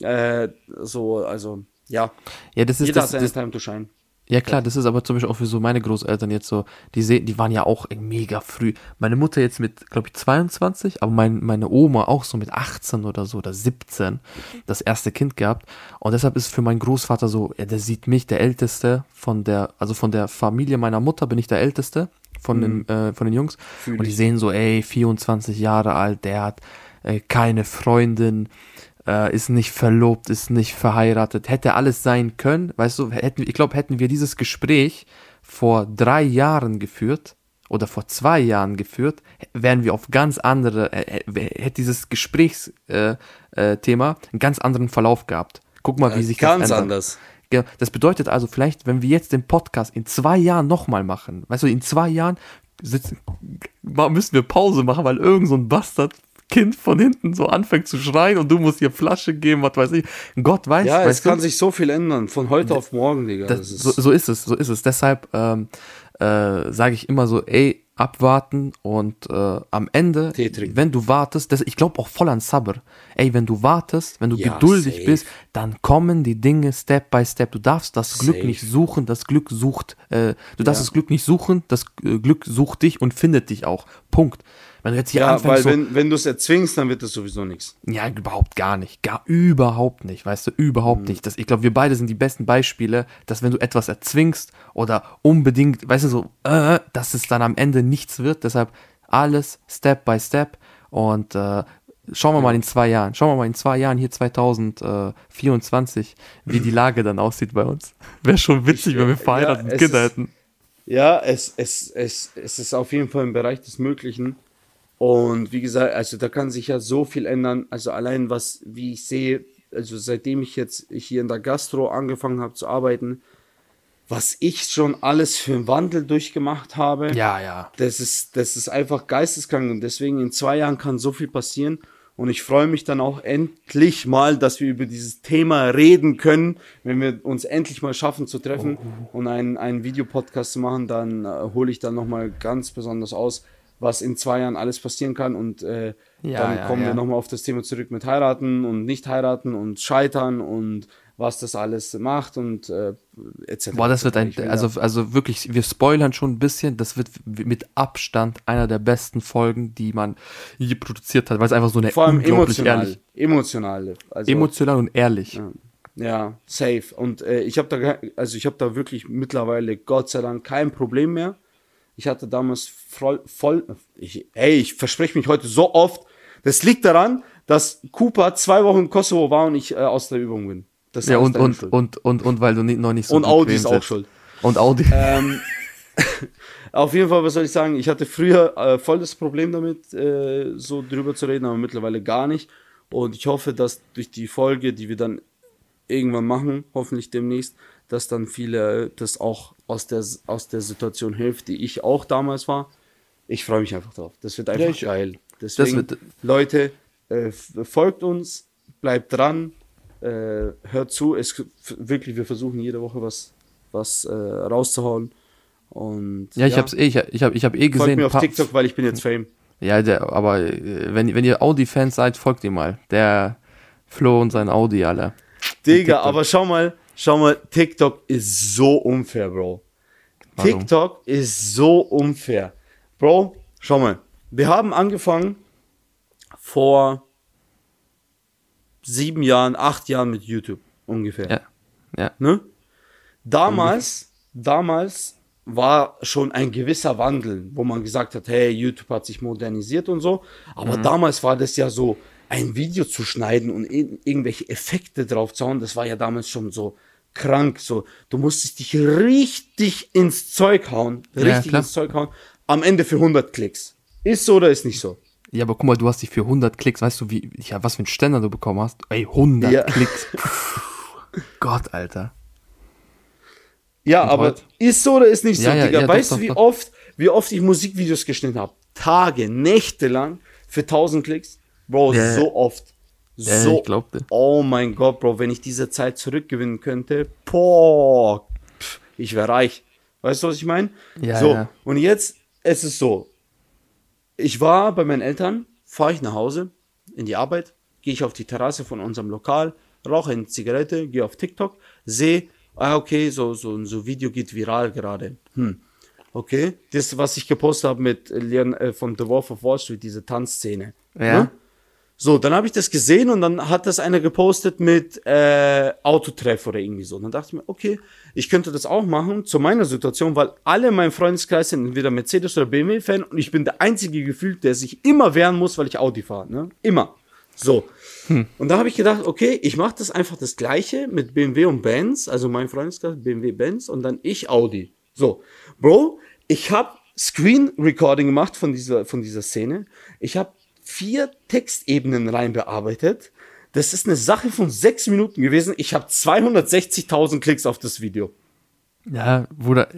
Äh, 0.00 0.48
so, 0.82 1.24
also, 1.24 1.64
ja. 1.88 2.12
Ja, 2.54 2.64
das 2.64 2.80
ist 2.80 2.88
Jeder 2.88 3.00
das, 3.00 3.10
seine 3.10 3.30
Time 3.30 3.50
to 3.50 3.58
shine. 3.58 3.88
Ja 4.26 4.40
klar, 4.40 4.62
das 4.62 4.74
ist 4.74 4.86
aber 4.86 5.04
zum 5.04 5.16
Beispiel 5.16 5.30
auch 5.30 5.36
für 5.36 5.44
so 5.44 5.60
meine 5.60 5.82
Großeltern 5.82 6.30
jetzt 6.30 6.48
so, 6.48 6.64
die 6.94 7.02
sehen, 7.02 7.26
die 7.26 7.36
waren 7.36 7.52
ja 7.52 7.66
auch 7.66 7.86
mega 7.94 8.40
früh. 8.40 8.72
Meine 8.98 9.16
Mutter 9.16 9.42
jetzt 9.42 9.60
mit, 9.60 9.90
glaube 9.90 10.08
ich, 10.08 10.14
22, 10.14 11.02
aber 11.02 11.12
mein, 11.12 11.44
meine 11.44 11.68
Oma 11.68 12.04
auch 12.04 12.24
so 12.24 12.38
mit 12.38 12.50
18 12.50 13.04
oder 13.04 13.26
so 13.26 13.38
oder 13.38 13.52
17 13.52 14.20
das 14.64 14.80
erste 14.80 15.12
Kind 15.12 15.36
gehabt. 15.36 15.66
Und 16.00 16.12
deshalb 16.12 16.36
ist 16.36 16.48
für 16.54 16.62
meinen 16.62 16.78
Großvater 16.78 17.28
so, 17.28 17.52
ja, 17.58 17.66
der 17.66 17.78
sieht 17.78 18.06
mich, 18.06 18.26
der 18.26 18.40
Älteste 18.40 19.04
von 19.12 19.44
der, 19.44 19.74
also 19.78 19.92
von 19.92 20.10
der 20.10 20.26
Familie 20.28 20.78
meiner 20.78 21.00
Mutter 21.00 21.26
bin 21.26 21.38
ich 21.38 21.46
der 21.46 21.60
Älteste 21.60 22.08
von, 22.44 22.58
mhm. 22.58 22.86
den, 22.86 22.88
äh, 22.88 23.12
von 23.14 23.26
den 23.26 23.34
Jungs. 23.34 23.56
Fühl 23.80 23.98
und 23.98 24.06
die 24.06 24.12
sehen 24.12 24.38
so, 24.38 24.50
ey, 24.50 24.82
24 24.82 25.58
Jahre 25.58 25.94
alt, 25.94 26.24
der 26.24 26.42
hat 26.42 26.60
äh, 27.02 27.20
keine 27.20 27.64
Freundin, 27.64 28.48
äh, 29.06 29.34
ist 29.34 29.48
nicht 29.48 29.72
verlobt, 29.72 30.30
ist 30.30 30.50
nicht 30.50 30.74
verheiratet. 30.74 31.48
Hätte 31.48 31.74
alles 31.74 32.02
sein 32.02 32.36
können, 32.36 32.72
weißt 32.76 32.98
du, 32.98 33.10
hätten, 33.10 33.42
ich 33.42 33.54
glaube, 33.54 33.76
hätten 33.76 33.98
wir 33.98 34.08
dieses 34.08 34.36
Gespräch 34.36 35.06
vor 35.42 35.86
drei 35.86 36.22
Jahren 36.22 36.78
geführt 36.78 37.36
oder 37.68 37.86
vor 37.86 38.06
zwei 38.08 38.40
Jahren 38.40 38.76
geführt, 38.76 39.22
wären 39.52 39.84
wir 39.84 39.94
auf 39.94 40.08
ganz 40.10 40.38
andere, 40.38 40.92
äh, 40.92 41.20
äh 41.20 41.62
hätte 41.62 41.74
dieses 41.74 42.08
Gesprächsthema 42.08 43.18
äh, 43.56 43.76
einen 43.86 44.38
ganz 44.38 44.58
anderen 44.58 44.88
Verlauf 44.88 45.26
gehabt. 45.26 45.60
Guck 45.82 46.00
mal, 46.00 46.16
wie 46.16 46.22
sich 46.22 46.38
das 46.38 46.58
Ganz 46.58 46.70
anders. 46.70 47.18
Das 47.78 47.90
bedeutet 47.90 48.28
also 48.28 48.46
vielleicht, 48.46 48.86
wenn 48.86 49.02
wir 49.02 49.08
jetzt 49.08 49.32
den 49.32 49.46
Podcast 49.46 49.94
in 49.94 50.06
zwei 50.06 50.36
Jahren 50.36 50.66
nochmal 50.66 51.04
machen, 51.04 51.44
weißt 51.48 51.62
du, 51.62 51.66
in 51.68 51.80
zwei 51.80 52.08
Jahren 52.08 52.36
sitzen, 52.82 53.18
müssen 53.82 54.32
wir 54.32 54.42
Pause 54.42 54.82
machen, 54.82 55.04
weil 55.04 55.18
irgend 55.18 55.48
so 55.48 55.54
ein 55.54 55.68
Bastard 55.68 56.14
Kind 56.50 56.76
von 56.76 56.98
hinten 56.98 57.34
so 57.34 57.46
anfängt 57.46 57.88
zu 57.88 57.98
schreien 57.98 58.38
und 58.38 58.50
du 58.50 58.58
musst 58.58 58.80
ihr 58.80 58.90
Flasche 58.90 59.34
geben, 59.34 59.62
was 59.62 59.76
weiß 59.76 59.92
ich. 59.92 60.04
Gott 60.42 60.68
weiß. 60.68 60.86
Ja, 60.86 61.02
es 61.04 61.22
kann 61.22 61.36
du? 61.36 61.42
sich 61.42 61.56
so 61.56 61.70
viel 61.70 61.90
ändern, 61.90 62.28
von 62.28 62.50
heute 62.50 62.74
auf 62.74 62.92
morgen, 62.92 63.26
Digga. 63.26 63.46
Das, 63.46 63.60
ist 63.60 63.78
so, 63.80 63.90
so, 63.90 64.10
ist 64.10 64.28
es, 64.28 64.44
so 64.44 64.54
ist 64.54 64.68
es. 64.68 64.82
Deshalb 64.82 65.26
ähm, 65.32 65.68
äh, 66.20 66.70
sage 66.70 66.94
ich 66.94 67.08
immer 67.08 67.26
so, 67.26 67.44
ey, 67.46 67.83
abwarten 67.96 68.72
und 68.82 69.30
äh, 69.30 69.60
am 69.70 69.88
Ende, 69.92 70.32
wenn 70.74 70.90
du 70.90 71.06
wartest, 71.06 71.52
das, 71.52 71.60
ich 71.60 71.76
glaube 71.76 72.00
auch 72.00 72.08
voll 72.08 72.28
an 72.28 72.40
Sabr. 72.40 72.82
Ey, 73.14 73.32
wenn 73.32 73.46
du 73.46 73.62
wartest, 73.62 74.20
wenn 74.20 74.30
du 74.30 74.36
ja, 74.36 74.54
geduldig 74.54 74.94
safe. 74.94 75.06
bist, 75.06 75.26
dann 75.52 75.80
kommen 75.80 76.24
die 76.24 76.40
Dinge 76.40 76.72
Step 76.72 77.10
by 77.10 77.24
Step. 77.24 77.52
Du 77.52 77.60
darfst 77.60 77.96
das 77.96 78.10
safe. 78.10 78.24
Glück 78.24 78.44
nicht 78.44 78.62
suchen, 78.62 79.06
das 79.06 79.26
Glück 79.26 79.48
sucht, 79.50 79.96
äh, 80.10 80.34
du 80.56 80.64
darfst 80.64 80.80
ja. 80.80 80.86
das 80.86 80.92
Glück 80.92 81.10
nicht 81.10 81.22
suchen, 81.22 81.62
das 81.68 81.84
äh, 82.02 82.18
Glück 82.18 82.44
sucht 82.46 82.82
dich 82.82 83.00
und 83.00 83.14
findet 83.14 83.50
dich 83.50 83.64
auch. 83.64 83.86
Punkt. 84.10 84.42
Wenn 84.84 84.92
du 84.92 84.98
jetzt 84.98 85.12
hier 85.12 85.22
ja, 85.22 85.32
anfängst, 85.32 85.64
weil 85.64 85.78
so, 85.78 85.94
wenn, 85.94 86.10
du 86.10 86.14
es 86.14 86.26
erzwingst, 86.26 86.76
dann 86.76 86.90
wird 86.90 87.02
das 87.02 87.12
sowieso 87.12 87.46
nichts. 87.46 87.74
Ja, 87.86 88.06
überhaupt 88.06 88.54
gar 88.54 88.76
nicht. 88.76 89.02
Gar 89.02 89.22
überhaupt 89.24 90.04
nicht, 90.04 90.26
weißt 90.26 90.46
du, 90.46 90.50
überhaupt 90.58 91.00
mhm. 91.00 91.08
nicht. 91.08 91.24
Das, 91.24 91.38
ich 91.38 91.46
glaube, 91.46 91.62
wir 91.62 91.72
beide 91.72 91.96
sind 91.96 92.08
die 92.08 92.14
besten 92.14 92.44
Beispiele, 92.44 93.06
dass 93.24 93.42
wenn 93.42 93.50
du 93.50 93.58
etwas 93.58 93.88
erzwingst 93.88 94.52
oder 94.74 95.18
unbedingt, 95.22 95.88
weißt 95.88 96.04
du, 96.04 96.08
so, 96.08 96.30
äh, 96.42 96.80
dass 96.92 97.14
es 97.14 97.22
dann 97.22 97.40
am 97.40 97.56
Ende 97.56 97.82
nichts 97.82 98.18
wird. 98.18 98.44
Deshalb 98.44 98.72
alles 99.08 99.58
Step 99.66 100.04
by 100.04 100.20
Step 100.20 100.58
und 100.90 101.34
äh, 101.34 101.64
Schauen 102.12 102.34
wir 102.34 102.42
mal 102.42 102.54
in 102.54 102.62
zwei 102.62 102.88
Jahren. 102.88 103.14
Schauen 103.14 103.30
wir 103.30 103.36
mal 103.36 103.46
in 103.46 103.54
zwei 103.54 103.78
Jahren 103.78 103.96
hier 103.96 104.10
2024, 104.10 106.16
wie 106.44 106.60
die 106.60 106.70
Lage 106.70 107.02
dann 107.02 107.18
aussieht 107.18 107.54
bei 107.54 107.64
uns. 107.64 107.94
Wäre 108.22 108.36
schon 108.36 108.66
witzig, 108.66 108.98
wenn 108.98 109.08
wir 109.08 109.16
verheiratet 109.16 109.72
ja, 109.72 109.78
Kinder 109.78 110.02
hätten. 110.02 110.28
Ja, 110.84 111.18
es, 111.20 111.54
es, 111.56 111.90
es, 111.90 112.32
es 112.34 112.58
ist 112.58 112.74
auf 112.74 112.92
jeden 112.92 113.08
Fall 113.08 113.24
im 113.24 113.32
Bereich 113.32 113.62
des 113.62 113.78
Möglichen. 113.78 114.36
Und 115.04 115.52
wie 115.52 115.60
gesagt, 115.60 115.92
also 115.92 116.16
da 116.16 116.30
kann 116.30 116.50
sich 116.50 116.68
ja 116.68 116.80
so 116.80 117.04
viel 117.04 117.26
ändern. 117.26 117.66
Also 117.68 117.90
allein 117.90 118.30
was, 118.30 118.62
wie 118.64 118.94
ich 118.94 119.06
sehe, 119.06 119.44
also 119.70 119.98
seitdem 119.98 120.40
ich 120.40 120.56
jetzt 120.56 120.86
hier 120.90 121.20
in 121.20 121.28
der 121.28 121.40
Gastro 121.40 121.88
angefangen 121.88 122.40
habe 122.40 122.54
zu 122.54 122.66
arbeiten, 122.66 123.20
was 124.08 124.34
ich 124.40 124.62
schon 124.62 125.02
alles 125.02 125.36
für 125.36 125.56
einen 125.56 125.68
Wandel 125.68 126.06
durchgemacht 126.06 126.78
habe. 126.78 127.12
Ja, 127.12 127.38
ja. 127.38 127.70
Das 127.76 128.00
ist, 128.00 128.34
das 128.38 128.56
ist 128.56 128.70
einfach 128.70 129.06
geisteskrank 129.06 129.70
und 129.70 129.82
deswegen 129.82 130.20
in 130.20 130.32
zwei 130.32 130.56
Jahren 130.56 130.78
kann 130.78 130.98
so 130.98 131.12
viel 131.12 131.28
passieren. 131.28 131.80
Und 132.16 132.30
ich 132.30 132.42
freue 132.42 132.66
mich 132.66 132.84
dann 132.84 133.02
auch 133.02 133.22
endlich 133.22 134.06
mal, 134.06 134.38
dass 134.38 134.58
wir 134.60 134.70
über 134.70 134.86
dieses 134.86 135.20
Thema 135.20 135.66
reden 135.66 136.16
können. 136.16 136.56
Wenn 136.82 136.98
wir 137.02 137.20
uns 137.24 137.44
endlich 137.44 137.82
mal 137.82 137.92
schaffen 137.92 138.26
zu 138.26 138.38
treffen 138.38 138.78
oh. 139.12 139.18
und 139.18 139.26
einen, 139.26 139.58
einen 139.58 139.84
Videopodcast 139.84 140.54
zu 140.54 140.60
machen, 140.60 140.86
dann 140.86 141.26
äh, 141.26 141.50
hole 141.52 141.70
ich 141.70 141.78
dann 141.78 141.94
nochmal 141.94 142.30
ganz 142.30 142.70
besonders 142.70 143.12
aus, 143.12 143.44
was 143.84 144.02
in 144.02 144.16
zwei 144.16 144.40
Jahren 144.40 144.56
alles 144.56 144.80
passieren 144.80 145.14
kann. 145.14 145.36
Und 145.36 145.62
äh, 145.62 145.94
ja, 146.22 146.40
dann 146.40 146.56
ja, 146.56 146.66
kommen 146.66 146.82
ja. 146.82 146.88
wir 146.88 146.94
nochmal 146.94 147.16
auf 147.16 147.28
das 147.28 147.42
Thema 147.42 147.62
zurück 147.62 147.90
mit 147.90 148.04
heiraten 148.04 148.64
und 148.64 148.84
nicht 148.84 149.06
heiraten 149.06 149.54
und 149.54 149.78
scheitern 149.78 150.40
und 150.40 150.88
was 151.16 151.38
das 151.38 151.54
alles 151.54 151.94
macht 151.94 152.36
und 152.36 152.68
äh, 152.70 152.94
etc. 153.46 153.70
Boah, 153.76 153.86
das 153.86 154.04
wird 154.04 154.16
ein, 154.16 154.34
also, 154.48 154.80
also 154.80 155.14
wirklich, 155.14 155.54
wir 155.54 155.62
spoilern 155.62 156.12
schon 156.12 156.32
ein 156.32 156.38
bisschen, 156.40 156.76
das 156.76 156.96
wird 156.96 157.08
mit 157.24 157.68
Abstand 157.76 158.38
einer 158.46 158.66
der 158.66 158.80
besten 158.80 159.20
Folgen, 159.20 159.76
die 159.76 159.92
man 159.92 160.16
je 160.58 160.74
produziert 160.74 161.30
hat, 161.30 161.38
weil 161.38 161.46
es 161.46 161.52
einfach 161.52 161.68
so 161.68 161.78
eine 161.78 161.92
Vor 161.92 162.06
allem 162.06 162.20
emotional, 162.20 162.80
ehrlich, 162.80 163.00
emotional, 163.14 163.94
also, 164.10 164.32
emotional 164.32 164.76
und 164.76 164.90
ehrlich. 164.92 165.34
Ja. 165.34 165.52
Ja, 165.96 166.40
safe. 166.44 166.82
Und 166.96 167.22
äh, 167.22 167.42
ich 167.42 167.56
habe 167.56 167.68
da, 167.68 168.08
also 168.16 168.36
ich 168.36 168.46
habe 168.46 168.56
da 168.58 168.74
wirklich 168.74 169.08
mittlerweile 169.08 169.76
Gott 169.76 170.10
sei 170.10 170.22
Dank 170.22 170.42
kein 170.42 170.72
Problem 170.72 171.12
mehr. 171.12 171.36
Ich 171.96 172.08
hatte 172.08 172.26
damals 172.26 172.66
voll, 172.66 173.20
voll 173.26 173.64
ich, 173.96 174.26
ey, 174.34 174.54
ich 174.54 174.74
verspreche 174.74 175.16
mich 175.16 175.28
heute 175.28 175.46
so 175.46 175.74
oft. 175.74 176.02
Das 176.42 176.62
liegt 176.62 176.84
daran, 176.84 177.22
dass 177.46 177.80
Cooper 177.92 178.34
zwei 178.34 178.64
Wochen 178.64 178.80
in 178.80 178.90
Kosovo 178.90 179.30
war 179.30 179.46
und 179.46 179.54
ich 179.54 179.72
äh, 179.72 179.76
aus 179.76 180.08
der 180.08 180.18
Übung 180.18 180.48
bin. 180.48 180.66
Das 180.92 181.06
ja, 181.06 181.18
und, 181.18 181.36
und, 181.36 181.62
und, 181.64 181.96
und, 181.98 182.22
und, 182.22 182.40
weil 182.40 182.54
du 182.54 182.62
nicht, 182.62 182.78
noch 182.78 182.92
nicht 182.92 183.08
so 183.08 183.16
Und 183.16 183.24
Audi 183.24 183.54
ist 183.54 183.66
auch 183.66 183.82
schuld. 183.82 184.06
Und 184.42 184.58
Audi. 184.58 184.84
Ähm, 184.92 185.40
auf 186.72 186.92
jeden 186.94 187.08
Fall, 187.08 187.22
was 187.22 187.34
soll 187.34 187.44
ich 187.44 187.52
sagen? 187.52 187.76
Ich 187.76 187.88
hatte 187.88 188.06
früher 188.06 188.56
äh, 188.56 188.78
voll 188.78 188.98
das 188.98 189.14
Problem 189.14 189.52
damit, 189.52 189.92
äh, 189.94 190.52
so 190.56 190.84
drüber 190.88 191.14
zu 191.14 191.26
reden, 191.26 191.44
aber 191.44 191.56
mittlerweile 191.56 192.02
gar 192.02 192.26
nicht. 192.26 192.50
Und 192.90 193.14
ich 193.14 193.26
hoffe, 193.26 193.54
dass 193.54 193.80
durch 193.94 194.10
die 194.10 194.26
Folge, 194.26 194.72
die 194.72 194.88
wir 194.88 194.96
dann 194.96 195.20
irgendwann 195.88 196.26
machen, 196.26 196.64
hoffentlich 196.74 197.10
demnächst, 197.10 197.56
dass 197.88 198.08
dann 198.08 198.26
viele 198.26 198.90
das 198.96 199.20
auch 199.20 199.54
aus 199.66 199.86
der, 199.86 200.04
aus 200.26 200.48
der 200.48 200.60
Situation 200.60 201.14
hilft, 201.14 201.48
die 201.48 201.64
ich 201.64 201.84
auch 201.84 202.04
damals 202.04 202.48
war. 202.48 202.70
Ich 203.28 203.44
freue 203.44 203.60
mich 203.60 203.74
einfach 203.74 203.94
drauf. 203.94 204.12
Das 204.20 204.36
wird 204.38 204.50
einfach 204.50 204.74
ja, 204.76 204.88
geil. 204.88 205.18
Deswegen, 205.40 205.76
wird, 205.76 205.98
Leute, 206.22 206.72
äh, 207.08 207.30
folgt 207.32 208.02
uns, 208.02 208.46
bleibt 208.80 209.12
dran, 209.12 209.52
äh, 210.00 210.52
hört 210.62 210.90
zu. 210.90 211.14
Es, 211.14 211.42
wirklich, 211.76 212.16
wir 212.16 212.26
versuchen 212.26 212.60
jede 212.60 212.80
Woche 212.80 213.00
was, 213.00 213.32
was 213.72 214.04
äh, 214.04 214.12
rauszuhauen. 214.12 215.12
Und, 215.70 216.28
ja, 216.34 216.46
ich 216.46 216.52
ja. 216.52 216.58
hab's 216.58 216.72
eh, 216.72 216.84
ich, 216.84 216.96
ich 216.96 217.22
hab, 217.22 217.34
ich 217.34 217.44
hab 217.44 217.56
eh 217.56 217.68
gesehen. 217.68 217.78
Folgt 217.78 217.96
mir 217.96 218.06
auf 218.06 218.18
TikTok, 218.18 218.52
weil 218.52 218.66
ich 218.66 218.74
bin 218.74 218.84
jetzt 218.84 219.02
Fame. 219.02 219.26
Ja, 219.60 219.82
der, 219.82 220.12
aber 220.12 220.40
äh, 220.40 220.94
wenn, 220.94 221.14
wenn 221.14 221.24
ihr 221.24 221.42
Audi-Fans 221.42 221.94
seid, 221.94 222.16
folgt 222.16 222.44
ihr 222.44 222.50
mal. 222.50 222.78
Der 222.90 223.36
Flo 223.86 224.20
und 224.20 224.30
sein 224.30 224.48
Audi, 224.48 224.84
alle. 224.84 225.14
Digga, 225.66 226.00
aber 226.00 226.24
schau 226.24 226.44
mal, 226.44 226.74
schau 226.96 227.18
mal, 227.18 227.36
TikTok 227.50 228.02
ist 228.08 228.54
so 228.54 228.76
unfair, 228.76 229.30
Bro. 229.30 229.62
Warum? 230.36 230.50
TikTok 230.50 231.06
ist 231.06 231.54
so 231.54 231.80
unfair. 231.80 232.52
Bro, 232.98 233.36
schau 233.60 233.78
mal. 233.78 233.98
Wir 234.30 234.48
haben 234.48 234.72
angefangen 234.72 235.36
vor 236.38 237.06
sieben 238.82 239.22
Jahren, 239.22 239.56
acht 239.56 239.88
Jahren 239.88 240.10
mit 240.10 240.24
YouTube 240.24 240.60
ungefähr. 240.86 241.30
Ja. 241.30 241.40
ja. 241.96 242.10
Ne? 242.18 242.40
Damals, 243.24 244.12
damals 244.32 245.16
war 245.46 245.98
schon 246.02 246.32
ein 246.32 246.50
gewisser 246.50 246.98
Wandel, 246.98 247.48
wo 247.52 247.64
man 247.64 247.82
gesagt 247.82 248.14
hat, 248.14 248.28
hey, 248.28 248.50
YouTube 248.50 248.88
hat 248.90 249.06
sich 249.06 249.22
modernisiert 249.22 249.88
und 249.88 250.00
so. 250.00 250.22
Aber 250.54 250.78
mhm. 250.78 250.82
damals 250.82 251.22
war 251.22 251.36
das 251.36 251.56
ja 251.56 251.70
so, 251.70 251.96
ein 252.28 252.56
Video 252.56 252.84
zu 252.84 253.04
schneiden 253.04 253.50
und 253.50 253.64
irgendwelche 253.64 254.48
Effekte 254.48 255.06
drauf 255.06 255.32
zu 255.32 255.46
hauen, 255.46 255.60
das 255.60 255.76
war 255.76 255.86
ja 255.86 255.96
damals 255.96 256.28
schon 256.28 256.50
so 256.50 256.76
krank. 257.14 257.60
So, 257.60 257.84
du 258.08 258.18
musstest 258.18 258.58
dich 258.58 258.74
richtig 258.74 259.94
ins 259.94 260.32
Zeug 260.32 260.70
hauen, 260.70 261.02
richtig 261.16 261.52
ja, 261.52 261.58
ins 261.58 261.72
Zeug 261.72 261.92
hauen. 261.94 262.08
Am 262.46 262.62
Ende 262.62 262.84
für 262.84 262.96
100 262.96 263.32
Klicks. 263.32 263.76
Ist 264.02 264.26
so 264.26 264.36
oder 264.36 264.50
ist 264.50 264.64
nicht 264.64 264.80
so? 264.80 264.98
Ja, 265.30 265.44
aber 265.44 265.54
guck 265.54 265.64
mal, 265.64 265.76
du 265.76 265.88
hast 265.88 266.02
dich 266.02 266.10
für 266.10 266.20
100 266.20 266.58
Klicks, 266.58 266.80
weißt 266.80 267.00
du, 267.00 267.10
wie, 267.10 267.30
ja, 267.38 267.62
was 267.62 267.76
für 267.76 267.80
einen 267.80 267.86
Ständer 267.86 268.20
du 268.20 268.30
bekommen 268.30 268.60
hast? 268.60 268.82
Ey, 268.90 269.06
100 269.06 269.50
ja. 269.50 269.62
Klicks. 269.62 270.06
Gott, 271.40 271.72
Alter. 271.72 272.14
Ja, 273.84 274.04
Und 274.04 274.10
aber 274.10 274.24
heute? 274.26 274.42
ist 274.58 274.82
so 274.82 274.96
oder 274.96 275.06
ist 275.06 275.24
nicht 275.24 275.38
so, 275.38 275.48
ja, 275.48 275.56
ja, 275.56 275.66
Digga? 275.66 275.80
Ja, 275.80 275.88
weißt 275.88 276.12
du, 276.12 276.20
wie 276.20 276.28
doch. 276.28 276.36
oft, 276.36 276.72
wie 276.96 277.08
oft 277.08 277.32
ich 277.32 277.40
Musikvideos 277.40 278.04
geschnitten 278.04 278.38
habe? 278.38 278.52
Tage, 278.74 279.28
Nächte 279.28 279.88
lang 279.88 280.20
für 280.48 280.60
1000 280.60 281.04
Klicks? 281.04 281.38
Bro, 281.68 281.94
yeah. 281.94 282.14
so 282.14 282.34
oft. 282.34 282.74
So. 283.16 283.30
Ja, 283.30 283.56
ich 283.58 283.62
glaubte. 283.62 284.00
Oh 284.10 284.42
mein 284.42 284.74
Gott, 284.74 285.00
Bro, 285.00 285.18
wenn 285.18 285.30
ich 285.30 285.40
diese 285.40 285.70
Zeit 285.70 285.98
zurückgewinnen 285.98 286.60
könnte, 286.60 287.08
boah, 287.24 288.26
pff, 288.58 288.80
ich 288.98 289.14
wäre 289.14 289.28
reich. 289.28 289.62
Weißt 290.02 290.22
du, 290.22 290.28
was 290.28 290.36
ich 290.36 290.44
meine? 290.44 290.70
Ja, 291.00 291.18
so, 291.18 291.30
ja. 291.30 291.48
und 291.64 291.76
jetzt, 291.78 292.16
es 292.42 292.64
ist 292.64 292.78
so, 292.78 293.08
ich 294.16 294.40
war 294.40 294.74
bei 294.74 294.84
meinen 294.84 295.00
Eltern, 295.00 295.46
fahre 295.64 295.92
ich 295.92 296.02
nach 296.02 296.14
Hause 296.14 296.50
in 296.94 297.06
die 297.06 297.16
Arbeit, 297.16 297.54
gehe 297.82 297.92
ich 297.92 298.04
auf 298.04 298.12
die 298.12 298.24
Terrasse 298.24 298.64
von 298.64 298.80
unserem 298.80 299.08
Lokal, 299.08 299.54
rauche 299.88 300.12
eine 300.12 300.26
Zigarette, 300.26 300.88
gehe 300.88 301.04
auf 301.04 301.16
TikTok, 301.16 301.56
sehe, 301.84 302.28
ah, 302.56 302.76
okay, 302.76 303.10
so, 303.10 303.34
so, 303.34 303.64
so 303.64 303.86
Video 303.86 304.10
geht 304.10 304.34
viral 304.34 304.72
gerade. 304.72 305.16
Hm. 305.34 305.60
Okay, 306.12 306.54
das, 306.72 306.96
was 306.96 307.16
ich 307.16 307.26
gepostet 307.26 307.70
habe 307.70 307.82
mit 307.82 308.10
Leon 308.10 308.54
äh, 308.54 308.72
von 308.72 308.96
The 308.96 309.06
Wolf 309.08 309.30
of 309.30 309.42
Wall 309.42 309.58
Street, 309.58 309.82
diese 309.82 310.06
Tanzszene. 310.06 310.74
Ja. 310.96 311.24
Ne? 311.24 311.30
So, 312.04 312.18
dann 312.18 312.34
habe 312.34 312.46
ich 312.46 312.52
das 312.52 312.68
gesehen 312.68 313.08
und 313.08 313.22
dann 313.22 313.48
hat 313.48 313.64
das 313.64 313.80
einer 313.80 313.98
gepostet 313.98 314.60
mit 314.60 315.00
äh, 315.06 315.72
Autotreff 315.82 316.46
oder 316.46 316.58
irgendwie 316.58 316.84
so. 316.84 316.96
Und 316.96 317.04
dann 317.04 317.12
dachte 317.12 317.28
ich 317.28 317.32
mir, 317.32 317.44
okay, 317.46 317.80
ich 318.12 318.28
könnte 318.28 318.52
das 318.52 318.66
auch 318.66 318.84
machen 318.84 319.24
zu 319.24 319.38
meiner 319.38 319.64
Situation, 319.64 320.14
weil 320.14 320.32
alle 320.44 320.68
in 320.68 320.74
meinem 320.74 320.92
Freundeskreis 320.92 321.48
sind 321.48 321.64
entweder 321.64 321.90
Mercedes 321.90 322.36
oder 322.36 322.44
BMW-Fan 322.44 323.04
und 323.04 323.16
ich 323.16 323.30
bin 323.30 323.46
der 323.46 323.62
einzige 323.62 324.04
gefühlt, 324.04 324.44
der 324.44 324.54
sich 324.54 324.84
immer 324.84 325.14
wehren 325.14 325.36
muss, 325.36 325.56
weil 325.56 325.66
ich 325.66 325.78
Audi 325.78 326.02
fahre. 326.02 326.30
Ne? 326.30 326.50
Immer. 326.60 326.94
So. 327.36 327.64
Hm. 328.08 328.26
Und 328.36 328.48
da 328.48 328.58
habe 328.58 328.68
ich 328.68 328.74
gedacht, 328.74 329.06
okay, 329.06 329.40
ich 329.42 329.56
mache 329.56 329.76
das 329.78 329.90
einfach 329.90 330.18
das 330.18 330.36
gleiche 330.36 330.88
mit 330.88 331.14
BMW 331.14 331.46
und 331.46 331.62
Benz, 331.62 332.08
also 332.08 332.28
mein 332.28 332.50
Freundeskreis 332.50 332.96
BMW 332.98 333.32
Benz 333.32 333.70
und 333.70 333.82
dann 333.82 333.98
ich 334.02 334.28
Audi. 334.28 334.74
So, 334.92 335.22
Bro, 335.58 336.00
ich 336.28 336.50
habe 336.50 336.68
Screen 336.98 337.52
Recording 337.58 338.08
gemacht 338.08 338.36
von 338.36 338.52
dieser 338.52 338.84
von 338.84 339.00
dieser 339.00 339.22
Szene. 339.22 339.64
Ich 340.00 340.18
habe 340.18 340.34
vier 340.64 341.10
Textebenen 341.28 342.08
rein 342.08 342.32
bearbeitet. 342.32 343.12
Das 343.52 343.72
ist 343.72 343.86
eine 343.86 343.94
Sache 343.94 344.30
von 344.30 344.50
sechs 344.50 344.88
Minuten 344.88 345.22
gewesen. 345.22 345.54
Ich 345.56 345.74
habe 345.74 345.86
260.000 345.86 347.20
Klicks 347.20 347.46
auf 347.46 347.58
das 347.58 347.80
Video. 347.80 348.12
Ja, 348.90 349.26
Bruder, 349.34 349.68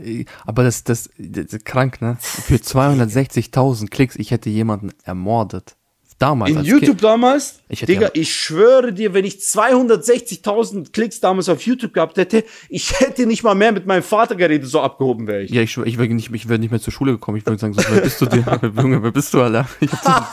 aber 0.47 0.65
das, 0.65 0.83
das, 0.83 1.11
das, 1.19 1.47
das 1.47 1.65
krank, 1.65 2.01
ne? 2.01 2.17
Für 2.21 2.55
260.000 2.57 3.89
Klicks, 3.91 4.17
ich 4.17 4.31
hätte 4.31 4.49
jemanden 4.49 4.93
ermordet. 5.05 5.77
Damals. 6.19 6.51
In 6.51 6.65
YouTube 6.65 6.87
kind. 6.87 7.03
damals? 7.03 7.61
Ich 7.69 7.81
Digga, 7.81 8.03
ja 8.03 8.11
ich 8.15 8.33
schwöre 8.33 8.93
dir, 8.93 9.13
wenn 9.13 9.27
ich 9.27 9.35
260.000 9.35 10.93
Klicks 10.93 11.21
damals 11.21 11.49
auf 11.51 11.61
YouTube 11.63 11.93
gehabt 11.93 12.17
hätte, 12.17 12.45
ich 12.71 13.01
hätte 13.01 13.27
nicht 13.27 13.43
mal 13.43 13.55
mehr 13.55 13.73
mit 13.73 13.87
meinem 13.87 14.03
Vater 14.03 14.35
geredet, 14.35 14.69
so 14.69 14.81
abgehoben 14.81 15.27
wäre 15.27 15.43
ich. 15.43 15.51
Ja, 15.51 15.61
ich, 15.61 15.77
ich 15.77 15.99
wäre 15.99 16.09
nicht, 16.09 16.33
ich 16.33 16.49
wär 16.49 16.57
nicht 16.59 16.71
mehr 16.71 16.81
zur 16.81 16.93
Schule 16.93 17.13
gekommen. 17.13 17.37
Ich 17.37 17.45
würde 17.45 17.59
sagen, 17.59 17.75
so, 17.75 17.83
wer 17.91 18.01
bist 18.01 18.21
du 18.21 18.27
dir? 18.27 18.45
Junge, 18.77 19.03
wer 19.03 19.11
bist 19.11 19.35
du, 19.35 19.43
Alter? 19.43 19.69
Ich 19.81 19.93
hab 19.93 20.33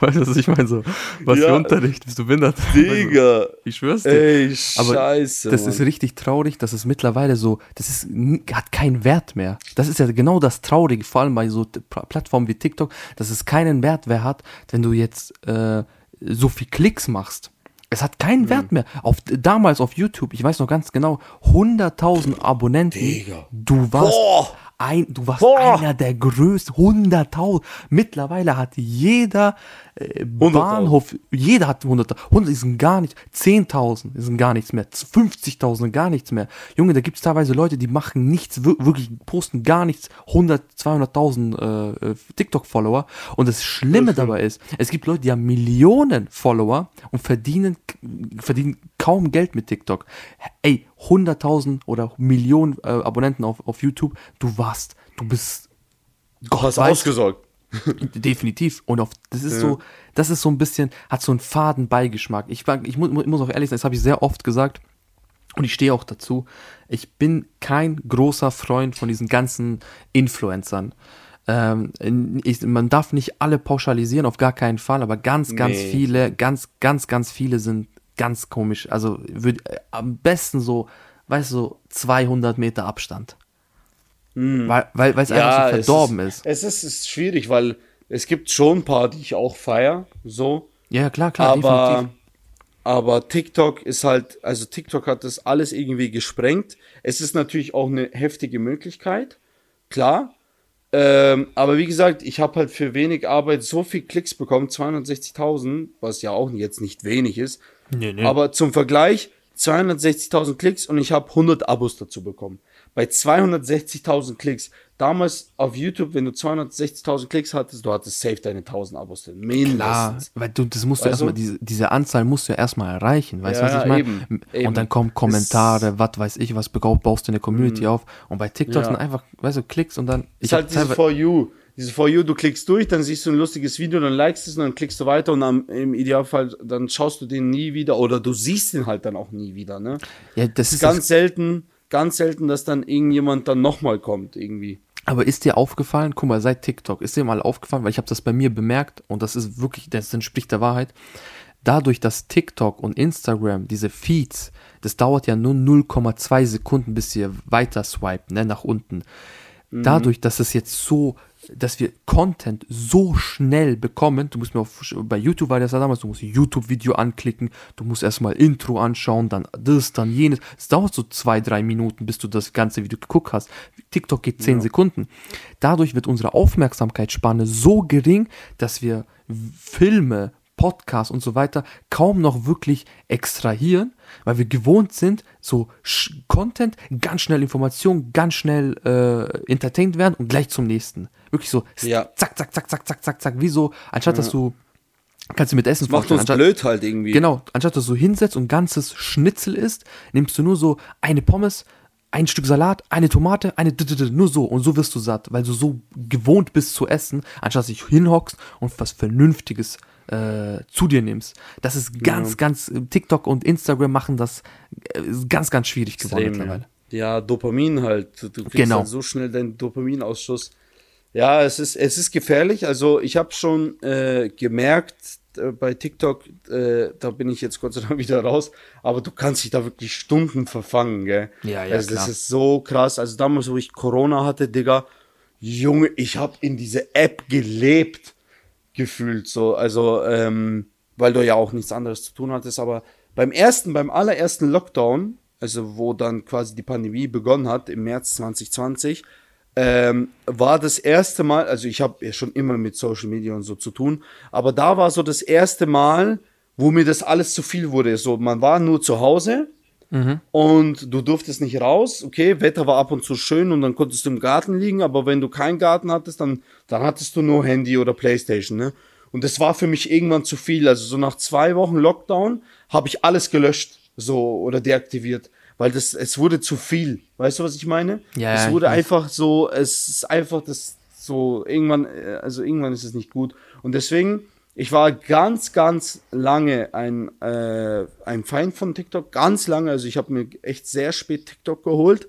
weißt 0.00 0.16
du, 0.16 0.26
was 0.28 0.36
ich 0.36 0.46
meine? 0.46 0.68
So, 0.68 0.82
was 1.24 1.38
ja. 1.38 1.46
für 1.46 1.54
Unterricht? 1.54 2.04
Bist 2.04 2.18
du 2.18 2.26
behindert? 2.26 2.56
Digga. 2.74 3.46
Ich 3.64 3.76
schwör's 3.76 4.04
dir. 4.04 4.10
Ey, 4.10 4.56
Aber 4.76 4.94
scheiße. 4.94 5.50
Das 5.50 5.62
Mann. 5.62 5.70
ist 5.70 5.80
richtig 5.80 6.14
traurig, 6.14 6.58
dass 6.58 6.72
es 6.72 6.84
mittlerweile 6.84 7.36
so, 7.36 7.58
das 7.74 7.88
ist, 7.88 8.06
hat 8.52 8.70
keinen 8.70 9.02
Wert 9.04 9.34
mehr. 9.34 9.58
Das 9.74 9.88
ist 9.88 9.98
ja 9.98 10.06
genau 10.12 10.38
das 10.38 10.60
Traurige, 10.60 11.04
vor 11.04 11.22
allem 11.22 11.34
bei 11.34 11.48
so 11.48 11.64
Plattformen 11.64 12.48
wie 12.48 12.54
TikTok, 12.54 12.92
dass 13.16 13.30
es 13.30 13.44
keinen 13.44 13.82
Wert 13.82 14.06
mehr 14.06 14.22
hat, 14.22 14.42
wenn 14.70 14.82
du 14.82 14.99
jetzt 15.00 15.46
äh, 15.46 15.84
so 16.20 16.48
viel 16.48 16.68
Klicks 16.68 17.08
machst. 17.08 17.50
Es 17.92 18.02
hat 18.02 18.20
keinen 18.20 18.42
mhm. 18.42 18.50
Wert 18.50 18.72
mehr. 18.72 18.84
Auf, 19.02 19.16
damals 19.24 19.80
auf 19.80 19.94
YouTube, 19.94 20.32
ich 20.32 20.42
weiß 20.42 20.60
noch 20.60 20.68
ganz 20.68 20.92
genau, 20.92 21.18
100.000 21.42 22.40
Abonnenten. 22.40 23.00
Digga. 23.00 23.46
Du 23.50 23.92
warst 23.92 24.12
Boah 24.12 24.56
ein, 24.80 25.06
du 25.08 25.26
warst 25.26 25.40
Boah. 25.40 25.78
einer 25.78 25.94
der 25.94 26.14
größten, 26.14 26.74
100.000. 26.74 27.62
Mittlerweile 27.90 28.56
hat 28.56 28.76
jeder 28.76 29.56
äh, 29.94 30.24
Bahnhof, 30.24 31.14
jeder 31.30 31.68
hat 31.68 31.84
100.000. 31.84 32.16
100 32.30 32.56
sind 32.56 32.78
gar 32.78 33.00
nicht, 33.00 33.14
10.000 33.34 34.10
sind 34.14 34.38
gar 34.38 34.54
nichts 34.54 34.72
mehr, 34.72 34.88
50.000 34.88 35.90
gar 35.90 36.08
nichts 36.08 36.32
mehr. 36.32 36.48
Junge, 36.76 36.94
da 36.94 37.00
gibt 37.00 37.18
es 37.18 37.22
teilweise 37.22 37.52
Leute, 37.52 37.76
die 37.76 37.88
machen 37.88 38.28
nichts, 38.28 38.64
wirklich 38.64 39.10
posten 39.26 39.62
gar 39.62 39.84
nichts, 39.84 40.08
100, 40.28 40.62
200.000 40.78 41.58
äh, 41.58 42.10
äh, 42.10 42.14
TikTok-Follower. 42.36 43.06
Und 43.36 43.48
das 43.48 43.62
Schlimme 43.62 44.14
dabei 44.14 44.42
ist, 44.42 44.60
es 44.78 44.90
gibt 44.90 45.06
Leute, 45.06 45.20
die 45.20 45.30
haben 45.30 45.42
Millionen 45.44 46.28
Follower 46.30 46.90
und 47.10 47.20
verdienen, 47.20 47.76
verdienen 48.38 48.78
kaum 48.98 49.30
Geld 49.30 49.54
mit 49.54 49.66
TikTok. 49.66 50.06
Ey, 50.62 50.86
100.000 51.08 51.80
oder 51.86 52.12
Millionen 52.18 52.76
äh, 52.84 52.88
Abonnenten 52.88 53.44
auf, 53.44 53.66
auf 53.66 53.82
YouTube, 53.82 54.18
du 54.38 54.56
warst, 54.58 54.96
du 55.16 55.26
bist. 55.26 55.68
Du 56.42 56.60
hast 56.60 56.78
weiß, 56.78 56.92
ausgesorgt. 56.92 57.46
Definitiv. 58.14 58.82
Und 58.86 59.00
auf, 59.00 59.10
das 59.30 59.42
ist 59.42 59.54
ja. 59.54 59.60
so, 59.60 59.78
das 60.14 60.30
ist 60.30 60.42
so 60.42 60.50
ein 60.50 60.58
bisschen, 60.58 60.90
hat 61.08 61.22
so 61.22 61.32
einen 61.32 61.40
faden 61.40 61.88
Beigeschmack. 61.88 62.46
Ich, 62.48 62.64
ich, 62.84 62.98
muss, 62.98 63.10
ich 63.10 63.26
muss 63.26 63.40
auch 63.40 63.50
ehrlich 63.50 63.70
sein, 63.70 63.76
das 63.76 63.84
habe 63.84 63.94
ich 63.94 64.02
sehr 64.02 64.22
oft 64.22 64.44
gesagt. 64.44 64.80
Und 65.56 65.64
ich 65.64 65.74
stehe 65.74 65.92
auch 65.92 66.04
dazu. 66.04 66.44
Ich 66.88 67.14
bin 67.14 67.46
kein 67.60 67.96
großer 67.96 68.50
Freund 68.50 68.94
von 68.94 69.08
diesen 69.08 69.26
ganzen 69.26 69.80
Influencern. 70.12 70.94
Ähm, 71.48 71.92
ich, 72.44 72.62
man 72.62 72.88
darf 72.88 73.12
nicht 73.12 73.40
alle 73.42 73.58
pauschalisieren, 73.58 74.26
auf 74.26 74.36
gar 74.36 74.52
keinen 74.52 74.78
Fall, 74.78 75.02
aber 75.02 75.16
ganz, 75.16 75.56
ganz 75.56 75.76
nee. 75.76 75.90
viele, 75.90 76.30
ganz, 76.30 76.68
ganz, 76.78 77.08
ganz 77.08 77.32
viele 77.32 77.58
sind 77.58 77.88
ganz 78.20 78.50
komisch. 78.50 78.86
Also 78.92 79.18
würd, 79.26 79.66
äh, 79.66 79.80
am 79.90 80.18
besten 80.18 80.60
so, 80.60 80.88
weißt 81.28 81.52
du, 81.52 81.54
so 81.54 81.80
200 81.88 82.58
Meter 82.58 82.84
Abstand. 82.84 83.36
Mm. 84.34 84.68
Weil 84.68 84.88
weil 84.92 85.18
es 85.18 85.30
ja, 85.30 85.36
einfach 85.36 85.78
so 85.78 85.84
verdorben 85.84 86.18
ist, 86.20 86.44
ist. 86.44 86.46
Es 86.46 86.62
ist, 86.62 86.84
ist 86.84 87.08
schwierig, 87.08 87.48
weil 87.48 87.76
es 88.10 88.26
gibt 88.26 88.50
schon 88.50 88.78
ein 88.78 88.84
paar, 88.84 89.08
die 89.08 89.20
ich 89.20 89.34
auch 89.34 89.56
feiere, 89.56 90.06
so. 90.22 90.68
Ja, 90.90 91.08
klar, 91.08 91.30
klar. 91.30 91.52
Aber, 91.52 91.90
definitiv. 91.92 92.18
aber 92.84 93.28
TikTok 93.28 93.82
ist 93.82 94.04
halt, 94.04 94.38
also 94.44 94.66
TikTok 94.66 95.06
hat 95.06 95.24
das 95.24 95.46
alles 95.46 95.72
irgendwie 95.72 96.10
gesprengt. 96.10 96.76
Es 97.02 97.22
ist 97.22 97.34
natürlich 97.34 97.72
auch 97.72 97.86
eine 97.86 98.10
heftige 98.12 98.58
Möglichkeit, 98.58 99.38
klar. 99.88 100.34
Ähm, 100.92 101.48
aber 101.54 101.78
wie 101.78 101.86
gesagt, 101.86 102.22
ich 102.22 102.38
habe 102.38 102.56
halt 102.56 102.70
für 102.70 102.92
wenig 102.92 103.26
Arbeit 103.26 103.62
so 103.62 103.82
viel 103.82 104.02
Klicks 104.02 104.34
bekommen, 104.34 104.68
260.000, 104.68 105.88
was 106.00 106.20
ja 106.20 106.32
auch 106.32 106.50
jetzt 106.50 106.82
nicht 106.82 107.04
wenig 107.04 107.38
ist. 107.38 107.60
Nee, 107.96 108.12
nee. 108.12 108.24
Aber 108.24 108.52
zum 108.52 108.72
Vergleich, 108.72 109.30
260.000 109.60 110.56
Klicks 110.56 110.86
und 110.86 110.98
ich 110.98 111.12
habe 111.12 111.28
100 111.28 111.68
Abos 111.68 111.96
dazu 111.96 112.24
bekommen. 112.24 112.60
Bei 112.94 113.04
260.000 113.04 114.36
Klicks, 114.36 114.70
damals 114.98 115.52
auf 115.56 115.76
YouTube, 115.76 116.14
wenn 116.14 116.24
du 116.24 116.32
260.000 116.32 117.28
Klicks 117.28 117.54
hattest, 117.54 117.84
du 117.84 117.92
hattest 117.92 118.20
safe 118.20 118.36
deine 118.36 118.60
1000 118.60 118.98
Abos 118.98 119.24
drin. 119.24 119.38
Mindestens. 119.38 119.78
Klar, 119.78 120.18
weil 120.34 120.48
du, 120.48 120.64
das 120.64 120.84
musst 120.86 121.04
du 121.04 121.08
erstmal, 121.08 121.34
diese, 121.34 121.58
diese 121.60 121.92
Anzahl 121.92 122.24
musst 122.24 122.48
du 122.48 122.54
erstmal 122.54 122.94
erreichen, 122.94 123.42
weißt 123.42 123.60
du, 123.60 123.64
ja, 123.64 123.74
was 123.74 123.82
ich 123.82 123.88
meine? 123.88 124.00
Eben, 124.00 124.40
eben. 124.52 124.66
Und 124.66 124.76
dann 124.76 124.88
kommen 124.88 125.14
Kommentare, 125.14 125.98
was 125.98 126.10
weiß 126.16 126.36
ich, 126.38 126.54
was 126.54 126.68
baust 126.70 127.28
du 127.28 127.32
eine 127.32 127.40
Community 127.40 127.82
mhm. 127.82 127.88
auf. 127.88 128.06
Und 128.28 128.38
bei 128.38 128.48
TikTok 128.48 128.82
ja. 128.82 128.88
sind 128.88 128.96
einfach, 128.96 129.22
weißt 129.38 129.58
du, 129.58 129.62
Klicks 129.62 129.98
und 129.98 130.06
dann. 130.06 130.26
Ist 130.40 130.52
halt 130.52 130.70
diese 130.70 130.86
For 130.86 131.10
You 131.10 131.50
diese 131.76 131.92
For 131.92 132.08
You, 132.08 132.22
du 132.22 132.34
klickst 132.34 132.68
durch, 132.68 132.88
dann 132.88 133.02
siehst 133.02 133.24
du 133.26 133.30
ein 133.30 133.36
lustiges 133.36 133.78
Video, 133.78 134.00
dann 134.00 134.12
likest 134.12 134.48
es 134.48 134.56
und 134.56 134.62
dann 134.64 134.74
klickst 134.74 135.00
du 135.00 135.06
weiter 135.06 135.32
und 135.32 135.42
am, 135.42 135.68
im 135.68 135.94
Idealfall 135.94 136.56
dann 136.62 136.88
schaust 136.88 137.20
du 137.20 137.26
den 137.26 137.50
nie 137.50 137.74
wieder 137.74 137.96
oder 137.96 138.20
du 138.20 138.32
siehst 138.32 138.74
ihn 138.74 138.86
halt 138.86 139.04
dann 139.04 139.16
auch 139.16 139.30
nie 139.30 139.54
wieder, 139.54 139.80
ne? 139.80 139.98
Ja, 140.34 140.46
das 140.48 140.72
ist 140.72 140.80
ganz 140.80 140.98
das 140.98 141.08
selten, 141.08 141.64
ganz 141.88 142.16
selten, 142.16 142.48
dass 142.48 142.64
dann 142.64 142.82
irgendjemand 142.82 143.48
dann 143.48 143.60
nochmal 143.60 143.98
kommt 143.98 144.36
irgendwie. 144.36 144.80
Aber 145.06 145.26
ist 145.26 145.44
dir 145.44 145.56
aufgefallen, 145.56 146.14
guck 146.14 146.28
mal, 146.28 146.40
seit 146.40 146.62
TikTok, 146.62 147.02
ist 147.02 147.16
dir 147.16 147.24
mal 147.24 147.40
aufgefallen, 147.40 147.84
weil 147.84 147.90
ich 147.90 147.98
habe 147.98 148.08
das 148.08 148.20
bei 148.20 148.32
mir 148.32 148.54
bemerkt 148.54 149.02
und 149.08 149.22
das 149.22 149.34
ist 149.34 149.60
wirklich, 149.60 149.88
das 149.90 150.12
entspricht 150.12 150.52
der 150.52 150.60
Wahrheit, 150.60 150.92
dadurch, 151.64 152.00
dass 152.00 152.28
TikTok 152.28 152.80
und 152.80 152.98
Instagram, 152.98 153.68
diese 153.68 153.90
Feeds, 153.90 154.52
das 154.80 154.96
dauert 154.96 155.26
ja 155.26 155.36
nur 155.36 155.54
0,2 155.54 156.46
Sekunden, 156.46 156.94
bis 156.94 157.14
ihr 157.16 157.34
weiter 157.44 157.84
swipen, 157.84 158.34
ne, 158.34 158.44
nach 158.44 158.64
unten. 158.64 159.02
Mhm. 159.70 159.82
Dadurch, 159.82 160.20
dass 160.20 160.40
es 160.40 160.52
jetzt 160.52 160.84
so 160.84 161.16
dass 161.56 161.80
wir 161.80 161.92
Content 162.06 162.66
so 162.68 163.14
schnell 163.14 163.76
bekommen. 163.76 164.30
Du 164.30 164.38
musst 164.38 164.54
mir 164.54 164.60
auf, 164.60 164.80
bei 165.02 165.16
YouTube 165.16 165.50
war 165.50 165.60
das 165.60 165.72
ja 165.72 165.78
damals, 165.78 166.00
du 166.00 166.08
musst 166.08 166.22
YouTube-Video 166.22 166.94
anklicken, 166.94 167.50
du 167.76 167.84
musst 167.84 168.02
erstmal 168.02 168.34
Intro 168.34 168.80
anschauen, 168.80 169.28
dann 169.28 169.46
das, 169.58 169.92
dann 169.92 170.12
jenes. 170.12 170.40
Es 170.56 170.68
dauert 170.68 170.94
so 170.94 171.02
zwei, 171.02 171.40
drei 171.40 171.62
Minuten, 171.62 172.06
bis 172.06 172.18
du 172.18 172.28
das 172.28 172.52
ganze 172.52 172.84
Video 172.84 172.98
geguckt 172.98 173.32
hast. 173.32 173.50
TikTok 173.90 174.22
geht 174.22 174.42
zehn 174.42 174.58
ja. 174.58 174.62
Sekunden. 174.62 175.08
Dadurch 175.60 175.94
wird 175.94 176.06
unsere 176.06 176.34
Aufmerksamkeitsspanne 176.34 177.46
so 177.46 177.82
gering, 177.82 178.28
dass 178.58 178.82
wir 178.82 179.04
Filme, 179.56 180.32
Podcasts 180.60 181.10
und 181.10 181.22
so 181.22 181.34
weiter 181.34 181.64
kaum 181.88 182.20
noch 182.20 182.44
wirklich 182.44 182.84
extrahieren, 183.08 183.94
weil 184.24 184.36
wir 184.36 184.44
gewohnt 184.44 184.92
sind, 184.92 185.24
so 185.40 185.68
Content, 186.28 186.76
ganz 187.00 187.22
schnell 187.22 187.40
Informationen, 187.40 188.12
ganz 188.12 188.34
schnell 188.34 188.76
äh, 188.84 189.50
entertained 189.50 189.96
werden 189.96 190.16
und 190.18 190.28
gleich 190.28 190.50
zum 190.50 190.66
nächsten. 190.66 191.08
Wirklich 191.30 191.48
so 191.48 191.64
ja. 191.80 192.10
zack, 192.14 192.36
zack, 192.36 192.52
zack, 192.52 192.68
zack, 192.68 192.86
zack, 192.86 193.02
zack, 193.02 193.22
zack, 193.22 193.34
wie 193.38 193.48
so, 193.48 193.72
anstatt 193.90 194.16
ja. 194.16 194.22
dass 194.22 194.28
du 194.28 194.52
kannst 195.34 195.52
du 195.52 195.56
mit 195.56 195.66
Essen 195.66 195.86
das 195.86 195.92
macht 195.92 196.10
uns 196.10 196.20
anstatt, 196.20 196.36
blöd 196.36 196.62
halt 196.62 196.84
irgendwie. 196.84 197.12
Genau, 197.12 197.40
anstatt 197.54 197.74
dass 197.74 197.86
du 197.86 197.94
hinsetzt 197.94 198.36
und 198.36 198.48
ganzes 198.48 198.92
Schnitzel 198.92 199.54
isst, 199.54 199.84
nimmst 200.12 200.36
du 200.36 200.42
nur 200.42 200.56
so 200.56 200.76
eine 201.00 201.22
Pommes, 201.22 201.64
ein 202.10 202.26
Stück 202.26 202.44
Salat, 202.44 202.82
eine 202.90 203.08
Tomate, 203.08 203.56
eine 203.56 203.72
nur 204.10 204.28
so 204.28 204.44
und 204.44 204.62
so 204.62 204.76
wirst 204.76 204.94
du 204.94 204.98
satt, 204.98 205.28
weil 205.30 205.42
du 205.42 205.54
so 205.54 205.80
gewohnt 205.96 206.52
bist 206.52 206.74
zu 206.74 206.86
essen, 206.86 207.22
anstatt 207.40 207.60
dass 207.60 207.66
du 207.68 207.72
dich 207.72 207.84
hinhockst 207.86 208.36
und 208.58 208.78
was 208.78 208.92
Vernünftiges 208.92 209.78
äh, 210.10 210.64
zu 210.70 210.88
dir 210.88 211.02
nimmst. 211.02 211.38
Das 211.62 211.76
ist 211.76 212.02
ganz, 212.02 212.30
ja. 212.30 212.36
ganz, 212.36 212.72
TikTok 212.90 213.26
und 213.26 213.44
Instagram 213.44 213.92
machen 213.92 214.16
das 214.16 214.42
äh, 214.92 215.02
ganz, 215.28 215.50
ganz 215.50 215.68
schwierig 215.68 215.98
geworden 215.98 216.24
Extrem, 216.24 216.38
mittlerweile. 216.38 216.66
Ja. 216.90 216.98
ja, 216.98 217.20
Dopamin 217.20 217.82
halt. 217.82 218.22
Du 218.22 218.30
kriegst 218.30 218.52
genau. 218.52 218.78
halt 218.78 218.88
so 218.88 219.02
schnell 219.02 219.30
deinen 219.30 219.56
Dopaminausschuss. 219.56 220.50
Ja, 221.12 221.42
es 221.42 221.58
ist, 221.58 221.76
es 221.76 221.98
ist 221.98 222.10
gefährlich. 222.10 222.66
Also 222.66 223.00
ich 223.00 223.16
habe 223.16 223.32
schon 223.32 223.80
äh, 223.82 224.30
gemerkt, 224.36 225.20
äh, 225.36 225.52
bei 225.52 225.74
TikTok, 225.74 226.24
äh, 226.48 226.90
da 226.98 227.10
bin 227.10 227.28
ich 227.28 227.40
jetzt 227.40 227.60
Gott 227.60 227.74
sei 227.74 227.80
Dank 227.82 227.98
wieder 227.98 228.20
raus, 228.22 228.50
aber 228.82 229.00
du 229.00 229.10
kannst 229.10 229.44
dich 229.44 229.50
da 229.50 229.64
wirklich 229.64 229.94
Stunden 229.94 230.46
verfangen, 230.46 231.04
gell? 231.04 231.30
Ja, 231.42 231.64
ja, 231.64 231.76
also, 231.76 231.88
klar. 231.88 232.06
Das 232.06 232.08
ist 232.08 232.28
so 232.28 232.60
krass. 232.60 232.98
Also 232.98 233.16
damals, 233.16 233.50
wo 233.50 233.56
ich 233.56 233.72
Corona 233.72 234.24
hatte, 234.24 234.48
Digga, 234.48 234.86
Junge, 235.38 235.90
ich 235.96 236.16
habe 236.16 236.34
in 236.40 236.56
diese 236.56 236.94
App 236.94 237.28
gelebt 237.28 238.14
gefühlt 238.80 239.28
so. 239.28 239.54
Also, 239.54 240.02
ähm, 240.04 240.66
weil 240.96 241.12
du 241.12 241.24
ja 241.24 241.34
auch 241.34 241.52
nichts 241.52 241.72
anderes 241.72 242.02
zu 242.02 242.14
tun 242.14 242.32
hattest. 242.32 242.58
Aber 242.58 242.82
beim 243.14 243.30
ersten, 243.30 243.72
beim 243.72 243.90
allerersten 243.90 244.50
Lockdown, 244.50 245.18
also 245.38 245.76
wo 245.76 245.92
dann 245.92 246.24
quasi 246.24 246.54
die 246.54 246.62
Pandemie 246.62 247.06
begonnen 247.06 247.48
hat, 247.48 247.68
im 247.68 247.84
März 247.84 248.16
2020, 248.16 249.04
ähm, 249.56 250.08
war 250.26 250.58
das 250.58 250.78
erste 250.78 251.24
Mal, 251.24 251.46
also 251.46 251.66
ich 251.68 251.80
habe 251.80 252.04
ja 252.04 252.12
schon 252.12 252.32
immer 252.32 252.56
mit 252.56 252.76
Social 252.76 253.08
Media 253.08 253.34
und 253.34 253.42
so 253.42 253.56
zu 253.56 253.70
tun, 253.70 254.04
aber 254.30 254.52
da 254.52 254.76
war 254.76 254.90
so 254.90 255.02
das 255.02 255.22
erste 255.22 255.66
Mal, 255.66 256.20
wo 256.56 256.70
mir 256.70 256.84
das 256.84 257.02
alles 257.02 257.34
zu 257.34 257.42
viel 257.42 257.70
wurde. 257.72 257.96
So, 257.96 258.16
man 258.16 258.40
war 258.40 258.60
nur 258.60 258.80
zu 258.80 259.00
Hause 259.00 259.48
Mhm. 259.90 260.20
Und 260.30 260.92
du 260.94 261.02
durftest 261.02 261.40
nicht 261.40 261.60
raus. 261.60 262.04
Okay, 262.04 262.40
Wetter 262.40 262.66
war 262.66 262.78
ab 262.78 262.92
und 262.92 263.04
zu 263.04 263.16
schön 263.16 263.52
und 263.52 263.60
dann 263.60 263.74
konntest 263.74 264.06
du 264.06 264.10
im 264.10 264.20
Garten 264.20 264.58
liegen, 264.58 264.82
aber 264.82 265.04
wenn 265.04 265.20
du 265.20 265.28
keinen 265.28 265.58
Garten 265.58 265.90
hattest, 265.90 266.20
dann, 266.20 266.42
dann 266.68 266.82
hattest 266.82 267.16
du 267.16 267.22
nur 267.22 267.44
Handy 267.44 267.76
oder 267.76 267.92
Playstation, 267.92 268.56
ne? 268.56 268.72
Und 269.12 269.24
das 269.24 269.40
war 269.40 269.54
für 269.54 269.66
mich 269.66 269.90
irgendwann 269.90 270.24
zu 270.24 270.36
viel. 270.36 270.68
Also 270.68 270.84
so 270.84 270.96
nach 270.96 271.16
zwei 271.16 271.56
Wochen 271.56 271.76
Lockdown 271.76 272.42
habe 272.68 272.86
ich 272.86 273.04
alles 273.04 273.30
gelöscht, 273.30 273.78
so 273.96 274.38
oder 274.40 274.60
deaktiviert, 274.60 275.30
weil 275.58 275.72
das 275.72 275.94
es 275.94 276.16
wurde 276.16 276.40
zu 276.40 276.56
viel. 276.56 277.00
Weißt 277.16 277.40
du, 277.40 277.44
was 277.44 277.56
ich 277.56 277.66
meine? 277.66 278.00
Ja. 278.14 278.34
Es 278.34 278.52
wurde 278.52 278.68
einfach 278.68 279.08
so, 279.08 279.50
es 279.50 279.88
ist 279.88 280.08
einfach 280.08 280.42
das 280.42 280.76
so 280.96 281.44
irgendwann, 281.46 281.86
äh, 281.86 282.20
also 282.22 282.44
irgendwann 282.44 282.72
ist 282.72 282.84
es 282.84 282.94
nicht 282.94 283.10
gut. 283.10 283.34
Und 283.62 283.72
deswegen, 283.72 284.22
ich 284.54 284.72
war 284.72 284.92
ganz, 284.92 285.52
ganz 285.52 286.02
lange 286.10 286.74
ein 286.74 287.10
äh, 287.20 287.86
ein 288.04 288.24
Feind 288.24 288.54
von 288.54 288.74
TikTok, 288.74 289.12
ganz 289.12 289.46
lange. 289.46 289.70
Also 289.70 289.86
ich 289.86 289.96
habe 289.96 290.12
mir 290.12 290.26
echt 290.42 290.66
sehr 290.66 290.92
spät 290.92 291.26
TikTok 291.26 291.64
geholt. 291.64 292.08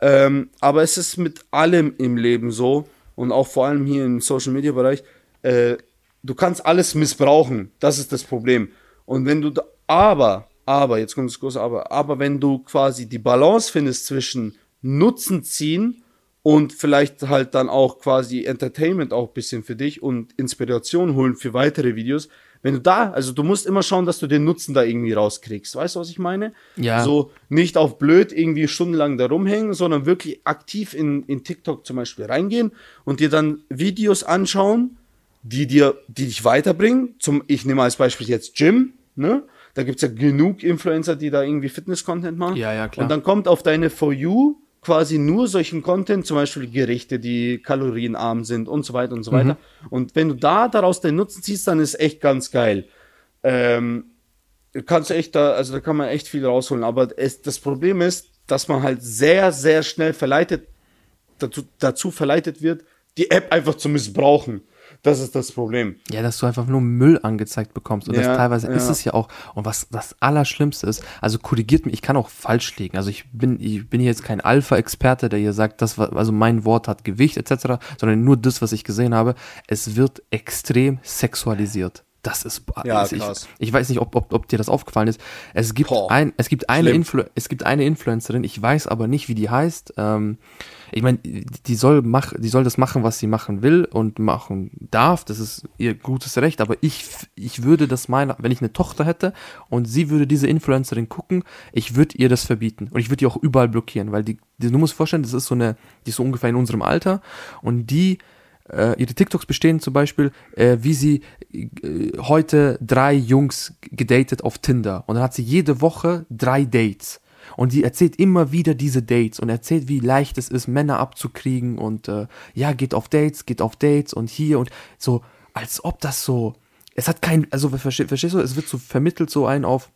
Ähm, 0.00 0.50
aber 0.60 0.82
es 0.82 0.96
ist 0.96 1.16
mit 1.16 1.44
allem 1.50 1.94
im 1.98 2.16
Leben 2.16 2.50
so 2.50 2.88
und 3.16 3.32
auch 3.32 3.46
vor 3.46 3.66
allem 3.66 3.84
hier 3.84 4.04
im 4.04 4.20
Social 4.20 4.52
Media 4.52 4.72
Bereich. 4.72 5.02
Äh, 5.42 5.76
du 6.22 6.34
kannst 6.34 6.64
alles 6.64 6.94
missbrauchen. 6.94 7.70
Das 7.80 7.98
ist 7.98 8.12
das 8.12 8.24
Problem. 8.24 8.70
Und 9.04 9.26
wenn 9.26 9.42
du 9.42 9.50
da, 9.50 9.62
aber, 9.86 10.48
aber, 10.66 10.98
jetzt 10.98 11.14
kommt 11.14 11.30
das 11.30 11.40
große 11.40 11.60
Aber, 11.60 11.90
aber 11.90 12.18
wenn 12.18 12.40
du 12.40 12.60
quasi 12.60 13.08
die 13.08 13.18
Balance 13.18 13.72
findest 13.72 14.06
zwischen 14.06 14.56
Nutzen 14.82 15.42
ziehen 15.42 16.02
und 16.50 16.72
vielleicht 16.72 17.22
halt 17.28 17.54
dann 17.54 17.68
auch 17.68 18.00
quasi 18.00 18.44
Entertainment 18.44 19.12
auch 19.12 19.28
bisschen 19.28 19.62
für 19.62 19.76
dich 19.76 20.02
und 20.02 20.32
Inspiration 20.36 21.14
holen 21.14 21.36
für 21.36 21.54
weitere 21.54 21.94
Videos, 21.94 22.28
wenn 22.60 22.74
du 22.74 22.80
da, 22.80 23.12
also 23.12 23.30
du 23.30 23.44
musst 23.44 23.66
immer 23.66 23.84
schauen, 23.84 24.04
dass 24.04 24.18
du 24.18 24.26
den 24.26 24.42
Nutzen 24.42 24.74
da 24.74 24.82
irgendwie 24.82 25.12
rauskriegst. 25.12 25.76
Weißt 25.76 25.94
du, 25.94 26.00
was 26.00 26.10
ich 26.10 26.18
meine? 26.18 26.52
Ja. 26.74 27.04
So 27.04 27.30
nicht 27.50 27.76
auf 27.76 27.98
blöd 27.98 28.32
irgendwie 28.32 28.66
stundenlang 28.66 29.16
da 29.16 29.26
rumhängen, 29.26 29.74
sondern 29.74 30.06
wirklich 30.06 30.40
aktiv 30.42 30.92
in, 30.92 31.22
in 31.22 31.44
TikTok 31.44 31.86
zum 31.86 31.94
Beispiel 31.94 32.24
reingehen 32.24 32.72
und 33.04 33.20
dir 33.20 33.30
dann 33.30 33.60
Videos 33.68 34.24
anschauen, 34.24 34.96
die 35.44 35.68
dir, 35.68 35.98
die 36.08 36.26
dich 36.26 36.44
weiterbringen. 36.44 37.14
Zum, 37.20 37.44
ich 37.46 37.64
nehme 37.64 37.82
als 37.82 37.94
Beispiel 37.94 38.28
jetzt 38.28 38.56
Gym, 38.56 38.94
ne? 39.14 39.44
Da 39.74 39.84
gibt's 39.84 40.02
ja 40.02 40.08
genug 40.08 40.64
Influencer, 40.64 41.14
die 41.14 41.30
da 41.30 41.44
irgendwie 41.44 41.68
Fitness-Content 41.68 42.36
machen. 42.36 42.56
Ja, 42.56 42.74
ja, 42.74 42.88
klar. 42.88 43.04
Und 43.04 43.08
dann 43.08 43.22
kommt 43.22 43.46
auf 43.46 43.62
deine 43.62 43.88
For 43.88 44.12
You 44.12 44.56
quasi 44.80 45.18
nur 45.18 45.46
solchen 45.46 45.82
Content, 45.82 46.26
zum 46.26 46.36
Beispiel 46.36 46.68
Gerichte, 46.68 47.18
die 47.18 47.58
kalorienarm 47.58 48.44
sind 48.44 48.68
und 48.68 48.84
so 48.84 48.92
weiter 48.92 49.12
und 49.12 49.24
so 49.24 49.30
mhm. 49.30 49.36
weiter. 49.36 49.56
Und 49.90 50.14
wenn 50.16 50.28
du 50.28 50.34
da 50.34 50.68
daraus 50.68 51.00
den 51.00 51.16
Nutzen 51.16 51.42
ziehst, 51.42 51.66
dann 51.66 51.80
ist 51.80 51.98
echt 52.00 52.20
ganz 52.20 52.50
geil. 52.50 52.86
Ähm, 53.42 54.06
kannst 54.86 55.10
du 55.10 55.14
echt 55.14 55.34
da, 55.34 55.52
also 55.52 55.72
da 55.72 55.80
kann 55.80 55.96
man 55.96 56.08
echt 56.08 56.28
viel 56.28 56.44
rausholen. 56.46 56.84
Aber 56.84 57.08
es, 57.18 57.42
das 57.42 57.58
Problem 57.58 58.00
ist, 58.00 58.30
dass 58.46 58.68
man 58.68 58.82
halt 58.82 59.02
sehr, 59.02 59.52
sehr 59.52 59.82
schnell 59.82 60.12
verleitet, 60.12 60.66
dazu, 61.38 61.62
dazu 61.78 62.10
verleitet 62.10 62.62
wird, 62.62 62.84
die 63.16 63.30
App 63.30 63.52
einfach 63.52 63.74
zu 63.74 63.88
missbrauchen. 63.88 64.62
Das 65.02 65.20
ist 65.20 65.34
das 65.34 65.52
Problem. 65.52 65.96
Ja, 66.10 66.22
dass 66.22 66.38
du 66.38 66.46
einfach 66.46 66.66
nur 66.66 66.80
Müll 66.80 67.18
angezeigt 67.22 67.72
bekommst. 67.72 68.08
Und 68.08 68.16
ja, 68.16 68.22
das 68.22 68.36
teilweise 68.36 68.66
ja. 68.66 68.74
ist 68.74 68.88
es 68.88 69.04
ja 69.04 69.14
auch. 69.14 69.28
Und 69.54 69.64
was 69.64 69.88
das 69.90 70.14
Allerschlimmste 70.20 70.86
ist, 70.86 71.02
also 71.20 71.38
korrigiert 71.38 71.86
mich, 71.86 71.94
ich 71.94 72.02
kann 72.02 72.16
auch 72.16 72.28
falsch 72.28 72.76
liegen. 72.76 72.96
Also 72.96 73.08
ich 73.08 73.24
bin, 73.32 73.58
ich 73.60 73.88
bin 73.88 74.00
jetzt 74.00 74.22
kein 74.22 74.40
Alpha-Experte, 74.40 75.28
der 75.28 75.38
hier 75.38 75.52
sagt, 75.52 75.80
das 75.80 75.96
war, 75.96 76.14
also 76.16 76.32
mein 76.32 76.64
Wort 76.64 76.88
hat 76.88 77.04
Gewicht 77.04 77.36
etc., 77.36 77.78
sondern 77.98 78.24
nur 78.24 78.36
das, 78.36 78.60
was 78.60 78.72
ich 78.72 78.84
gesehen 78.84 79.14
habe. 79.14 79.34
Es 79.66 79.96
wird 79.96 80.22
extrem 80.30 80.98
sexualisiert. 81.02 82.04
Das 82.22 82.44
ist 82.44 82.64
ja, 82.84 82.98
also 82.98 83.16
krass. 83.16 83.48
Ich, 83.58 83.68
ich 83.68 83.72
weiß 83.72 83.88
nicht, 83.88 84.00
ob, 84.00 84.14
ob, 84.14 84.32
ob 84.32 84.46
dir 84.46 84.58
das 84.58 84.68
aufgefallen 84.68 85.08
ist. 85.08 85.20
Es 85.54 85.72
gibt 85.72 85.90
ein, 85.90 86.34
es 86.36 86.48
gibt 86.48 86.68
eine 86.68 86.90
Influ 86.90 87.24
es 87.34 87.48
gibt 87.48 87.64
eine 87.64 87.84
Influencerin, 87.84 88.44
ich 88.44 88.60
weiß 88.60 88.86
aber 88.88 89.08
nicht, 89.08 89.28
wie 89.28 89.34
die 89.34 89.48
heißt. 89.48 89.94
Ähm, 89.96 90.38
ich 90.92 91.02
meine, 91.02 91.18
die 91.18 91.74
soll 91.74 92.02
mach, 92.02 92.34
die 92.36 92.48
soll 92.48 92.64
das 92.64 92.76
machen, 92.76 93.02
was 93.02 93.18
sie 93.18 93.26
machen 93.26 93.62
will 93.62 93.84
und 93.84 94.18
machen 94.18 94.70
darf. 94.90 95.24
Das 95.24 95.38
ist 95.38 95.64
ihr 95.78 95.94
gutes 95.94 96.36
Recht. 96.36 96.60
Aber 96.60 96.76
ich, 96.80 97.06
ich 97.34 97.62
würde 97.62 97.88
das 97.88 98.08
meiner, 98.08 98.36
wenn 98.38 98.52
ich 98.52 98.60
eine 98.60 98.72
Tochter 98.72 99.04
hätte 99.06 99.32
und 99.68 99.86
sie 99.86 100.10
würde 100.10 100.26
diese 100.26 100.46
Influencerin 100.46 101.08
gucken, 101.08 101.44
ich 101.72 101.94
würde 101.94 102.18
ihr 102.18 102.28
das 102.28 102.44
verbieten 102.44 102.88
und 102.92 103.00
ich 103.00 103.08
würde 103.08 103.18
die 103.18 103.26
auch 103.26 103.36
überall 103.36 103.68
blockieren, 103.68 104.12
weil 104.12 104.24
die, 104.24 104.38
die, 104.58 104.70
du 104.70 104.78
musst 104.78 104.94
vorstellen, 104.94 105.22
das 105.22 105.32
ist 105.32 105.46
so 105.46 105.54
eine, 105.54 105.76
die 106.04 106.10
ist 106.10 106.16
so 106.16 106.22
ungefähr 106.22 106.50
in 106.50 106.56
unserem 106.56 106.82
Alter 106.82 107.22
und 107.62 107.86
die 107.86 108.18
ihre 108.98 109.14
TikToks 109.14 109.46
bestehen 109.46 109.80
zum 109.80 109.92
Beispiel, 109.92 110.32
äh, 110.56 110.78
wie 110.80 110.94
sie 110.94 111.22
äh, 111.52 111.68
heute 112.18 112.78
drei 112.80 113.12
Jungs 113.12 113.74
gedatet 113.82 114.44
auf 114.44 114.58
Tinder. 114.58 115.04
Und 115.06 115.16
dann 115.16 115.24
hat 115.24 115.34
sie 115.34 115.42
jede 115.42 115.80
Woche 115.80 116.26
drei 116.30 116.64
Dates. 116.64 117.20
Und 117.56 117.72
die 117.72 117.82
erzählt 117.84 118.16
immer 118.16 118.52
wieder 118.52 118.74
diese 118.74 119.02
Dates 119.02 119.40
und 119.40 119.48
erzählt, 119.48 119.88
wie 119.88 120.00
leicht 120.00 120.38
es 120.38 120.48
ist, 120.48 120.68
Männer 120.68 120.98
abzukriegen 120.98 121.78
und 121.78 122.08
äh, 122.08 122.26
ja, 122.54 122.72
geht 122.72 122.94
auf 122.94 123.08
Dates, 123.08 123.46
geht 123.46 123.62
auf 123.62 123.76
Dates 123.76 124.12
und 124.12 124.30
hier 124.30 124.58
und 124.58 124.70
so, 124.98 125.22
als 125.52 125.84
ob 125.84 126.00
das 126.00 126.24
so. 126.24 126.54
Es 126.94 127.08
hat 127.08 127.22
kein, 127.22 127.46
also 127.50 127.68
verstehst, 127.70 128.08
verstehst 128.08 128.34
du, 128.34 128.40
es 128.40 128.56
wird 128.56 128.68
so 128.68 128.78
vermittelt 128.78 129.30
so 129.30 129.46
ein 129.46 129.64
auf, 129.64 129.90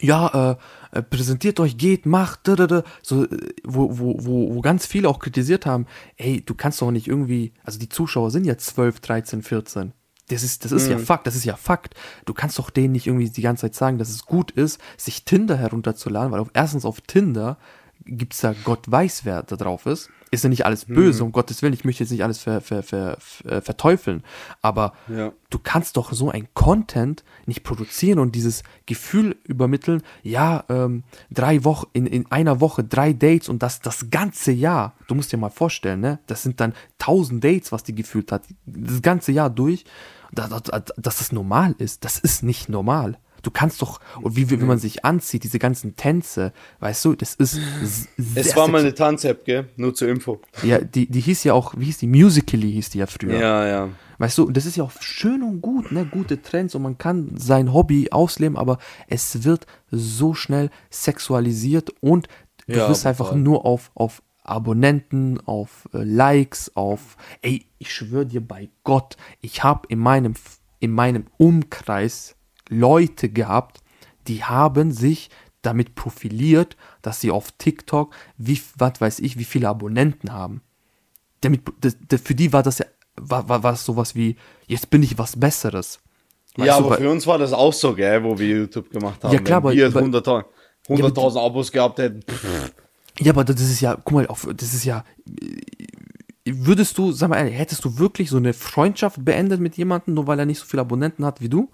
ja, 0.00 0.50
äh, 0.92 0.98
äh, 0.98 1.02
präsentiert 1.02 1.60
euch, 1.60 1.76
geht, 1.76 2.06
macht, 2.06 2.40
da, 2.44 2.56
da, 2.56 2.66
da, 2.66 2.82
so, 3.02 3.24
äh, 3.24 3.54
wo, 3.64 3.98
wo, 3.98 4.16
wo, 4.18 4.54
wo 4.54 4.60
ganz 4.60 4.86
viele 4.86 5.08
auch 5.08 5.18
kritisiert 5.18 5.66
haben, 5.66 5.86
ey, 6.16 6.42
du 6.44 6.54
kannst 6.54 6.80
doch 6.80 6.90
nicht 6.90 7.08
irgendwie, 7.08 7.52
also 7.64 7.78
die 7.78 7.88
Zuschauer 7.88 8.30
sind 8.30 8.44
ja 8.44 8.56
12, 8.56 9.00
13, 9.00 9.42
14. 9.42 9.92
Das 10.28 10.42
ist, 10.42 10.64
das 10.64 10.72
ist 10.72 10.86
mhm. 10.86 10.92
ja 10.92 10.98
Fakt, 10.98 11.26
das 11.26 11.36
ist 11.36 11.44
ja 11.44 11.56
Fakt. 11.56 11.94
Du 12.24 12.34
kannst 12.34 12.58
doch 12.58 12.70
denen 12.70 12.92
nicht 12.92 13.06
irgendwie 13.06 13.30
die 13.30 13.42
ganze 13.42 13.62
Zeit 13.62 13.74
sagen, 13.74 13.98
dass 13.98 14.08
es 14.08 14.26
gut 14.26 14.50
ist, 14.50 14.80
sich 14.96 15.24
Tinder 15.24 15.56
herunterzuladen, 15.56 16.32
weil 16.32 16.40
auf, 16.40 16.50
erstens 16.52 16.84
auf 16.84 17.00
Tinder 17.00 17.58
gibt's 18.06 18.40
da 18.40 18.54
Gott 18.64 18.90
weiß, 18.90 19.24
wer 19.24 19.42
da 19.42 19.56
drauf 19.56 19.86
ist 19.86 20.10
ist 20.30 20.44
ja 20.44 20.50
nicht 20.50 20.66
alles 20.66 20.86
böse, 20.86 21.22
mhm. 21.22 21.26
um 21.26 21.32
Gottes 21.32 21.62
Willen, 21.62 21.72
ich 21.72 21.84
möchte 21.84 22.02
jetzt 22.02 22.10
nicht 22.10 22.24
alles 22.24 22.38
ver, 22.38 22.60
ver, 22.60 22.82
ver, 22.82 23.18
äh, 23.44 23.60
verteufeln, 23.60 24.22
aber 24.60 24.92
ja. 25.08 25.32
du 25.50 25.58
kannst 25.58 25.96
doch 25.96 26.12
so 26.12 26.30
ein 26.30 26.48
Content 26.54 27.24
nicht 27.46 27.62
produzieren 27.62 28.18
und 28.18 28.34
dieses 28.34 28.62
Gefühl 28.86 29.36
übermitteln, 29.44 30.02
ja, 30.22 30.64
ähm, 30.68 31.04
drei 31.30 31.64
Wochen, 31.64 31.86
in, 31.92 32.06
in 32.06 32.30
einer 32.30 32.60
Woche 32.60 32.82
drei 32.82 33.12
Dates 33.12 33.48
und 33.48 33.62
das 33.62 33.80
das 33.80 34.10
ganze 34.10 34.52
Jahr, 34.52 34.94
du 35.06 35.14
musst 35.14 35.32
dir 35.32 35.38
mal 35.38 35.50
vorstellen, 35.50 36.00
ne, 36.00 36.18
das 36.26 36.42
sind 36.42 36.60
dann 36.60 36.74
tausend 36.98 37.44
Dates, 37.44 37.70
was 37.70 37.84
die 37.84 37.94
gefühlt 37.94 38.32
hat, 38.32 38.42
das 38.66 39.02
ganze 39.02 39.32
Jahr 39.32 39.50
durch, 39.50 39.84
dass 40.32 40.92
das 40.96 41.32
normal 41.32 41.74
ist, 41.78 42.04
das 42.04 42.18
ist 42.18 42.42
nicht 42.42 42.68
normal. 42.68 43.18
Du 43.46 43.52
kannst 43.52 43.80
doch, 43.80 44.00
und 44.20 44.34
wie, 44.34 44.50
wie, 44.50 44.56
man 44.56 44.78
sich 44.78 45.04
anzieht, 45.04 45.44
diese 45.44 45.60
ganzen 45.60 45.94
Tänze, 45.94 46.52
weißt 46.80 47.04
du, 47.04 47.14
das 47.14 47.34
ist. 47.36 47.60
Es 48.34 48.56
war 48.56 48.66
mal 48.66 48.80
eine 48.80 48.92
Tanz-App, 48.92 49.44
gell? 49.44 49.68
Nur 49.76 49.94
zur 49.94 50.08
Info. 50.08 50.40
Ja, 50.64 50.80
die, 50.80 51.06
die 51.08 51.20
hieß 51.20 51.44
ja 51.44 51.54
auch, 51.54 51.74
wie 51.76 51.84
hieß 51.84 51.98
die? 51.98 52.08
Musically 52.08 52.72
hieß 52.72 52.90
die 52.90 52.98
ja 52.98 53.06
früher. 53.06 53.38
Ja, 53.38 53.64
ja. 53.64 53.88
Weißt 54.18 54.36
du, 54.38 54.46
und 54.46 54.56
das 54.56 54.66
ist 54.66 54.76
ja 54.76 54.82
auch 54.82 54.90
schön 55.00 55.44
und 55.44 55.60
gut, 55.60 55.92
ne? 55.92 56.04
Gute 56.06 56.42
Trends 56.42 56.74
und 56.74 56.82
man 56.82 56.98
kann 56.98 57.34
sein 57.36 57.72
Hobby 57.72 58.10
ausleben, 58.10 58.56
aber 58.56 58.78
es 59.06 59.44
wird 59.44 59.68
so 59.92 60.34
schnell 60.34 60.70
sexualisiert 60.90 61.90
und 62.00 62.26
du 62.66 62.78
ja, 62.78 62.88
wirst 62.88 63.06
einfach 63.06 63.28
voll. 63.28 63.38
nur 63.38 63.64
auf, 63.64 63.92
auf 63.94 64.22
Abonnenten, 64.42 65.38
auf 65.46 65.88
äh, 65.94 66.02
Likes, 66.02 66.72
auf. 66.74 67.16
Ey, 67.42 67.66
ich 67.78 67.94
schwöre 67.94 68.26
dir 68.26 68.40
bei 68.40 68.70
Gott, 68.82 69.16
ich 69.40 69.62
habe 69.62 69.86
in 69.88 70.00
meinem, 70.00 70.34
in 70.80 70.90
meinem 70.90 71.26
Umkreis 71.36 72.35
Leute 72.68 73.28
gehabt, 73.28 73.82
die 74.28 74.44
haben 74.44 74.92
sich 74.92 75.30
damit 75.62 75.94
profiliert, 75.94 76.76
dass 77.02 77.20
sie 77.20 77.30
auf 77.30 77.52
TikTok, 77.52 78.14
wie, 78.38 78.60
was 78.76 79.00
weiß 79.00 79.18
ich, 79.20 79.38
wie 79.38 79.44
viele 79.44 79.68
Abonnenten 79.68 80.32
haben. 80.32 80.62
Damit, 81.40 81.62
das, 81.80 81.96
das, 82.08 82.20
für 82.20 82.34
die 82.34 82.52
war 82.52 82.62
das 82.62 82.78
ja, 82.78 82.86
war, 83.16 83.48
war, 83.48 83.62
war 83.62 83.72
das 83.72 83.84
sowas 83.84 84.14
wie, 84.14 84.36
jetzt 84.66 84.90
bin 84.90 85.02
ich 85.02 85.18
was 85.18 85.38
Besseres. 85.38 86.00
Weißt 86.56 86.68
ja, 86.68 86.78
du, 86.78 86.86
aber 86.86 86.96
für 86.96 87.10
uns 87.10 87.26
war 87.26 87.38
das 87.38 87.52
auch 87.52 87.72
so, 87.72 87.94
gell, 87.94 88.22
wo 88.24 88.38
wir 88.38 88.48
YouTube 88.48 88.90
gemacht 88.90 89.22
haben. 89.22 89.32
Ja, 89.32 89.40
klar, 89.40 89.62
Wenn 89.64 89.76
wir 89.76 89.90
100.000 89.90 90.44
100 90.88 91.16
ja, 91.16 91.42
Abos 91.42 91.72
gehabt 91.72 91.98
hätten. 91.98 92.22
Pff. 92.22 92.72
Ja, 93.18 93.32
aber 93.32 93.44
das 93.44 93.60
ist 93.60 93.80
ja, 93.80 93.94
guck 93.96 94.12
mal, 94.12 94.26
auf, 94.26 94.46
das 94.54 94.74
ist 94.74 94.84
ja, 94.84 95.04
würdest 96.44 96.98
du, 96.98 97.12
sag 97.12 97.30
mal 97.30 97.38
ehrlich, 97.38 97.58
hättest 97.58 97.84
du 97.84 97.98
wirklich 97.98 98.30
so 98.30 98.36
eine 98.36 98.52
Freundschaft 98.52 99.24
beendet 99.24 99.60
mit 99.60 99.76
jemandem, 99.76 100.14
nur 100.14 100.26
weil 100.26 100.38
er 100.38 100.46
nicht 100.46 100.58
so 100.58 100.66
viele 100.66 100.82
Abonnenten 100.82 101.24
hat 101.24 101.40
wie 101.40 101.48
du? 101.48 101.70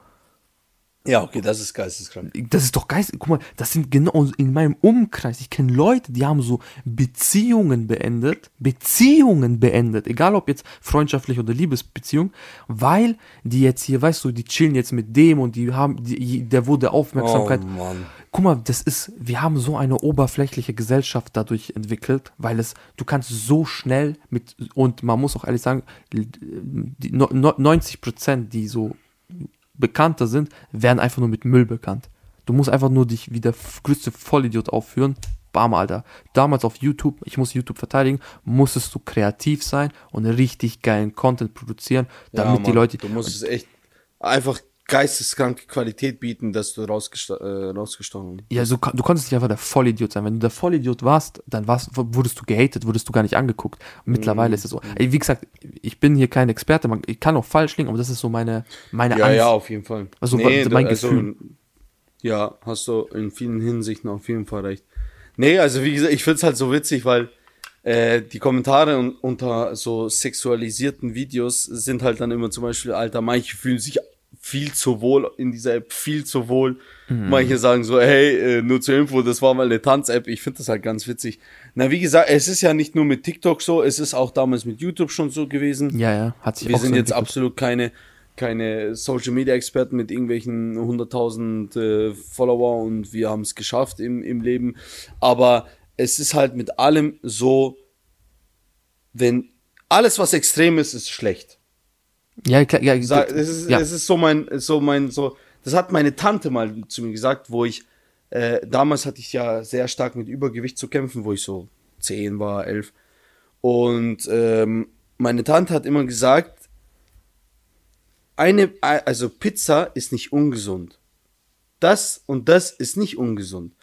Ja, 1.04 1.22
okay, 1.22 1.40
das 1.40 1.58
ist 1.58 1.74
geisteskrank. 1.74 2.32
Das 2.50 2.62
ist 2.62 2.76
doch 2.76 2.86
geist. 2.86 3.12
Guck 3.18 3.28
mal, 3.28 3.38
das 3.56 3.72
sind 3.72 3.90
genau 3.90 4.26
in 4.36 4.52
meinem 4.52 4.76
Umkreis. 4.80 5.40
Ich 5.40 5.50
kenne 5.50 5.72
Leute, 5.72 6.12
die 6.12 6.24
haben 6.24 6.42
so 6.42 6.60
Beziehungen 6.84 7.88
beendet, 7.88 8.50
Beziehungen 8.60 9.58
beendet, 9.58 10.06
egal 10.06 10.36
ob 10.36 10.48
jetzt 10.48 10.64
freundschaftlich 10.80 11.40
oder 11.40 11.52
Liebesbeziehung, 11.52 12.32
weil 12.68 13.16
die 13.42 13.62
jetzt 13.62 13.82
hier, 13.82 14.00
weißt 14.00 14.24
du, 14.24 14.30
die 14.30 14.44
chillen 14.44 14.76
jetzt 14.76 14.92
mit 14.92 15.16
dem 15.16 15.40
und 15.40 15.56
die 15.56 15.72
haben, 15.72 16.02
die, 16.04 16.44
der 16.48 16.66
wurde 16.66 16.92
Aufmerksamkeit. 16.92 17.62
Oh 17.64 17.66
Mann. 17.66 18.06
Guck 18.30 18.44
mal, 18.44 18.60
das 18.64 18.80
ist, 18.80 19.12
wir 19.18 19.42
haben 19.42 19.58
so 19.58 19.76
eine 19.76 19.98
oberflächliche 19.98 20.72
Gesellschaft 20.72 21.36
dadurch 21.36 21.72
entwickelt, 21.74 22.32
weil 22.38 22.60
es, 22.60 22.74
du 22.96 23.04
kannst 23.04 23.28
so 23.28 23.64
schnell 23.64 24.16
mit, 24.30 24.56
und 24.74 25.02
man 25.02 25.20
muss 25.20 25.36
auch 25.36 25.44
ehrlich 25.44 25.62
sagen, 25.62 25.82
die 26.12 26.28
90 27.12 28.00
Prozent, 28.00 28.52
die 28.54 28.68
so 28.68 28.96
bekannter 29.82 30.28
sind, 30.28 30.48
werden 30.70 31.00
einfach 31.00 31.18
nur 31.18 31.28
mit 31.28 31.44
Müll 31.44 31.66
bekannt. 31.66 32.08
Du 32.46 32.52
musst 32.52 32.70
einfach 32.70 32.88
nur 32.88 33.04
dich 33.04 33.32
wie 33.32 33.40
der 33.40 33.52
größte 33.82 34.12
Vollidiot 34.12 34.70
aufführen. 34.70 35.16
Bam, 35.52 35.74
Alter. 35.74 36.04
Damals 36.32 36.64
auf 36.64 36.76
YouTube, 36.76 37.20
ich 37.24 37.36
muss 37.36 37.52
YouTube 37.52 37.78
verteidigen, 37.78 38.20
musstest 38.44 38.94
du 38.94 39.00
kreativ 39.00 39.62
sein 39.62 39.92
und 40.12 40.24
richtig 40.24 40.80
geilen 40.80 41.14
Content 41.14 41.52
produzieren, 41.52 42.06
damit 42.32 42.60
ja, 42.60 42.64
die 42.64 42.72
Leute. 42.72 42.96
Du 42.96 43.08
musst 43.08 43.28
es 43.28 43.42
echt 43.42 43.66
einfach 44.18 44.60
geisteskranke 44.86 45.66
Qualität 45.66 46.20
bieten, 46.20 46.52
dass 46.52 46.74
du 46.74 46.84
rausgest 46.84 47.30
äh, 47.30 47.34
rausgestochen 47.34 48.42
Ja, 48.50 48.64
so, 48.64 48.76
du 48.76 49.02
konntest 49.02 49.28
nicht 49.28 49.34
einfach 49.34 49.48
der 49.48 49.56
Vollidiot 49.56 50.12
sein. 50.12 50.24
Wenn 50.24 50.34
du 50.34 50.40
der 50.40 50.50
Vollidiot 50.50 51.02
warst, 51.02 51.42
dann 51.46 51.66
warst, 51.68 51.90
wurdest 51.94 52.40
du 52.40 52.44
gehatet, 52.44 52.86
wurdest 52.86 53.08
du 53.08 53.12
gar 53.12 53.22
nicht 53.22 53.36
angeguckt. 53.36 53.82
Mittlerweile 54.04 54.48
mhm. 54.48 54.54
ist 54.54 54.64
es 54.64 54.70
so. 54.70 54.80
Wie 54.98 55.18
gesagt, 55.18 55.46
ich 55.80 56.00
bin 56.00 56.16
hier 56.16 56.28
kein 56.28 56.48
Experte, 56.48 56.88
man, 56.88 57.02
ich 57.06 57.20
kann 57.20 57.36
auch 57.36 57.44
falsch 57.44 57.76
liegen, 57.76 57.88
aber 57.88 57.98
das 57.98 58.10
ist 58.10 58.18
so 58.18 58.28
meine, 58.28 58.64
meine 58.90 59.18
Ja, 59.18 59.26
Angst. 59.26 59.36
ja, 59.36 59.48
auf 59.48 59.70
jeden 59.70 59.84
Fall. 59.84 60.08
Also 60.20 60.36
nee, 60.36 60.64
mein 60.68 60.86
also, 60.86 61.08
Gefühl. 61.08 61.36
Ja, 62.22 62.56
hast 62.64 62.86
du 62.88 63.02
in 63.14 63.30
vielen 63.30 63.60
Hinsichten 63.60 64.08
auf 64.08 64.28
jeden 64.28 64.46
Fall 64.46 64.66
recht. 64.66 64.84
Nee, 65.36 65.58
also 65.58 65.82
wie 65.82 65.94
gesagt, 65.94 66.12
ich 66.12 66.22
find's 66.22 66.42
halt 66.42 66.56
so 66.56 66.70
witzig, 66.70 67.04
weil 67.04 67.30
äh, 67.82 68.22
die 68.22 68.38
Kommentare 68.38 68.98
un 68.98 69.16
unter 69.20 69.74
so 69.74 70.08
sexualisierten 70.08 71.14
Videos 71.14 71.64
sind 71.64 72.02
halt 72.02 72.20
dann 72.20 72.30
immer 72.30 72.50
zum 72.50 72.62
Beispiel, 72.62 72.92
Alter, 72.92 73.20
manche 73.20 73.56
fühlen 73.56 73.78
sich 73.78 73.98
viel 74.40 74.72
zu 74.72 75.00
wohl 75.00 75.30
in 75.36 75.52
dieser 75.52 75.74
App, 75.74 75.92
viel 75.92 76.24
zu 76.24 76.48
wohl. 76.48 76.78
Mhm. 77.08 77.28
Manche 77.28 77.58
sagen 77.58 77.84
so, 77.84 78.00
hey, 78.00 78.58
äh, 78.58 78.62
nur 78.62 78.80
zur 78.80 78.96
Info, 78.96 79.22
das 79.22 79.42
war 79.42 79.54
mal 79.54 79.66
eine 79.66 79.80
Tanz-App. 79.80 80.26
Ich 80.26 80.42
finde 80.42 80.58
das 80.58 80.68
halt 80.68 80.82
ganz 80.82 81.06
witzig. 81.06 81.38
Na, 81.74 81.90
wie 81.90 82.00
gesagt, 82.00 82.28
es 82.30 82.48
ist 82.48 82.60
ja 82.60 82.74
nicht 82.74 82.94
nur 82.94 83.04
mit 83.04 83.22
TikTok 83.22 83.62
so, 83.62 83.82
es 83.82 83.98
ist 83.98 84.14
auch 84.14 84.30
damals 84.30 84.64
mit 84.64 84.80
YouTube 84.80 85.10
schon 85.10 85.30
so 85.30 85.46
gewesen. 85.46 85.98
Ja, 85.98 86.14
ja, 86.14 86.34
hat 86.40 86.56
sich 86.56 86.68
Wir 86.68 86.78
sind 86.78 86.90
so 86.90 86.96
jetzt 86.96 87.12
absolut 87.12 87.56
keine 87.56 87.92
keine 88.34 88.94
Social 88.96 89.32
Media 89.32 89.54
Experten 89.54 89.96
mit 89.96 90.10
irgendwelchen 90.10 90.76
100.000 90.78 91.78
äh, 91.78 92.14
Follower 92.14 92.82
und 92.82 93.12
wir 93.12 93.28
haben 93.28 93.42
es 93.42 93.54
geschafft 93.54 94.00
im, 94.00 94.22
im 94.22 94.40
Leben. 94.40 94.76
Aber 95.20 95.66
es 95.96 96.18
ist 96.18 96.34
halt 96.34 96.56
mit 96.56 96.78
allem 96.78 97.18
so, 97.22 97.76
wenn 99.12 99.50
alles, 99.88 100.18
was 100.18 100.32
extrem 100.32 100.78
ist, 100.78 100.94
ist 100.94 101.10
schlecht. 101.10 101.58
Ja, 102.46 102.64
klar, 102.64 102.82
ja, 102.82 103.00
Sag, 103.02 103.30
es 103.30 103.48
ist, 103.48 103.70
ja. 103.70 103.78
es 103.80 103.92
ist 103.92 104.06
so 104.06 104.16
mein, 104.16 104.48
so 104.58 104.80
mein, 104.80 105.10
so, 105.10 105.36
das 105.64 105.74
hat 105.74 105.92
meine 105.92 106.16
Tante 106.16 106.50
mal 106.50 106.82
zu 106.88 107.02
mir 107.02 107.12
gesagt, 107.12 107.50
wo 107.50 107.64
ich, 107.64 107.84
äh, 108.30 108.66
damals 108.66 109.06
hatte 109.06 109.20
ich 109.20 109.32
ja 109.32 109.62
sehr 109.64 109.88
stark 109.88 110.16
mit 110.16 110.28
Übergewicht 110.28 110.78
zu 110.78 110.88
kämpfen, 110.88 111.24
wo 111.24 111.32
ich 111.32 111.42
so 111.42 111.68
zehn 112.00 112.38
war, 112.38 112.66
elf. 112.66 112.92
Und 113.60 114.28
ähm, 114.30 114.88
meine 115.18 115.44
Tante 115.44 115.74
hat 115.74 115.86
immer 115.86 116.04
gesagt, 116.04 116.68
eine, 118.36 118.72
also 118.80 119.28
Pizza 119.28 119.90
ist 119.94 120.10
nicht 120.12 120.32
ungesund. 120.32 120.98
Das 121.80 122.22
und 122.26 122.48
das 122.48 122.70
ist 122.70 122.96
nicht 122.96 123.18
ungesund. 123.18 123.74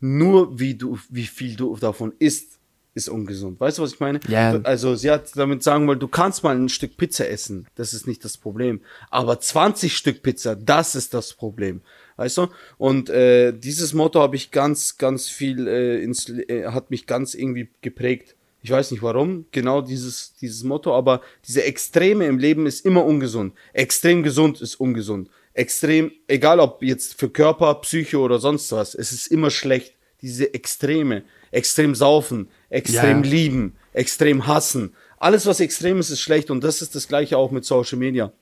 Nur 0.00 0.58
wie 0.58 0.74
du, 0.74 0.98
wie 1.08 1.26
viel 1.26 1.54
du 1.54 1.76
davon 1.76 2.12
isst, 2.18 2.58
ist 2.94 3.08
ungesund. 3.08 3.58
Weißt 3.58 3.78
du, 3.78 3.82
was 3.82 3.94
ich 3.94 4.00
meine? 4.00 4.20
Ja. 4.28 4.60
Also 4.64 4.94
sie 4.94 5.10
hat 5.10 5.30
damit 5.36 5.62
sagen 5.62 5.86
wollen, 5.86 5.98
du 5.98 6.08
kannst 6.08 6.42
mal 6.44 6.56
ein 6.56 6.68
Stück 6.68 6.96
Pizza 6.96 7.28
essen. 7.28 7.66
Das 7.74 7.94
ist 7.94 8.06
nicht 8.06 8.24
das 8.24 8.36
Problem. 8.36 8.80
Aber 9.10 9.40
20 9.40 9.96
Stück 9.96 10.22
Pizza, 10.22 10.56
das 10.56 10.94
ist 10.94 11.14
das 11.14 11.32
Problem. 11.32 11.80
Weißt 12.16 12.38
du? 12.38 12.48
Und 12.76 13.08
äh, 13.08 13.52
dieses 13.52 13.94
Motto 13.94 14.20
habe 14.20 14.36
ich 14.36 14.50
ganz, 14.50 14.98
ganz 14.98 15.28
viel 15.28 15.66
äh, 15.66 16.02
ins, 16.02 16.28
äh, 16.28 16.66
hat 16.66 16.90
mich 16.90 17.06
ganz 17.06 17.34
irgendwie 17.34 17.70
geprägt. 17.80 18.36
Ich 18.60 18.70
weiß 18.70 18.92
nicht 18.92 19.02
warum, 19.02 19.46
genau 19.50 19.80
dieses, 19.80 20.34
dieses 20.34 20.62
Motto, 20.62 20.94
aber 20.94 21.20
diese 21.48 21.64
Extreme 21.64 22.26
im 22.26 22.38
Leben 22.38 22.66
ist 22.66 22.86
immer 22.86 23.04
ungesund. 23.04 23.54
Extrem 23.72 24.22
gesund 24.22 24.60
ist 24.60 24.76
ungesund. 24.76 25.30
Extrem, 25.54 26.12
egal 26.28 26.60
ob 26.60 26.82
jetzt 26.82 27.18
für 27.18 27.28
Körper, 27.28 27.74
Psyche 27.76 28.18
oder 28.18 28.38
sonst 28.38 28.70
was, 28.70 28.94
es 28.94 29.10
ist 29.12 29.26
immer 29.26 29.50
schlecht. 29.50 29.94
Diese 30.22 30.54
Extreme, 30.54 31.24
extrem 31.50 31.94
saufen, 31.94 32.48
extrem 32.70 33.24
ja. 33.24 33.30
lieben, 33.30 33.76
extrem 33.92 34.46
hassen. 34.46 34.94
Alles, 35.18 35.46
was 35.46 35.60
extrem 35.60 35.98
ist, 35.98 36.10
ist 36.10 36.20
schlecht 36.20 36.50
und 36.50 36.64
das 36.64 36.82
ist 36.82 36.94
das 36.94 37.08
gleiche 37.08 37.36
auch 37.36 37.50
mit 37.50 37.64
Social 37.64 37.98
Media. 37.98 38.32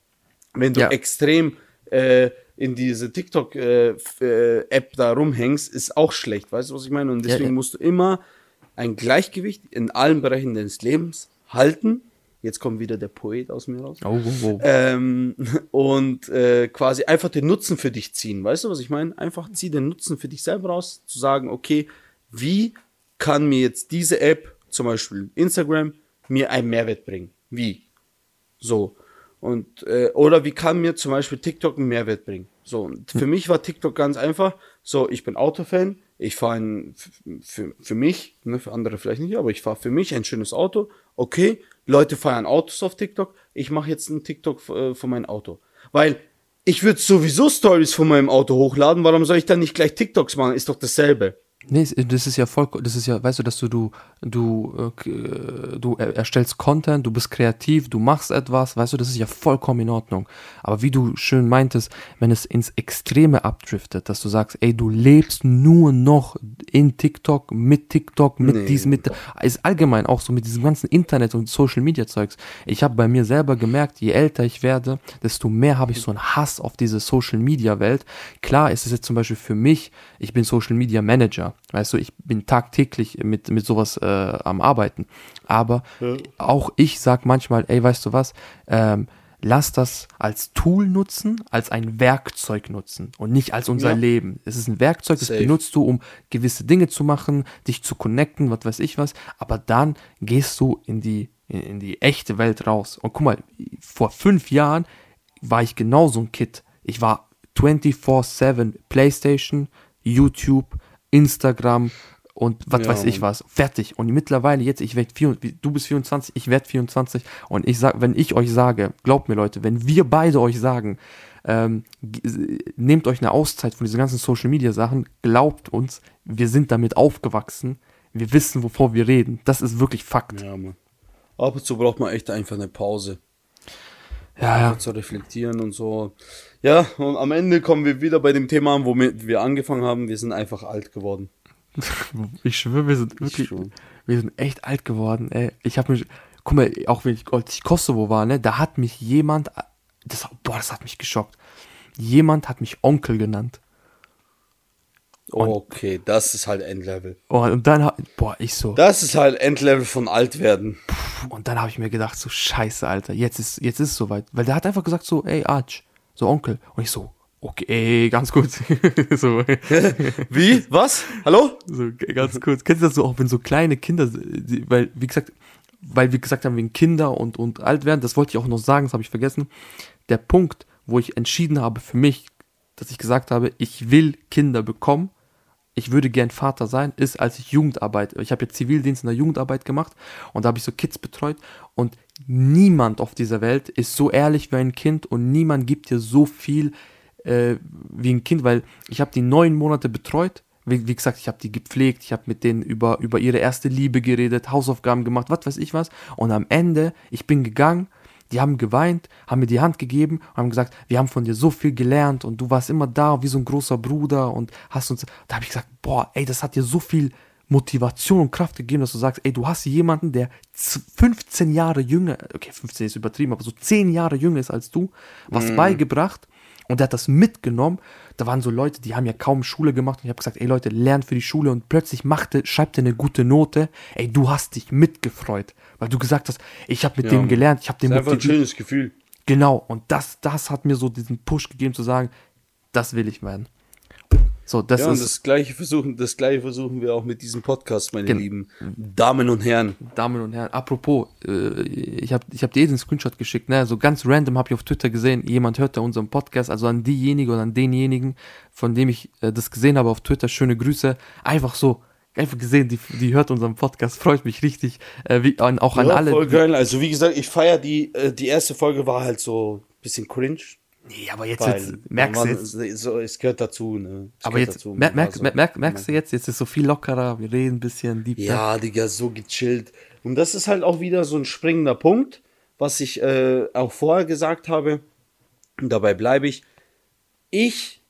Wenn 0.54 0.72
du 0.74 0.80
ja. 0.80 0.88
extrem 0.88 1.56
äh, 1.90 2.30
in 2.56 2.74
diese 2.74 3.12
TikTok-App 3.12 4.02
äh, 4.20 4.76
äh, 4.76 4.82
da 4.94 5.12
rumhängst, 5.12 5.72
ist 5.72 5.96
auch 5.96 6.12
schlecht. 6.12 6.52
Weißt 6.52 6.70
du, 6.70 6.74
was 6.74 6.84
ich 6.84 6.90
meine? 6.90 7.10
Und 7.10 7.24
deswegen 7.24 7.46
ja, 7.46 7.52
musst 7.52 7.74
du 7.74 7.78
immer 7.78 8.20
ein 8.76 8.96
Gleichgewicht 8.96 9.62
in 9.70 9.90
allen 9.90 10.22
Bereichen 10.22 10.54
deines 10.54 10.82
Lebens 10.82 11.28
halten. 11.48 12.02
Jetzt 12.42 12.58
kommt 12.58 12.80
wieder 12.80 12.96
der 12.96 13.08
Poet 13.08 13.50
aus 13.50 13.66
mir 13.68 13.82
raus. 13.82 13.98
Oh, 14.04 14.18
oh, 14.24 14.46
oh. 14.46 14.58
Ähm, 14.62 15.34
und 15.70 16.28
äh, 16.28 16.68
quasi 16.68 17.04
einfach 17.04 17.28
den 17.28 17.46
Nutzen 17.46 17.76
für 17.76 17.90
dich 17.90 18.14
ziehen. 18.14 18.42
Weißt 18.42 18.64
du, 18.64 18.70
was 18.70 18.80
ich 18.80 18.90
meine? 18.90 19.16
Einfach 19.18 19.50
zieh 19.52 19.70
den 19.70 19.88
Nutzen 19.88 20.16
für 20.16 20.28
dich 20.28 20.42
selber 20.42 20.70
raus, 20.70 21.02
zu 21.06 21.18
sagen, 21.18 21.50
okay, 21.50 21.88
wie 22.30 22.74
kann 23.18 23.48
mir 23.48 23.60
jetzt 23.60 23.90
diese 23.92 24.20
App, 24.20 24.56
zum 24.70 24.86
Beispiel 24.86 25.30
Instagram, 25.34 25.92
mir 26.28 26.50
einen 26.50 26.68
Mehrwert 26.68 27.04
bringen? 27.04 27.30
Wie? 27.50 27.82
So. 28.58 28.96
Und, 29.40 29.82
äh, 29.86 30.10
oder 30.14 30.44
wie 30.44 30.52
kann 30.52 30.80
mir 30.80 30.96
zum 30.96 31.12
Beispiel 31.12 31.38
TikTok 31.38 31.76
einen 31.76 31.88
Mehrwert 31.88 32.24
bringen? 32.24 32.48
So, 32.62 32.82
und 32.82 33.10
für 33.10 33.22
hm. 33.22 33.30
mich 33.30 33.48
war 33.48 33.62
TikTok 33.62 33.94
ganz 33.94 34.16
einfach. 34.16 34.54
So, 34.82 35.10
ich 35.10 35.24
bin 35.24 35.36
Autofan, 35.36 35.98
ich 36.18 36.36
fahre 36.36 36.92
für, 37.40 37.74
für 37.80 37.94
mich, 37.94 38.36
ne, 38.44 38.58
für 38.58 38.72
andere 38.72 38.98
vielleicht 38.98 39.22
nicht, 39.22 39.36
aber 39.36 39.50
ich 39.50 39.62
fahre 39.62 39.76
für 39.76 39.90
mich 39.90 40.14
ein 40.14 40.24
schönes 40.24 40.52
Auto. 40.52 40.90
Okay, 41.16 41.62
Leute 41.90 42.16
feiern 42.16 42.46
Autos 42.46 42.82
auf 42.82 42.96
TikTok. 42.96 43.34
Ich 43.52 43.70
mache 43.70 43.90
jetzt 43.90 44.08
ein 44.08 44.24
TikTok 44.24 44.68
äh, 44.68 44.94
von 44.94 45.10
meinem 45.10 45.26
Auto. 45.26 45.60
Weil 45.92 46.20
ich 46.64 46.82
würde 46.82 47.00
sowieso 47.00 47.48
Stories 47.48 47.94
von 47.94 48.08
meinem 48.08 48.30
Auto 48.30 48.54
hochladen. 48.54 49.04
Warum 49.04 49.24
soll 49.24 49.38
ich 49.38 49.46
dann 49.46 49.58
nicht 49.58 49.74
gleich 49.74 49.94
TikToks 49.94 50.36
machen? 50.36 50.54
Ist 50.54 50.68
doch 50.68 50.76
dasselbe. 50.76 51.38
Nee, 51.68 51.84
das 51.84 52.26
ist 52.26 52.38
ja 52.38 52.46
voll, 52.46 52.68
das 52.82 52.96
ist 52.96 53.06
ja, 53.06 53.22
weißt 53.22 53.38
du, 53.38 53.42
dass 53.42 53.58
du, 53.58 53.68
du, 53.68 53.90
du, 54.22 54.92
äh, 55.04 55.78
du 55.78 55.94
erstellst 55.96 56.56
Content, 56.56 57.06
du 57.06 57.10
bist 57.10 57.30
kreativ, 57.30 57.90
du 57.90 57.98
machst 57.98 58.30
etwas, 58.30 58.78
weißt 58.78 58.94
du, 58.94 58.96
das 58.96 59.10
ist 59.10 59.18
ja 59.18 59.26
vollkommen 59.26 59.80
in 59.80 59.90
Ordnung. 59.90 60.26
Aber 60.62 60.80
wie 60.80 60.90
du 60.90 61.14
schön 61.16 61.48
meintest, 61.50 61.90
wenn 62.18 62.30
es 62.30 62.46
ins 62.46 62.70
Extreme 62.76 63.44
abdriftet, 63.44 64.08
dass 64.08 64.22
du 64.22 64.30
sagst, 64.30 64.56
ey, 64.62 64.74
du 64.74 64.88
lebst 64.88 65.44
nur 65.44 65.92
noch 65.92 66.36
in 66.72 66.96
TikTok, 66.96 67.52
mit 67.52 67.90
TikTok, 67.90 68.40
mit 68.40 68.54
nee. 68.54 68.64
dies, 68.64 68.86
mit, 68.86 69.10
ist 69.42 69.62
allgemein 69.62 70.06
auch 70.06 70.22
so 70.22 70.32
mit 70.32 70.46
diesem 70.46 70.62
ganzen 70.62 70.86
Internet 70.86 71.34
und 71.34 71.46
Social 71.50 71.82
Media 71.82 72.06
Zeugs. 72.06 72.38
Ich 72.64 72.82
habe 72.82 72.94
bei 72.94 73.06
mir 73.06 73.26
selber 73.26 73.56
gemerkt, 73.56 74.00
je 74.00 74.12
älter 74.12 74.44
ich 74.44 74.62
werde, 74.62 74.98
desto 75.22 75.50
mehr 75.50 75.76
habe 75.76 75.92
ich 75.92 76.00
so 76.00 76.10
einen 76.10 76.20
Hass 76.20 76.58
auf 76.58 76.78
diese 76.78 77.00
Social 77.00 77.38
Media 77.38 77.78
Welt. 77.80 78.06
Klar 78.40 78.70
ist 78.70 78.86
es 78.86 78.92
jetzt 78.92 79.04
zum 79.04 79.14
Beispiel 79.14 79.36
für 79.36 79.54
mich, 79.54 79.92
ich 80.18 80.32
bin 80.32 80.44
Social 80.44 80.74
Media 80.74 81.02
Manager 81.02 81.49
Weißt 81.72 81.92
du, 81.92 81.96
ich 81.96 82.12
bin 82.16 82.46
tagtäglich 82.46 83.18
mit, 83.22 83.50
mit 83.50 83.64
sowas 83.64 83.96
äh, 83.96 84.06
am 84.06 84.60
Arbeiten. 84.60 85.06
Aber 85.46 85.82
ja. 86.00 86.16
auch 86.38 86.70
ich 86.76 87.00
sag 87.00 87.26
manchmal, 87.26 87.64
ey, 87.68 87.82
weißt 87.82 88.06
du 88.06 88.12
was, 88.12 88.34
ähm, 88.66 89.08
lass 89.42 89.72
das 89.72 90.08
als 90.18 90.52
Tool 90.52 90.86
nutzen, 90.86 91.42
als 91.50 91.70
ein 91.70 92.00
Werkzeug 92.00 92.70
nutzen 92.70 93.12
und 93.18 93.32
nicht 93.32 93.54
als 93.54 93.68
unser 93.68 93.90
ja. 93.90 93.96
Leben. 93.96 94.40
Es 94.44 94.56
ist 94.56 94.68
ein 94.68 94.80
Werkzeug, 94.80 95.18
das 95.18 95.28
Safe. 95.28 95.40
benutzt 95.40 95.74
du, 95.74 95.82
um 95.82 96.00
gewisse 96.30 96.64
Dinge 96.64 96.88
zu 96.88 97.04
machen, 97.04 97.44
dich 97.66 97.82
zu 97.82 97.94
connecten, 97.94 98.50
was 98.50 98.64
weiß 98.64 98.80
ich 98.80 98.98
was, 98.98 99.14
aber 99.38 99.58
dann 99.58 99.94
gehst 100.20 100.60
du 100.60 100.82
in 100.86 101.00
die, 101.00 101.30
in, 101.48 101.60
in 101.60 101.80
die 101.80 102.00
echte 102.02 102.38
Welt 102.38 102.66
raus. 102.66 102.98
Und 102.98 103.12
guck 103.12 103.24
mal, 103.24 103.38
vor 103.80 104.10
fünf 104.10 104.50
Jahren 104.50 104.86
war 105.40 105.62
ich 105.62 105.74
genauso 105.74 106.20
ein 106.20 106.32
Kid. 106.32 106.62
Ich 106.82 107.00
war 107.00 107.30
24-7 107.56 108.74
Playstation, 108.88 109.68
YouTube, 110.02 110.76
Instagram 111.10 111.90
und 112.34 112.64
was 112.66 112.82
ja, 112.82 112.88
weiß 112.88 113.04
ich 113.04 113.20
was. 113.20 113.44
Fertig. 113.48 113.98
Und 113.98 114.08
mittlerweile 114.08 114.62
jetzt, 114.62 114.80
ich 114.80 114.96
werde 114.96 115.12
du 115.60 115.70
bist 115.70 115.86
24, 115.88 116.34
ich 116.36 116.48
werde 116.48 116.66
24 116.66 117.22
und 117.48 117.68
ich 117.68 117.78
sag, 117.78 118.00
wenn 118.00 118.16
ich 118.16 118.34
euch 118.34 118.50
sage, 118.50 118.92
glaubt 119.02 119.28
mir 119.28 119.34
Leute, 119.34 119.62
wenn 119.62 119.86
wir 119.86 120.04
beide 120.04 120.40
euch 120.40 120.58
sagen, 120.58 120.98
ähm, 121.44 121.84
nehmt 122.76 123.06
euch 123.06 123.20
eine 123.20 123.30
Auszeit 123.32 123.74
von 123.74 123.84
diesen 123.84 123.98
ganzen 123.98 124.18
Social 124.18 124.50
Media 124.50 124.72
Sachen, 124.72 125.08
glaubt 125.22 125.68
uns, 125.70 126.00
wir 126.24 126.48
sind 126.48 126.70
damit 126.70 126.96
aufgewachsen, 126.96 127.78
wir 128.12 128.32
wissen, 128.32 128.62
wovor 128.62 128.92
wir 128.94 129.08
reden. 129.08 129.40
Das 129.44 129.62
ist 129.62 129.78
wirklich 129.78 130.04
Fakt. 130.04 130.42
Ja, 130.42 130.56
Mann. 130.56 130.76
Ab 131.38 131.54
und 131.54 131.64
zu 131.64 131.76
braucht 131.78 132.00
man 132.00 132.12
echt 132.12 132.28
einfach 132.28 132.56
eine 132.56 132.68
Pause. 132.68 133.18
Ja, 134.40 134.58
ja. 134.58 134.78
Zu 134.78 134.90
reflektieren 134.92 135.60
und 135.60 135.72
so. 135.72 136.14
Ja, 136.62 136.86
und 136.98 137.16
am 137.16 137.32
Ende 137.32 137.60
kommen 137.60 137.84
wir 137.84 138.00
wieder 138.00 138.20
bei 138.20 138.32
dem 138.32 138.48
Thema 138.48 138.74
an, 138.74 138.84
womit 138.84 139.26
wir 139.26 139.40
angefangen 139.40 139.84
haben. 139.84 140.08
Wir 140.08 140.16
sind 140.16 140.32
einfach 140.32 140.62
alt 140.62 140.92
geworden. 140.92 141.30
ich 142.42 142.58
schwöre, 142.58 142.88
wir 142.88 142.96
sind 142.96 143.20
wirklich, 143.20 143.50
wir 143.50 144.20
sind 144.20 144.38
echt 144.38 144.64
alt 144.64 144.84
geworden, 144.84 145.30
ey. 145.30 145.52
Ich 145.62 145.78
habe 145.78 145.92
mich, 145.92 146.06
guck 146.42 146.54
mal, 146.54 146.72
auch 146.86 147.04
wenn 147.04 147.14
ich, 147.14 147.24
als 147.32 147.54
ich 147.54 147.62
Kosovo 147.62 148.08
war, 148.08 148.26
ne, 148.26 148.40
da 148.40 148.58
hat 148.58 148.78
mich 148.78 149.00
jemand, 149.00 149.50
das, 150.04 150.28
boah, 150.42 150.56
das 150.56 150.72
hat 150.72 150.82
mich 150.82 150.98
geschockt. 150.98 151.36
Jemand 151.96 152.48
hat 152.48 152.60
mich 152.60 152.78
Onkel 152.82 153.18
genannt. 153.18 153.60
Und, 155.32 155.48
okay, 155.48 156.00
das 156.04 156.34
ist 156.34 156.46
halt 156.46 156.62
Endlevel. 156.62 157.16
Oh, 157.28 157.42
und 157.42 157.66
dann, 157.66 157.90
boah, 158.16 158.36
ich 158.38 158.54
so. 158.54 158.74
Das 158.74 159.02
ist 159.02 159.14
halt 159.14 159.40
Endlevel 159.40 159.84
von 159.84 160.08
alt 160.08 160.38
werden. 160.40 160.78
Und 161.28 161.46
dann 161.46 161.58
habe 161.58 161.68
ich 161.70 161.78
mir 161.78 161.90
gedacht, 161.90 162.18
so 162.18 162.28
scheiße, 162.28 162.86
Alter, 162.86 163.12
jetzt 163.12 163.38
ist, 163.38 163.60
jetzt 163.60 163.80
ist 163.80 163.90
es 163.90 163.96
soweit. 163.96 164.26
Weil 164.32 164.44
der 164.44 164.54
hat 164.54 164.66
einfach 164.66 164.84
gesagt 164.84 165.04
so, 165.04 165.24
ey, 165.24 165.44
Arch, 165.44 165.84
so 166.14 166.28
Onkel. 166.28 166.58
Und 166.74 166.82
ich 166.82 166.90
so, 166.90 167.12
okay, 167.40 168.08
ganz 168.10 168.32
kurz. 168.32 168.60
so. 169.16 169.44
Wie? 170.30 170.64
Was? 170.68 171.04
Hallo? 171.24 171.58
So, 171.66 171.90
ganz 172.14 172.40
kurz. 172.40 172.64
Kennst 172.64 172.82
du 172.82 172.86
das 172.86 172.94
so 172.94 173.04
auch, 173.04 173.18
wenn 173.18 173.28
so 173.28 173.38
kleine 173.38 173.76
Kinder, 173.76 174.10
weil, 174.68 174.90
wie 174.94 175.06
gesagt, 175.06 175.32
weil 175.80 176.12
wir 176.12 176.18
gesagt 176.18 176.44
haben, 176.44 176.56
wegen 176.56 176.72
Kinder 176.72 177.16
und, 177.16 177.38
und 177.38 177.62
alt 177.62 177.84
werden, 177.84 178.00
das 178.00 178.16
wollte 178.16 178.30
ich 178.30 178.38
auch 178.38 178.48
noch 178.48 178.58
sagen, 178.58 178.86
das 178.86 178.92
habe 178.92 179.02
ich 179.02 179.10
vergessen. 179.10 179.48
Der 180.08 180.18
Punkt, 180.18 180.66
wo 180.86 180.98
ich 180.98 181.16
entschieden 181.16 181.60
habe 181.60 181.80
für 181.80 181.96
mich, 181.96 182.26
dass 182.76 182.90
ich 182.90 182.98
gesagt 182.98 183.30
habe, 183.30 183.52
ich 183.58 183.90
will 183.90 184.16
Kinder 184.30 184.62
bekommen, 184.62 185.10
ich 185.80 185.90
würde 185.90 186.10
gern 186.10 186.30
Vater 186.30 186.66
sein, 186.66 186.92
ist, 186.96 187.18
als 187.18 187.38
ich 187.38 187.52
Jugendarbeit, 187.52 188.12
ich 188.20 188.32
habe 188.32 188.44
jetzt 188.44 188.56
Zivildienst 188.56 189.02
in 189.02 189.08
der 189.08 189.16
Jugendarbeit 189.16 189.64
gemacht 189.64 189.92
und 190.34 190.44
da 190.44 190.48
habe 190.48 190.58
ich 190.58 190.64
so 190.64 190.72
Kids 190.72 190.98
betreut 190.98 191.38
und 191.74 191.96
niemand 192.26 193.00
auf 193.00 193.14
dieser 193.14 193.40
Welt 193.40 193.70
ist 193.70 193.96
so 193.96 194.10
ehrlich 194.10 194.52
wie 194.52 194.56
ein 194.56 194.72
Kind 194.72 195.06
und 195.06 195.32
niemand 195.32 195.66
gibt 195.66 195.88
dir 195.88 195.98
so 195.98 196.26
viel 196.26 196.72
äh, 197.24 197.56
wie 197.88 198.12
ein 198.12 198.24
Kind, 198.24 198.44
weil 198.44 198.62
ich 198.88 199.00
habe 199.00 199.10
die 199.10 199.22
neun 199.22 199.54
Monate 199.54 199.88
betreut. 199.88 200.42
Wie, 200.66 200.86
wie 200.86 200.94
gesagt, 200.94 201.18
ich 201.18 201.28
habe 201.28 201.38
die 201.40 201.50
gepflegt, 201.50 202.04
ich 202.04 202.12
habe 202.12 202.24
mit 202.26 202.44
denen 202.44 202.60
über, 202.60 202.98
über 203.00 203.18
ihre 203.18 203.38
erste 203.38 203.68
Liebe 203.68 204.02
geredet, 204.02 204.50
Hausaufgaben 204.50 205.04
gemacht, 205.04 205.30
was 205.30 205.46
weiß 205.46 205.56
ich 205.56 205.72
was. 205.72 205.88
Und 206.16 206.30
am 206.30 206.44
Ende, 206.50 206.92
ich 207.10 207.26
bin 207.26 207.42
gegangen, 207.42 207.88
die 208.32 208.40
haben 208.40 208.58
geweint, 208.58 209.08
haben 209.26 209.40
mir 209.40 209.46
die 209.46 209.60
Hand 209.60 209.78
gegeben 209.78 210.16
und 210.18 210.36
haben 210.36 210.50
gesagt, 210.50 210.74
wir 210.88 210.98
haben 210.98 211.08
von 211.08 211.24
dir 211.24 211.34
so 211.34 211.50
viel 211.50 211.72
gelernt 211.72 212.24
und 212.24 212.40
du 212.40 212.50
warst 212.50 212.70
immer 212.70 212.86
da 212.86 213.22
wie 213.22 213.28
so 213.28 213.38
ein 213.38 213.44
großer 213.44 213.78
Bruder 213.78 214.32
und 214.32 214.50
hast 214.70 214.90
uns, 214.90 215.06
da 215.28 215.36
habe 215.36 215.44
ich 215.44 215.50
gesagt, 215.50 215.68
boah, 215.82 216.10
ey, 216.14 216.24
das 216.24 216.42
hat 216.42 216.54
dir 216.54 216.62
so 216.62 216.78
viel 216.78 217.10
Motivation 217.48 218.20
und 218.20 218.30
Kraft 218.30 218.56
gegeben, 218.56 218.80
dass 218.82 218.92
du 218.92 218.98
sagst, 218.98 219.20
ey, 219.24 219.32
du 219.32 219.46
hast 219.46 219.64
jemanden, 219.66 220.12
der 220.12 220.30
15 220.52 221.52
Jahre 221.52 221.80
jünger, 221.80 222.16
okay, 222.32 222.52
15 222.52 222.86
ist 222.86 222.96
übertrieben, 222.96 223.32
aber 223.32 223.42
so 223.42 223.50
10 223.50 223.90
Jahre 223.90 224.14
jünger 224.16 224.38
ist 224.38 224.50
als 224.50 224.70
du, 224.70 224.90
was 225.28 225.50
mm. 225.50 225.56
beigebracht 225.56 226.28
und 226.70 226.78
der 226.78 226.84
hat 226.84 226.92
das 226.92 227.08
mitgenommen. 227.08 227.80
Da 228.20 228.26
waren 228.26 228.42
so 228.42 228.50
Leute, 228.50 228.82
die 228.82 228.94
haben 228.94 229.06
ja 229.06 229.14
kaum 229.14 229.42
Schule 229.42 229.72
gemacht. 229.72 230.00
Und 230.00 230.04
ich 230.04 230.10
habe 230.10 230.18
gesagt, 230.18 230.36
ey 230.38 230.46
Leute, 230.46 230.68
lernt 230.68 231.06
für 231.06 231.14
die 231.14 231.22
Schule. 231.22 231.50
Und 231.50 231.70
plötzlich 231.70 232.04
machte, 232.04 232.42
schreibt 232.44 232.76
er 232.76 232.82
eine 232.82 232.94
gute 232.94 233.24
Note. 233.24 233.70
Ey, 233.94 234.12
du 234.12 234.28
hast 234.28 234.56
dich 234.56 234.70
mitgefreut. 234.70 235.54
Weil 235.78 235.88
du 235.88 235.98
gesagt 235.98 236.28
hast, 236.28 236.38
ich 236.68 236.84
habe 236.84 236.96
mit 236.98 237.10
ja, 237.10 237.18
dem 237.18 237.28
gelernt. 237.28 237.60
Ich 237.62 237.70
habe 237.70 237.78
dem 237.78 237.92
ist 237.92 237.96
einfach 237.96 238.12
ein 238.12 238.20
schönes 238.20 238.54
Gefühl. 238.56 238.92
Genau. 239.24 239.64
Und 239.68 239.84
das, 239.88 240.20
das 240.20 240.50
hat 240.50 240.66
mir 240.66 240.76
so 240.76 240.90
diesen 240.90 241.16
Push 241.24 241.48
gegeben 241.48 241.72
zu 241.72 241.82
sagen, 241.82 242.10
das 242.72 242.92
will 242.92 243.08
ich 243.08 243.22
werden. 243.22 243.48
So, 244.50 244.62
das 244.62 244.80
ja, 244.80 244.86
ist. 244.86 244.98
Und 244.98 245.04
das 245.04 245.22
gleiche 245.22 245.54
versuchen, 245.54 245.96
das 245.96 246.16
gleiche 246.16 246.40
versuchen 246.40 246.82
wir 246.82 246.92
auch 246.92 247.04
mit 247.04 247.22
diesem 247.22 247.40
Podcast, 247.40 247.94
meine 247.94 248.12
lieben 248.12 248.48
Damen 248.76 249.28
und 249.28 249.44
Herren. 249.44 249.76
Damen 249.94 250.20
und 250.20 250.32
Herren. 250.32 250.52
Apropos, 250.52 251.06
äh, 251.24 251.62
ich 251.62 252.12
habe 252.12 252.26
ich 252.32 252.42
hab 252.42 252.52
dir 252.52 252.66
den 252.66 252.76
Screenshot 252.76 253.16
geschickt, 253.16 253.48
ne? 253.48 253.64
So 253.64 253.76
ganz 253.76 254.04
random 254.04 254.36
habe 254.36 254.48
ich 254.48 254.54
auf 254.54 254.64
Twitter 254.64 254.90
gesehen, 254.90 255.22
jemand 255.24 255.60
hört 255.60 255.76
da 255.76 255.82
unseren 255.82 256.08
Podcast, 256.08 256.50
also 256.50 256.66
an 256.66 256.82
diejenige 256.82 257.30
oder 257.30 257.42
an 257.42 257.54
denjenigen, 257.54 258.16
von 258.50 258.74
dem 258.74 258.88
ich 258.88 259.08
äh, 259.20 259.32
das 259.32 259.52
gesehen 259.52 259.78
habe 259.78 259.88
auf 259.88 260.00
Twitter, 260.00 260.26
schöne 260.26 260.56
Grüße. 260.56 260.96
Einfach 261.22 261.54
so, 261.54 261.84
einfach 262.16 262.36
gesehen, 262.36 262.66
die, 262.66 262.80
die 262.98 263.14
hört 263.14 263.30
unseren 263.30 263.54
Podcast, 263.54 263.98
freut 264.00 264.24
mich 264.24 264.42
richtig. 264.42 264.80
Äh, 265.04 265.22
wie, 265.22 265.38
an, 265.38 265.60
auch 265.60 265.76
an 265.76 265.86
ja, 265.86 265.94
alle. 265.94 266.10
Voll 266.10 266.26
geil. 266.26 266.56
Also 266.56 266.80
wie 266.80 266.90
gesagt, 266.90 267.16
ich 267.16 267.28
feiere 267.28 267.58
die, 267.58 267.94
äh, 267.94 268.12
die 268.12 268.26
erste 268.26 268.56
Folge 268.56 268.84
war 268.84 269.04
halt 269.04 269.20
so 269.20 269.62
ein 269.62 269.80
bisschen 269.80 270.08
cringe 270.08 270.40
Nee, 270.88 271.10
aber 271.12 271.26
jetzt, 271.26 271.46
jetzt 271.46 271.90
merkst 271.90 272.24
du 272.24 272.28
jetzt. 272.28 272.78
So, 272.78 272.98
es 272.98 273.18
gehört 273.18 273.40
dazu, 273.40 273.78
ne? 273.78 274.10
Es 274.18 274.24
aber 274.24 274.38
jetzt 274.38 274.56
dazu, 274.56 274.74
mer 274.74 274.92
merk, 274.92 275.12
also, 275.12 275.22
merk, 275.22 275.56
merkst 275.56 275.88
du 275.88 275.92
jetzt, 275.92 276.12
jetzt 276.12 276.28
ist 276.28 276.38
so 276.38 276.46
viel 276.46 276.66
lockerer, 276.66 277.20
wir 277.20 277.30
reden 277.30 277.56
ein 277.56 277.60
bisschen 277.60 278.02
deeper. 278.02 278.20
Ja, 278.20 278.58
Digga, 278.58 278.88
so 278.88 279.10
gechillt. 279.10 279.72
Und 280.02 280.14
das 280.14 280.34
ist 280.34 280.48
halt 280.48 280.62
auch 280.62 280.80
wieder 280.80 281.04
so 281.04 281.16
ein 281.16 281.24
springender 281.24 281.74
Punkt, 281.74 282.22
was 282.58 282.80
ich 282.80 283.02
äh, 283.02 283.46
auch 283.52 283.72
vorher 283.72 284.06
gesagt 284.06 284.48
habe. 284.48 284.80
Und 285.60 285.70
dabei 285.70 285.94
bleibe 285.94 286.26
ich. 286.26 286.42
Ich, 287.30 287.82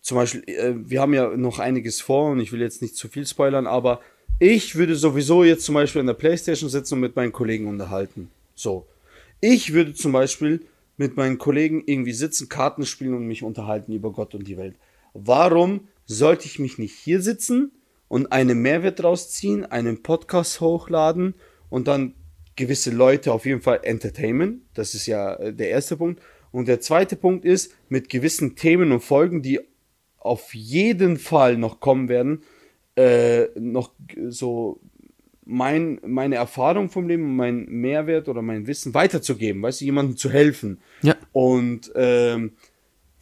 zum 0.00 0.16
Beispiel, 0.16 0.42
äh, 0.46 0.74
wir 0.76 1.00
haben 1.00 1.14
ja 1.14 1.36
noch 1.36 1.58
einiges 1.58 2.00
vor 2.00 2.30
und 2.30 2.40
ich 2.40 2.52
will 2.52 2.60
jetzt 2.60 2.80
nicht 2.82 2.96
zu 2.96 3.08
viel 3.08 3.26
spoilern, 3.26 3.66
aber 3.66 4.00
ich 4.38 4.76
würde 4.76 4.96
sowieso 4.96 5.44
jetzt 5.44 5.64
zum 5.64 5.74
Beispiel 5.74 6.00
an 6.00 6.06
der 6.06 6.14
Playstation 6.14 6.70
sitzen 6.70 6.94
und 6.94 7.00
mit 7.00 7.16
meinen 7.16 7.32
Kollegen 7.32 7.66
unterhalten. 7.66 8.30
So. 8.54 8.86
Ich 9.40 9.72
würde 9.72 9.92
zum 9.94 10.12
Beispiel 10.12 10.64
mit 10.96 11.16
meinen 11.16 11.38
Kollegen 11.38 11.82
irgendwie 11.86 12.12
sitzen, 12.12 12.48
Karten 12.48 12.86
spielen 12.86 13.14
und 13.14 13.26
mich 13.26 13.42
unterhalten 13.42 13.92
über 13.92 14.12
Gott 14.12 14.34
und 14.34 14.46
die 14.46 14.56
Welt. 14.56 14.76
Warum 15.14 15.88
sollte 16.06 16.46
ich 16.46 16.58
mich 16.58 16.78
nicht 16.78 16.94
hier 16.94 17.20
sitzen 17.20 17.72
und 18.08 18.32
einen 18.32 18.60
Mehrwert 18.60 19.02
rausziehen, 19.02 19.64
einen 19.64 20.02
Podcast 20.02 20.60
hochladen 20.60 21.34
und 21.70 21.88
dann 21.88 22.14
gewisse 22.56 22.90
Leute 22.90 23.32
auf 23.32 23.46
jeden 23.46 23.62
Fall 23.62 23.80
entertainen? 23.82 24.66
Das 24.74 24.94
ist 24.94 25.06
ja 25.06 25.34
äh, 25.36 25.54
der 25.54 25.70
erste 25.70 25.96
Punkt. 25.96 26.20
Und 26.50 26.68
der 26.68 26.80
zweite 26.80 27.16
Punkt 27.16 27.44
ist, 27.44 27.74
mit 27.88 28.08
gewissen 28.10 28.56
Themen 28.56 28.92
und 28.92 29.00
Folgen, 29.00 29.42
die 29.42 29.60
auf 30.18 30.54
jeden 30.54 31.16
Fall 31.18 31.56
noch 31.56 31.80
kommen 31.80 32.08
werden, 32.08 32.42
äh, 32.94 33.46
noch 33.58 33.92
so 34.28 34.80
mein, 35.44 36.00
meine 36.06 36.36
Erfahrung 36.36 36.88
vom 36.88 37.08
Leben, 37.08 37.36
mein 37.36 37.66
Mehrwert 37.66 38.28
oder 38.28 38.42
mein 38.42 38.66
Wissen 38.66 38.94
weiterzugeben, 38.94 39.62
weißt 39.62 39.80
du, 39.80 39.84
jemandem 39.84 40.16
zu 40.16 40.30
helfen. 40.30 40.80
Ja. 41.02 41.16
Und 41.32 41.92
ähm, 41.94 42.52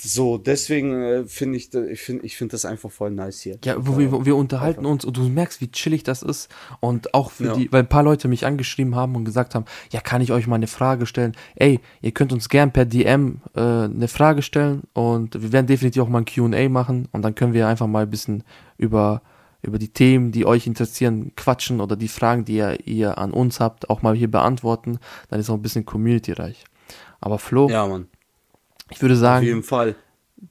so, 0.03 0.39
deswegen 0.39 0.95
äh, 0.95 1.25
finde 1.25 1.59
ich, 1.59 1.75
ich 1.75 2.01
finde 2.01 2.25
ich 2.25 2.37
finde 2.37 2.53
das 2.53 2.65
einfach 2.65 2.91
voll 2.91 3.11
nice 3.11 3.41
hier. 3.41 3.59
Ja, 3.65 3.75
wo 3.79 3.99
wir, 3.99 4.25
wir 4.25 4.37
unterhalten 4.37 4.81
einfach. 4.81 4.93
uns 4.93 5.05
und 5.05 5.17
du 5.17 5.29
merkst, 5.29 5.61
wie 5.61 5.71
chillig 5.71 6.03
das 6.05 6.23
ist. 6.23 6.49
Und 6.81 7.15
auch 7.15 7.31
für 7.31 7.47
ja. 7.47 7.55
die, 7.55 7.71
weil 7.73 7.81
ein 7.83 7.89
paar 7.89 8.03
Leute 8.03 8.29
mich 8.29 8.47
angeschrieben 8.47 8.95
haben 8.95 9.15
und 9.15 9.25
gesagt 9.25 9.55
haben, 9.55 9.67
ja, 9.91 10.01
kann 10.01 10.23
ich 10.23 10.33
euch 10.33 10.47
mal 10.47 10.57
eine 10.57 10.67
Frage 10.67 11.07
stellen? 11.07 11.37
Ey, 11.55 11.81
ihr 12.01 12.13
könnt 12.13 12.33
uns 12.33 12.49
gern 12.49 12.73
per 12.73 12.87
DM 12.87 13.41
äh, 13.55 13.61
eine 13.61 14.09
Frage 14.09 14.43
stellen 14.43 14.83
und 14.95 15.41
wir 15.41 15.53
werden 15.53 15.67
definitiv 15.67 16.03
auch 16.03 16.09
mal 16.09 16.23
ein 16.23 16.25
QA 16.25 16.69
machen 16.69 17.09
und 17.13 17.23
dann 17.23 17.35
können 17.35 17.53
wir 17.53 17.69
einfach 17.69 17.87
mal 17.87 18.05
ein 18.05 18.11
bisschen 18.11 18.45
über 18.79 19.23
über 19.63 19.79
die 19.79 19.89
Themen, 19.89 20.33
die 20.33 20.47
euch 20.47 20.67
interessieren, 20.67 21.33
quatschen 21.37 21.81
oder 21.81 21.97
die 21.97 22.09
Fragen, 22.09 22.45
die 22.45 22.57
ihr, 22.57 22.87
ihr 22.87 23.19
an 23.19 23.33
uns 23.33 23.61
habt, 23.61 23.91
auch 23.91 24.03
mal 24.03 24.15
hier 24.15 24.31
beantworten, 24.31 24.99
dann 25.29 25.41
ist 25.41 25.51
auch 25.51 25.55
ein 25.55 25.63
bisschen 25.63 25.85
community-reich. 25.85 26.65
Aber 27.21 27.39
Flo, 27.39 27.69
ja, 27.69 27.87
Mann. 27.87 28.09
ich 28.91 29.03
würde 29.03 29.17
sagen, 29.17 29.45
auf 29.45 29.49
jeden 29.49 29.63
Fall. 29.63 29.95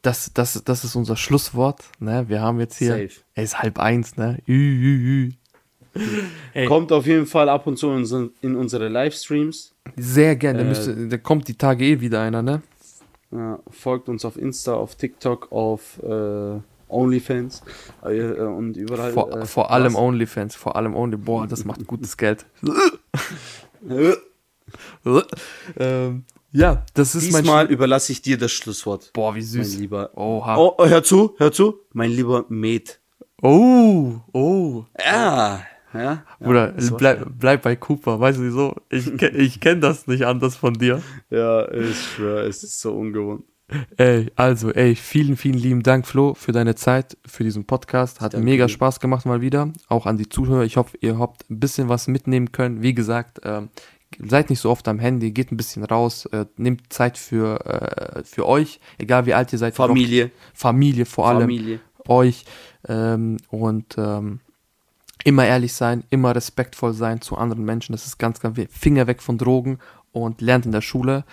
Das, 0.03 0.31
das, 0.33 0.63
das 0.63 0.83
ist 0.83 0.95
unser 0.95 1.15
Schlusswort. 1.15 1.83
Ne? 1.99 2.25
Wir 2.27 2.41
haben 2.41 2.59
jetzt 2.59 2.77
hier, 2.77 2.91
Safe. 2.91 3.21
es 3.33 3.43
ist 3.43 3.59
halb 3.59 3.79
eins, 3.79 4.17
ne? 4.17 4.37
Ü, 4.47 4.53
ü, 4.53 5.31
ü. 5.31 5.31
Hey. 6.53 6.67
Kommt 6.67 6.91
auf 6.91 7.07
jeden 7.07 7.25
Fall 7.25 7.49
ab 7.49 7.65
und 7.65 7.77
zu 7.77 7.89
in, 7.89 8.31
in 8.41 8.55
unsere 8.55 8.87
Livestreams. 8.89 9.73
Sehr 9.97 10.35
gerne. 10.35 10.71
Äh, 10.71 11.07
da 11.07 11.17
kommt 11.17 11.47
die 11.47 11.55
Tage 11.55 11.85
eh 11.85 12.01
wieder 12.01 12.21
einer, 12.21 12.43
ne? 12.43 12.61
Ja, 13.31 13.59
folgt 13.69 14.09
uns 14.09 14.25
auf 14.25 14.37
Insta, 14.37 14.73
auf 14.73 14.95
TikTok, 14.95 15.51
auf 15.51 16.01
äh, 16.03 16.59
OnlyFans 16.89 17.61
äh, 18.03 18.31
und 18.41 18.77
überall. 18.77 19.13
Vor, 19.13 19.31
äh, 19.31 19.45
vor 19.45 19.71
allem 19.71 19.95
OnlyFans, 19.95 20.55
vor 20.55 20.75
allem 20.75 20.95
Only. 20.95 21.17
Boah, 21.17 21.47
das 21.47 21.65
macht 21.65 21.85
gutes 21.87 22.17
Geld. 22.17 22.45
ähm, 25.77 26.25
ja, 26.51 26.85
das 26.93 27.15
ist 27.15 27.25
Diesmal 27.25 27.41
mein. 27.41 27.43
Diesmal 27.43 27.65
überlasse 27.67 28.11
ich 28.11 28.21
dir 28.21 28.37
das 28.37 28.51
Schlusswort. 28.51 29.11
Boah, 29.13 29.35
wie 29.35 29.41
süß. 29.41 29.73
Mein 29.73 29.79
lieber. 29.79 30.17
Oha. 30.17 30.57
Oh, 30.57 30.75
oh, 30.77 30.85
hör 30.85 31.03
zu, 31.03 31.35
hör 31.37 31.51
zu. 31.51 31.79
Mein 31.93 32.11
lieber 32.11 32.45
Med. 32.49 32.99
Oh, 33.41 34.15
oh. 34.33 34.85
Ja. 35.03 35.61
Ja, 35.91 36.23
Bruder, 36.39 36.75
ja, 36.79 36.95
bleib, 36.95 37.25
bleib 37.39 37.61
bei 37.63 37.75
Cooper, 37.75 38.19
weißt 38.19 38.37
du 38.37 38.43
wieso? 38.43 38.75
Ich, 38.89 39.07
ich 39.07 39.59
kenne 39.59 39.79
das 39.79 40.05
nicht 40.05 40.23
anders 40.23 40.55
von 40.55 40.75
dir. 40.75 41.01
Ja, 41.31 41.71
ich 41.71 41.99
schwöre, 41.99 42.43
es 42.43 42.63
ist 42.63 42.79
so 42.79 42.93
ungewohnt. 42.93 43.43
Ey, 43.97 44.31
also, 44.35 44.71
ey, 44.71 44.95
vielen, 44.95 45.37
vielen 45.37 45.57
lieben 45.57 45.83
Dank, 45.83 46.07
Flo, 46.07 46.33
für 46.33 46.51
deine 46.51 46.75
Zeit, 46.75 47.17
für 47.25 47.43
diesen 47.43 47.65
Podcast. 47.65 48.21
Hat 48.21 48.33
Danke 48.33 48.45
mega. 48.45 48.67
Spaß 48.67 48.99
gemacht 48.99 49.25
mal 49.25 49.41
wieder. 49.41 49.71
Auch 49.87 50.05
an 50.05 50.17
die 50.17 50.27
Zuhörer. 50.27 50.63
Ich 50.63 50.77
hoffe, 50.77 50.97
ihr 51.01 51.19
habt 51.19 51.49
ein 51.49 51.59
bisschen 51.59 51.89
was 51.89 52.07
mitnehmen 52.07 52.51
können. 52.51 52.81
Wie 52.81 52.93
gesagt, 52.93 53.43
äh, 53.45 53.61
seid 54.17 54.49
nicht 54.49 54.59
so 54.59 54.69
oft 54.69 54.87
am 54.87 54.99
Handy, 54.99 55.31
geht 55.31 55.51
ein 55.51 55.57
bisschen 55.57 55.83
raus, 55.83 56.25
äh, 56.27 56.45
nehmt 56.57 56.91
Zeit 56.91 57.17
für, 57.17 57.65
äh, 57.65 58.23
für 58.23 58.47
euch, 58.47 58.79
egal 58.97 59.25
wie 59.25 59.33
alt 59.33 59.53
ihr 59.53 59.59
seid. 59.59 59.75
Familie. 59.75 60.31
Familie 60.53 61.05
vor 61.05 61.27
allem. 61.27 61.41
Familie. 61.41 61.79
Euch. 62.07 62.45
Ähm, 62.87 63.37
und 63.49 63.95
ähm, 63.97 64.39
immer 65.23 65.45
ehrlich 65.45 65.73
sein, 65.73 66.03
immer 66.09 66.35
respektvoll 66.35 66.93
sein 66.93 67.21
zu 67.21 67.37
anderen 67.37 67.65
Menschen. 67.65 67.91
Das 67.91 68.05
ist 68.05 68.17
ganz, 68.17 68.39
ganz 68.39 68.57
wichtig. 68.57 68.75
Finger 68.75 69.07
weg 69.07 69.21
von 69.21 69.37
Drogen 69.37 69.79
und 70.11 70.41
lernt 70.41 70.65
in 70.65 70.71
der 70.71 70.81
Schule. 70.81 71.23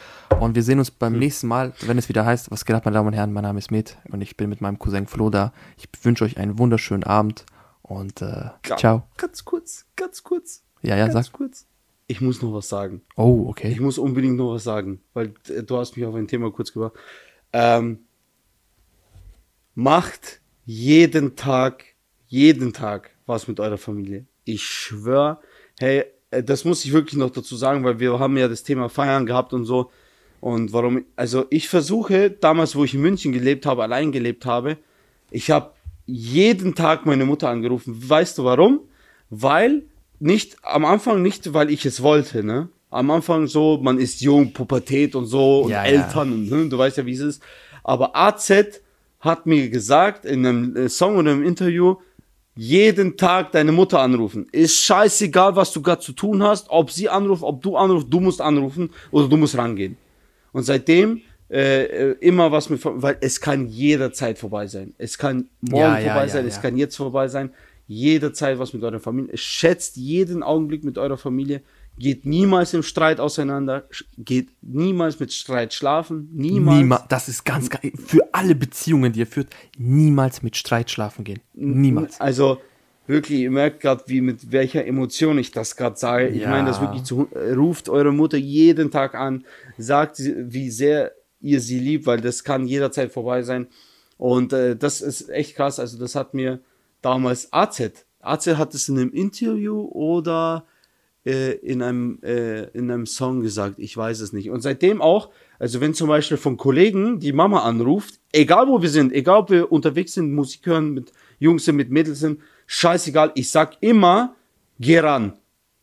Und 0.40 0.54
wir 0.54 0.62
sehen 0.62 0.78
uns 0.78 0.90
beim 0.90 1.14
mhm. 1.14 1.18
nächsten 1.18 1.46
Mal, 1.46 1.72
wenn 1.80 1.98
es 1.98 2.08
wieder 2.08 2.24
heißt, 2.24 2.50
was 2.50 2.64
geht 2.64 2.76
ab, 2.76 2.84
meine 2.84 2.96
Damen 2.96 3.08
und 3.08 3.14
Herren, 3.14 3.32
mein 3.32 3.44
Name 3.44 3.58
ist 3.58 3.70
Med 3.70 3.96
und 4.10 4.20
ich 4.20 4.36
bin 4.36 4.48
mit 4.48 4.60
meinem 4.60 4.78
Cousin 4.78 5.06
Flo 5.06 5.30
da. 5.30 5.52
Ich 5.76 5.88
wünsche 6.02 6.24
euch 6.24 6.36
einen 6.38 6.58
wunderschönen 6.58 7.04
Abend 7.04 7.46
und 7.82 8.22
äh, 8.22 8.50
ja, 8.66 8.76
ciao. 8.76 9.02
Ganz 9.16 9.44
kurz, 9.44 9.86
ganz 9.96 10.22
kurz. 10.22 10.62
Ja, 10.82 10.96
ja, 10.96 11.08
ganz 11.08 11.26
sag. 11.26 11.32
kurz. 11.32 11.66
Ich 12.08 12.20
muss 12.20 12.40
noch 12.40 12.52
was 12.52 12.68
sagen. 12.68 13.02
Oh, 13.16 13.46
okay. 13.48 13.68
Ich 13.68 13.80
muss 13.80 13.98
unbedingt 13.98 14.36
noch 14.36 14.54
was 14.54 14.64
sagen, 14.64 15.00
weil 15.14 15.34
äh, 15.48 15.62
du 15.62 15.76
hast 15.76 15.96
mich 15.96 16.06
auf 16.06 16.14
ein 16.14 16.28
Thema 16.28 16.52
kurz 16.52 16.72
gebracht. 16.72 16.94
Ähm, 17.52 18.00
macht 19.74 20.40
jeden 20.64 21.36
Tag, 21.36 21.84
jeden 22.26 22.72
Tag 22.72 23.10
was 23.26 23.48
mit 23.48 23.60
eurer 23.60 23.78
Familie. 23.78 24.26
Ich 24.44 24.62
schwöre, 24.62 25.40
hey, 25.78 26.04
das 26.30 26.64
muss 26.64 26.84
ich 26.84 26.92
wirklich 26.92 27.16
noch 27.16 27.30
dazu 27.30 27.56
sagen, 27.56 27.84
weil 27.84 28.00
wir 28.00 28.18
haben 28.18 28.36
ja 28.36 28.48
das 28.48 28.62
Thema 28.62 28.88
Feiern 28.88 29.26
gehabt 29.26 29.52
und 29.52 29.64
so. 29.64 29.90
Und 30.40 30.72
warum, 30.72 31.04
also 31.16 31.46
ich 31.50 31.68
versuche, 31.68 32.30
damals, 32.30 32.76
wo 32.76 32.84
ich 32.84 32.94
in 32.94 33.00
München 33.00 33.32
gelebt 33.32 33.66
habe, 33.66 33.82
allein 33.82 34.12
gelebt 34.12 34.44
habe, 34.44 34.76
ich 35.30 35.50
habe 35.50 35.72
jeden 36.06 36.74
Tag 36.74 37.06
meine 37.06 37.24
Mutter 37.24 37.48
angerufen. 37.48 37.96
Weißt 38.08 38.38
du 38.38 38.44
warum? 38.44 38.80
Weil, 39.30 39.84
nicht, 40.20 40.56
am 40.62 40.84
Anfang 40.84 41.22
nicht, 41.22 41.52
weil 41.52 41.70
ich 41.70 41.84
es 41.84 42.02
wollte, 42.02 42.44
ne? 42.44 42.68
Am 42.90 43.10
Anfang 43.10 43.48
so, 43.48 43.78
man 43.82 43.98
ist 43.98 44.20
jung, 44.20 44.52
Pubertät 44.52 45.16
und 45.16 45.26
so 45.26 45.62
und 45.62 45.70
ja, 45.70 45.84
Eltern 45.84 46.30
ja. 46.30 46.34
und 46.34 46.50
hm, 46.50 46.70
du 46.70 46.78
weißt 46.78 46.98
ja, 46.98 47.06
wie 47.06 47.12
es 47.12 47.20
ist. 47.20 47.42
Aber 47.82 48.16
AZ 48.16 48.52
hat 49.20 49.46
mir 49.46 49.68
gesagt 49.68 50.24
in 50.24 50.46
einem 50.46 50.76
äh, 50.76 50.88
Song 50.88 51.16
oder 51.16 51.32
im 51.32 51.42
Interview, 51.42 51.96
jeden 52.56 53.16
Tag 53.16 53.52
deine 53.52 53.70
Mutter 53.70 54.00
anrufen. 54.00 54.46
Ist 54.50 54.78
scheißegal, 54.78 55.54
was 55.54 55.72
du 55.72 55.82
gerade 55.82 56.00
zu 56.00 56.12
tun 56.12 56.42
hast, 56.42 56.68
ob 56.70 56.90
sie 56.90 57.08
anruft, 57.08 57.42
ob 57.42 57.62
du 57.62 57.76
anrufst, 57.76 58.08
du 58.10 58.18
musst 58.18 58.40
anrufen 58.40 58.90
oder 59.10 59.28
du 59.28 59.36
musst 59.36 59.56
rangehen. 59.56 59.96
Und 60.52 60.62
seitdem 60.62 61.20
äh, 61.50 61.84
äh 61.84 62.16
immer 62.20 62.50
was 62.50 62.70
mit, 62.70 62.80
weil 62.82 63.18
es 63.20 63.40
kann 63.40 63.68
jederzeit 63.68 64.38
vorbei 64.38 64.66
sein. 64.66 64.94
Es 64.96 65.18
kann 65.18 65.48
morgen 65.60 65.82
ja, 65.82 66.00
vorbei 66.00 66.22
ja, 66.22 66.28
sein, 66.28 66.44
ja, 66.44 66.48
es 66.48 66.62
kann 66.62 66.76
jetzt 66.78 66.96
vorbei 66.96 67.28
sein. 67.28 67.50
Jederzeit 67.86 68.58
was 68.58 68.72
mit 68.72 68.82
eurer 68.82 69.00
Familie. 69.00 69.36
Schätzt 69.36 69.96
jeden 69.96 70.42
Augenblick 70.42 70.82
mit 70.82 70.96
eurer 70.98 71.18
Familie. 71.18 71.60
Geht 71.98 72.26
niemals 72.26 72.74
im 72.74 72.82
Streit 72.82 73.20
auseinander. 73.20 73.88
Geht 74.18 74.50
niemals 74.60 75.18
mit 75.18 75.32
Streit 75.32 75.72
schlafen. 75.72 76.28
Niemals. 76.32 76.78
Niemals. 76.78 77.02
Das 77.08 77.28
ist 77.28 77.44
ganz, 77.44 77.70
ganz 77.70 77.84
für 78.04 78.22
alle 78.32 78.54
Beziehungen, 78.54 79.12
die 79.12 79.20
ihr 79.20 79.26
führt, 79.26 79.48
niemals 79.78 80.42
mit 80.42 80.56
Streit 80.56 80.90
schlafen 80.90 81.24
gehen. 81.24 81.40
Niemals. 81.54 82.20
Also 82.20 82.58
wirklich, 83.06 83.40
ihr 83.40 83.50
merkt 83.50 83.80
gerade, 83.80 84.04
wie 84.08 84.20
mit 84.20 84.52
welcher 84.52 84.84
Emotion 84.84 85.38
ich 85.38 85.52
das 85.52 85.76
gerade 85.76 85.96
sage. 85.96 86.28
Ich 86.28 86.44
meine 86.44 86.68
das 86.68 86.80
wirklich 86.80 87.04
zu, 87.04 87.28
ruft 87.34 87.88
eure 87.88 88.12
Mutter 88.12 88.36
jeden 88.36 88.90
Tag 88.90 89.14
an, 89.14 89.44
sagt, 89.78 90.18
wie 90.20 90.70
sehr 90.70 91.12
ihr 91.40 91.60
sie 91.60 91.78
liebt, 91.78 92.06
weil 92.06 92.20
das 92.20 92.44
kann 92.44 92.66
jederzeit 92.66 93.12
vorbei 93.12 93.42
sein. 93.42 93.68
Und 94.18 94.52
äh, 94.52 94.76
das 94.76 95.00
ist 95.00 95.30
echt 95.30 95.56
krass. 95.56 95.78
Also 95.78 95.98
das 95.98 96.14
hat 96.14 96.34
mir 96.34 96.60
damals 97.00 97.52
AZ. 97.52 98.06
AZ 98.20 98.46
hat 98.48 98.74
es 98.74 98.88
in 98.88 98.98
einem 98.98 99.12
Interview 99.12 99.82
oder 99.92 100.66
äh, 101.26 101.54
in, 101.54 101.82
einem, 101.82 102.20
äh, 102.22 102.68
in 102.68 102.90
einem 102.90 103.04
Song 103.04 103.40
gesagt, 103.40 103.78
ich 103.78 103.96
weiß 103.96 104.20
es 104.20 104.32
nicht. 104.32 104.48
Und 104.48 104.60
seitdem 104.60 105.02
auch, 105.02 105.30
also 105.58 105.80
wenn 105.80 105.92
zum 105.92 106.08
Beispiel 106.08 106.36
von 106.36 106.56
Kollegen 106.56 107.18
die 107.18 107.32
Mama 107.32 107.62
anruft, 107.64 108.20
egal 108.32 108.68
wo 108.68 108.80
wir 108.80 108.88
sind, 108.88 109.12
egal 109.12 109.38
ob 109.38 109.50
wir 109.50 109.72
unterwegs 109.72 110.14
sind, 110.14 110.32
Musik 110.32 110.64
hören, 110.66 110.94
mit 110.94 111.12
Jungs 111.40 111.64
sind, 111.64 111.76
mit 111.76 111.90
Mädels 111.90 112.20
sind, 112.20 112.40
scheißegal, 112.66 113.32
ich 113.34 113.50
sag 113.50 113.76
immer, 113.80 114.36
geh 114.78 115.00
ran. 115.00 115.32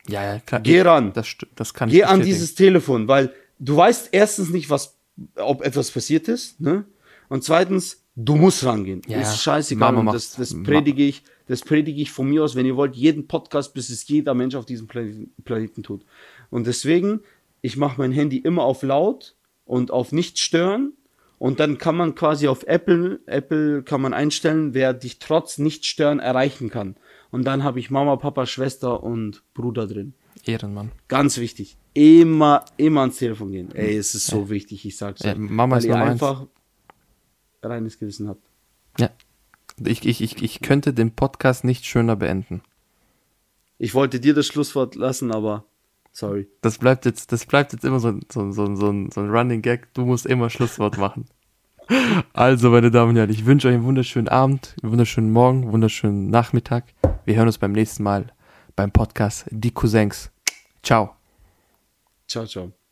Ja, 0.08 0.24
ja, 0.24 0.40
klar. 0.40 0.62
Geh 0.62 0.82
ran. 0.82 1.12
Das, 1.14 1.28
das 1.56 1.74
kann 1.74 1.90
Geh 1.90 2.04
an 2.04 2.22
dieses 2.22 2.56
Telefon, 2.56 3.08
weil 3.08 3.34
du 3.60 3.76
weißt 3.76 4.10
erstens 4.12 4.50
nicht, 4.50 4.70
was, 4.70 4.98
ob 5.36 5.62
etwas 5.62 5.92
passiert 5.92 6.28
ist, 6.28 6.60
ne? 6.62 6.86
Und 7.30 7.44
zweitens, 7.44 8.03
du 8.16 8.36
musst 8.36 8.66
rangehen. 8.66 9.02
Ja, 9.08 9.22
ist 9.22 9.42
scheißegal. 9.42 9.92
Mama 9.92 10.12
das, 10.12 10.36
das 10.36 10.56
predige 10.64 11.04
ich 11.04 11.24
das 11.48 11.62
predige 11.62 12.02
ich 12.02 12.12
von 12.12 12.30
mir 12.30 12.44
aus, 12.44 12.56
wenn 12.56 12.66
ihr 12.66 12.76
wollt, 12.76 12.96
jeden 12.96 13.28
Podcast, 13.28 13.74
bis 13.74 13.90
es 13.90 14.08
jeder 14.08 14.34
Mensch 14.34 14.56
auf 14.56 14.66
diesem 14.66 14.88
Planeten 14.88 15.84
tut. 15.84 16.06
Und 16.50 16.68
deswegen, 16.68 17.22
ich 17.62 17.78
mache 17.78 18.00
mein 18.00 18.12
Handy 18.12 18.38
immer 18.38 18.64
auf 18.64 18.84
laut 18.84 19.36
und 19.66 19.92
auf 19.92 20.12
nicht 20.12 20.40
stören. 20.40 20.94
Und 21.40 21.60
dann 21.60 21.78
kann 21.78 21.98
man 21.98 22.16
quasi 22.16 22.48
auf 22.48 22.64
Apple, 22.64 23.20
Apple 23.26 23.84
kann 23.84 24.02
man 24.02 24.14
einstellen, 24.14 24.74
wer 24.74 24.94
dich 24.94 25.20
trotz 25.20 25.58
nicht 25.58 25.86
stören 25.86 26.20
erreichen 26.20 26.70
kann. 26.70 26.96
Und 27.32 27.44
dann 27.44 27.64
habe 27.64 27.80
ich 27.80 27.92
Mama, 27.92 28.16
Papa, 28.16 28.46
Schwester 28.46 29.04
und 29.04 29.44
Bruder 29.54 29.86
drin. 29.86 30.14
Ehrenmann. 30.46 30.92
Ganz 31.10 31.38
wichtig. 31.40 31.78
Immer, 31.94 32.64
immer 32.78 33.02
ans 33.02 33.18
Telefon 33.18 33.52
gehen. 33.52 33.70
Ey, 33.74 33.98
es 33.98 34.16
ist 34.16 34.28
so 34.28 34.44
ja. 34.44 34.50
wichtig, 34.50 34.86
ich 34.86 34.98
sag's 34.98 35.22
ja, 35.24 35.36
Mama 35.36 35.78
ist 35.78 35.86
ihr 35.86 35.96
einfach 35.96 36.42
eins. 36.42 36.50
Reines 37.64 38.00
Gewissen 38.00 38.28
habt. 38.28 38.42
Ja, 39.00 39.10
ich, 39.84 40.06
ich, 40.06 40.22
ich, 40.22 40.42
ich 40.44 40.62
könnte 40.62 40.94
den 40.94 41.12
Podcast 41.12 41.64
nicht 41.64 41.86
schöner 41.86 42.16
beenden. 42.16 42.62
Ich 43.78 43.94
wollte 43.94 44.20
dir 44.20 44.34
das 44.34 44.48
Schlusswort 44.48 44.96
lassen, 44.96 45.32
aber 45.32 45.66
sorry. 46.12 46.48
Das 46.62 46.78
bleibt 46.78 47.06
jetzt, 47.06 47.32
das 47.32 47.46
bleibt 47.46 47.74
jetzt 47.74 47.84
immer 47.84 48.00
so, 48.00 48.20
so, 48.32 48.52
so, 48.52 48.76
so, 48.76 48.90
ein, 48.90 49.12
so 49.12 49.22
ein 49.22 49.30
Running 49.30 49.62
Gag. 49.62 49.94
Du 49.94 50.06
musst 50.06 50.26
immer 50.26 50.50
Schlusswort 50.50 50.98
machen. 50.98 51.26
Also, 52.32 52.70
meine 52.70 52.92
Damen 52.92 53.10
und 53.10 53.18
Herren, 53.18 53.30
ich 53.30 53.46
wünsche 53.46 53.68
euch 53.68 53.74
einen 53.74 53.84
wunderschönen 53.84 54.30
Abend, 54.30 54.74
einen 54.82 54.94
wunderschönen 54.94 55.32
Morgen, 55.32 55.64
einen 55.64 55.72
wunderschönen 55.74 56.30
Nachmittag. 56.30 56.86
Wir 57.26 57.36
hören 57.36 57.48
uns 57.48 57.58
beim 57.58 57.74
nächsten 57.74 58.04
Mal 58.04 58.32
beim 58.78 58.90
Podcast 58.90 59.46
Die 59.52 59.72
Cousins. 59.72 60.32
Ciao. 60.82 61.16
Ciao, 62.28 62.46
ciao. 62.46 62.83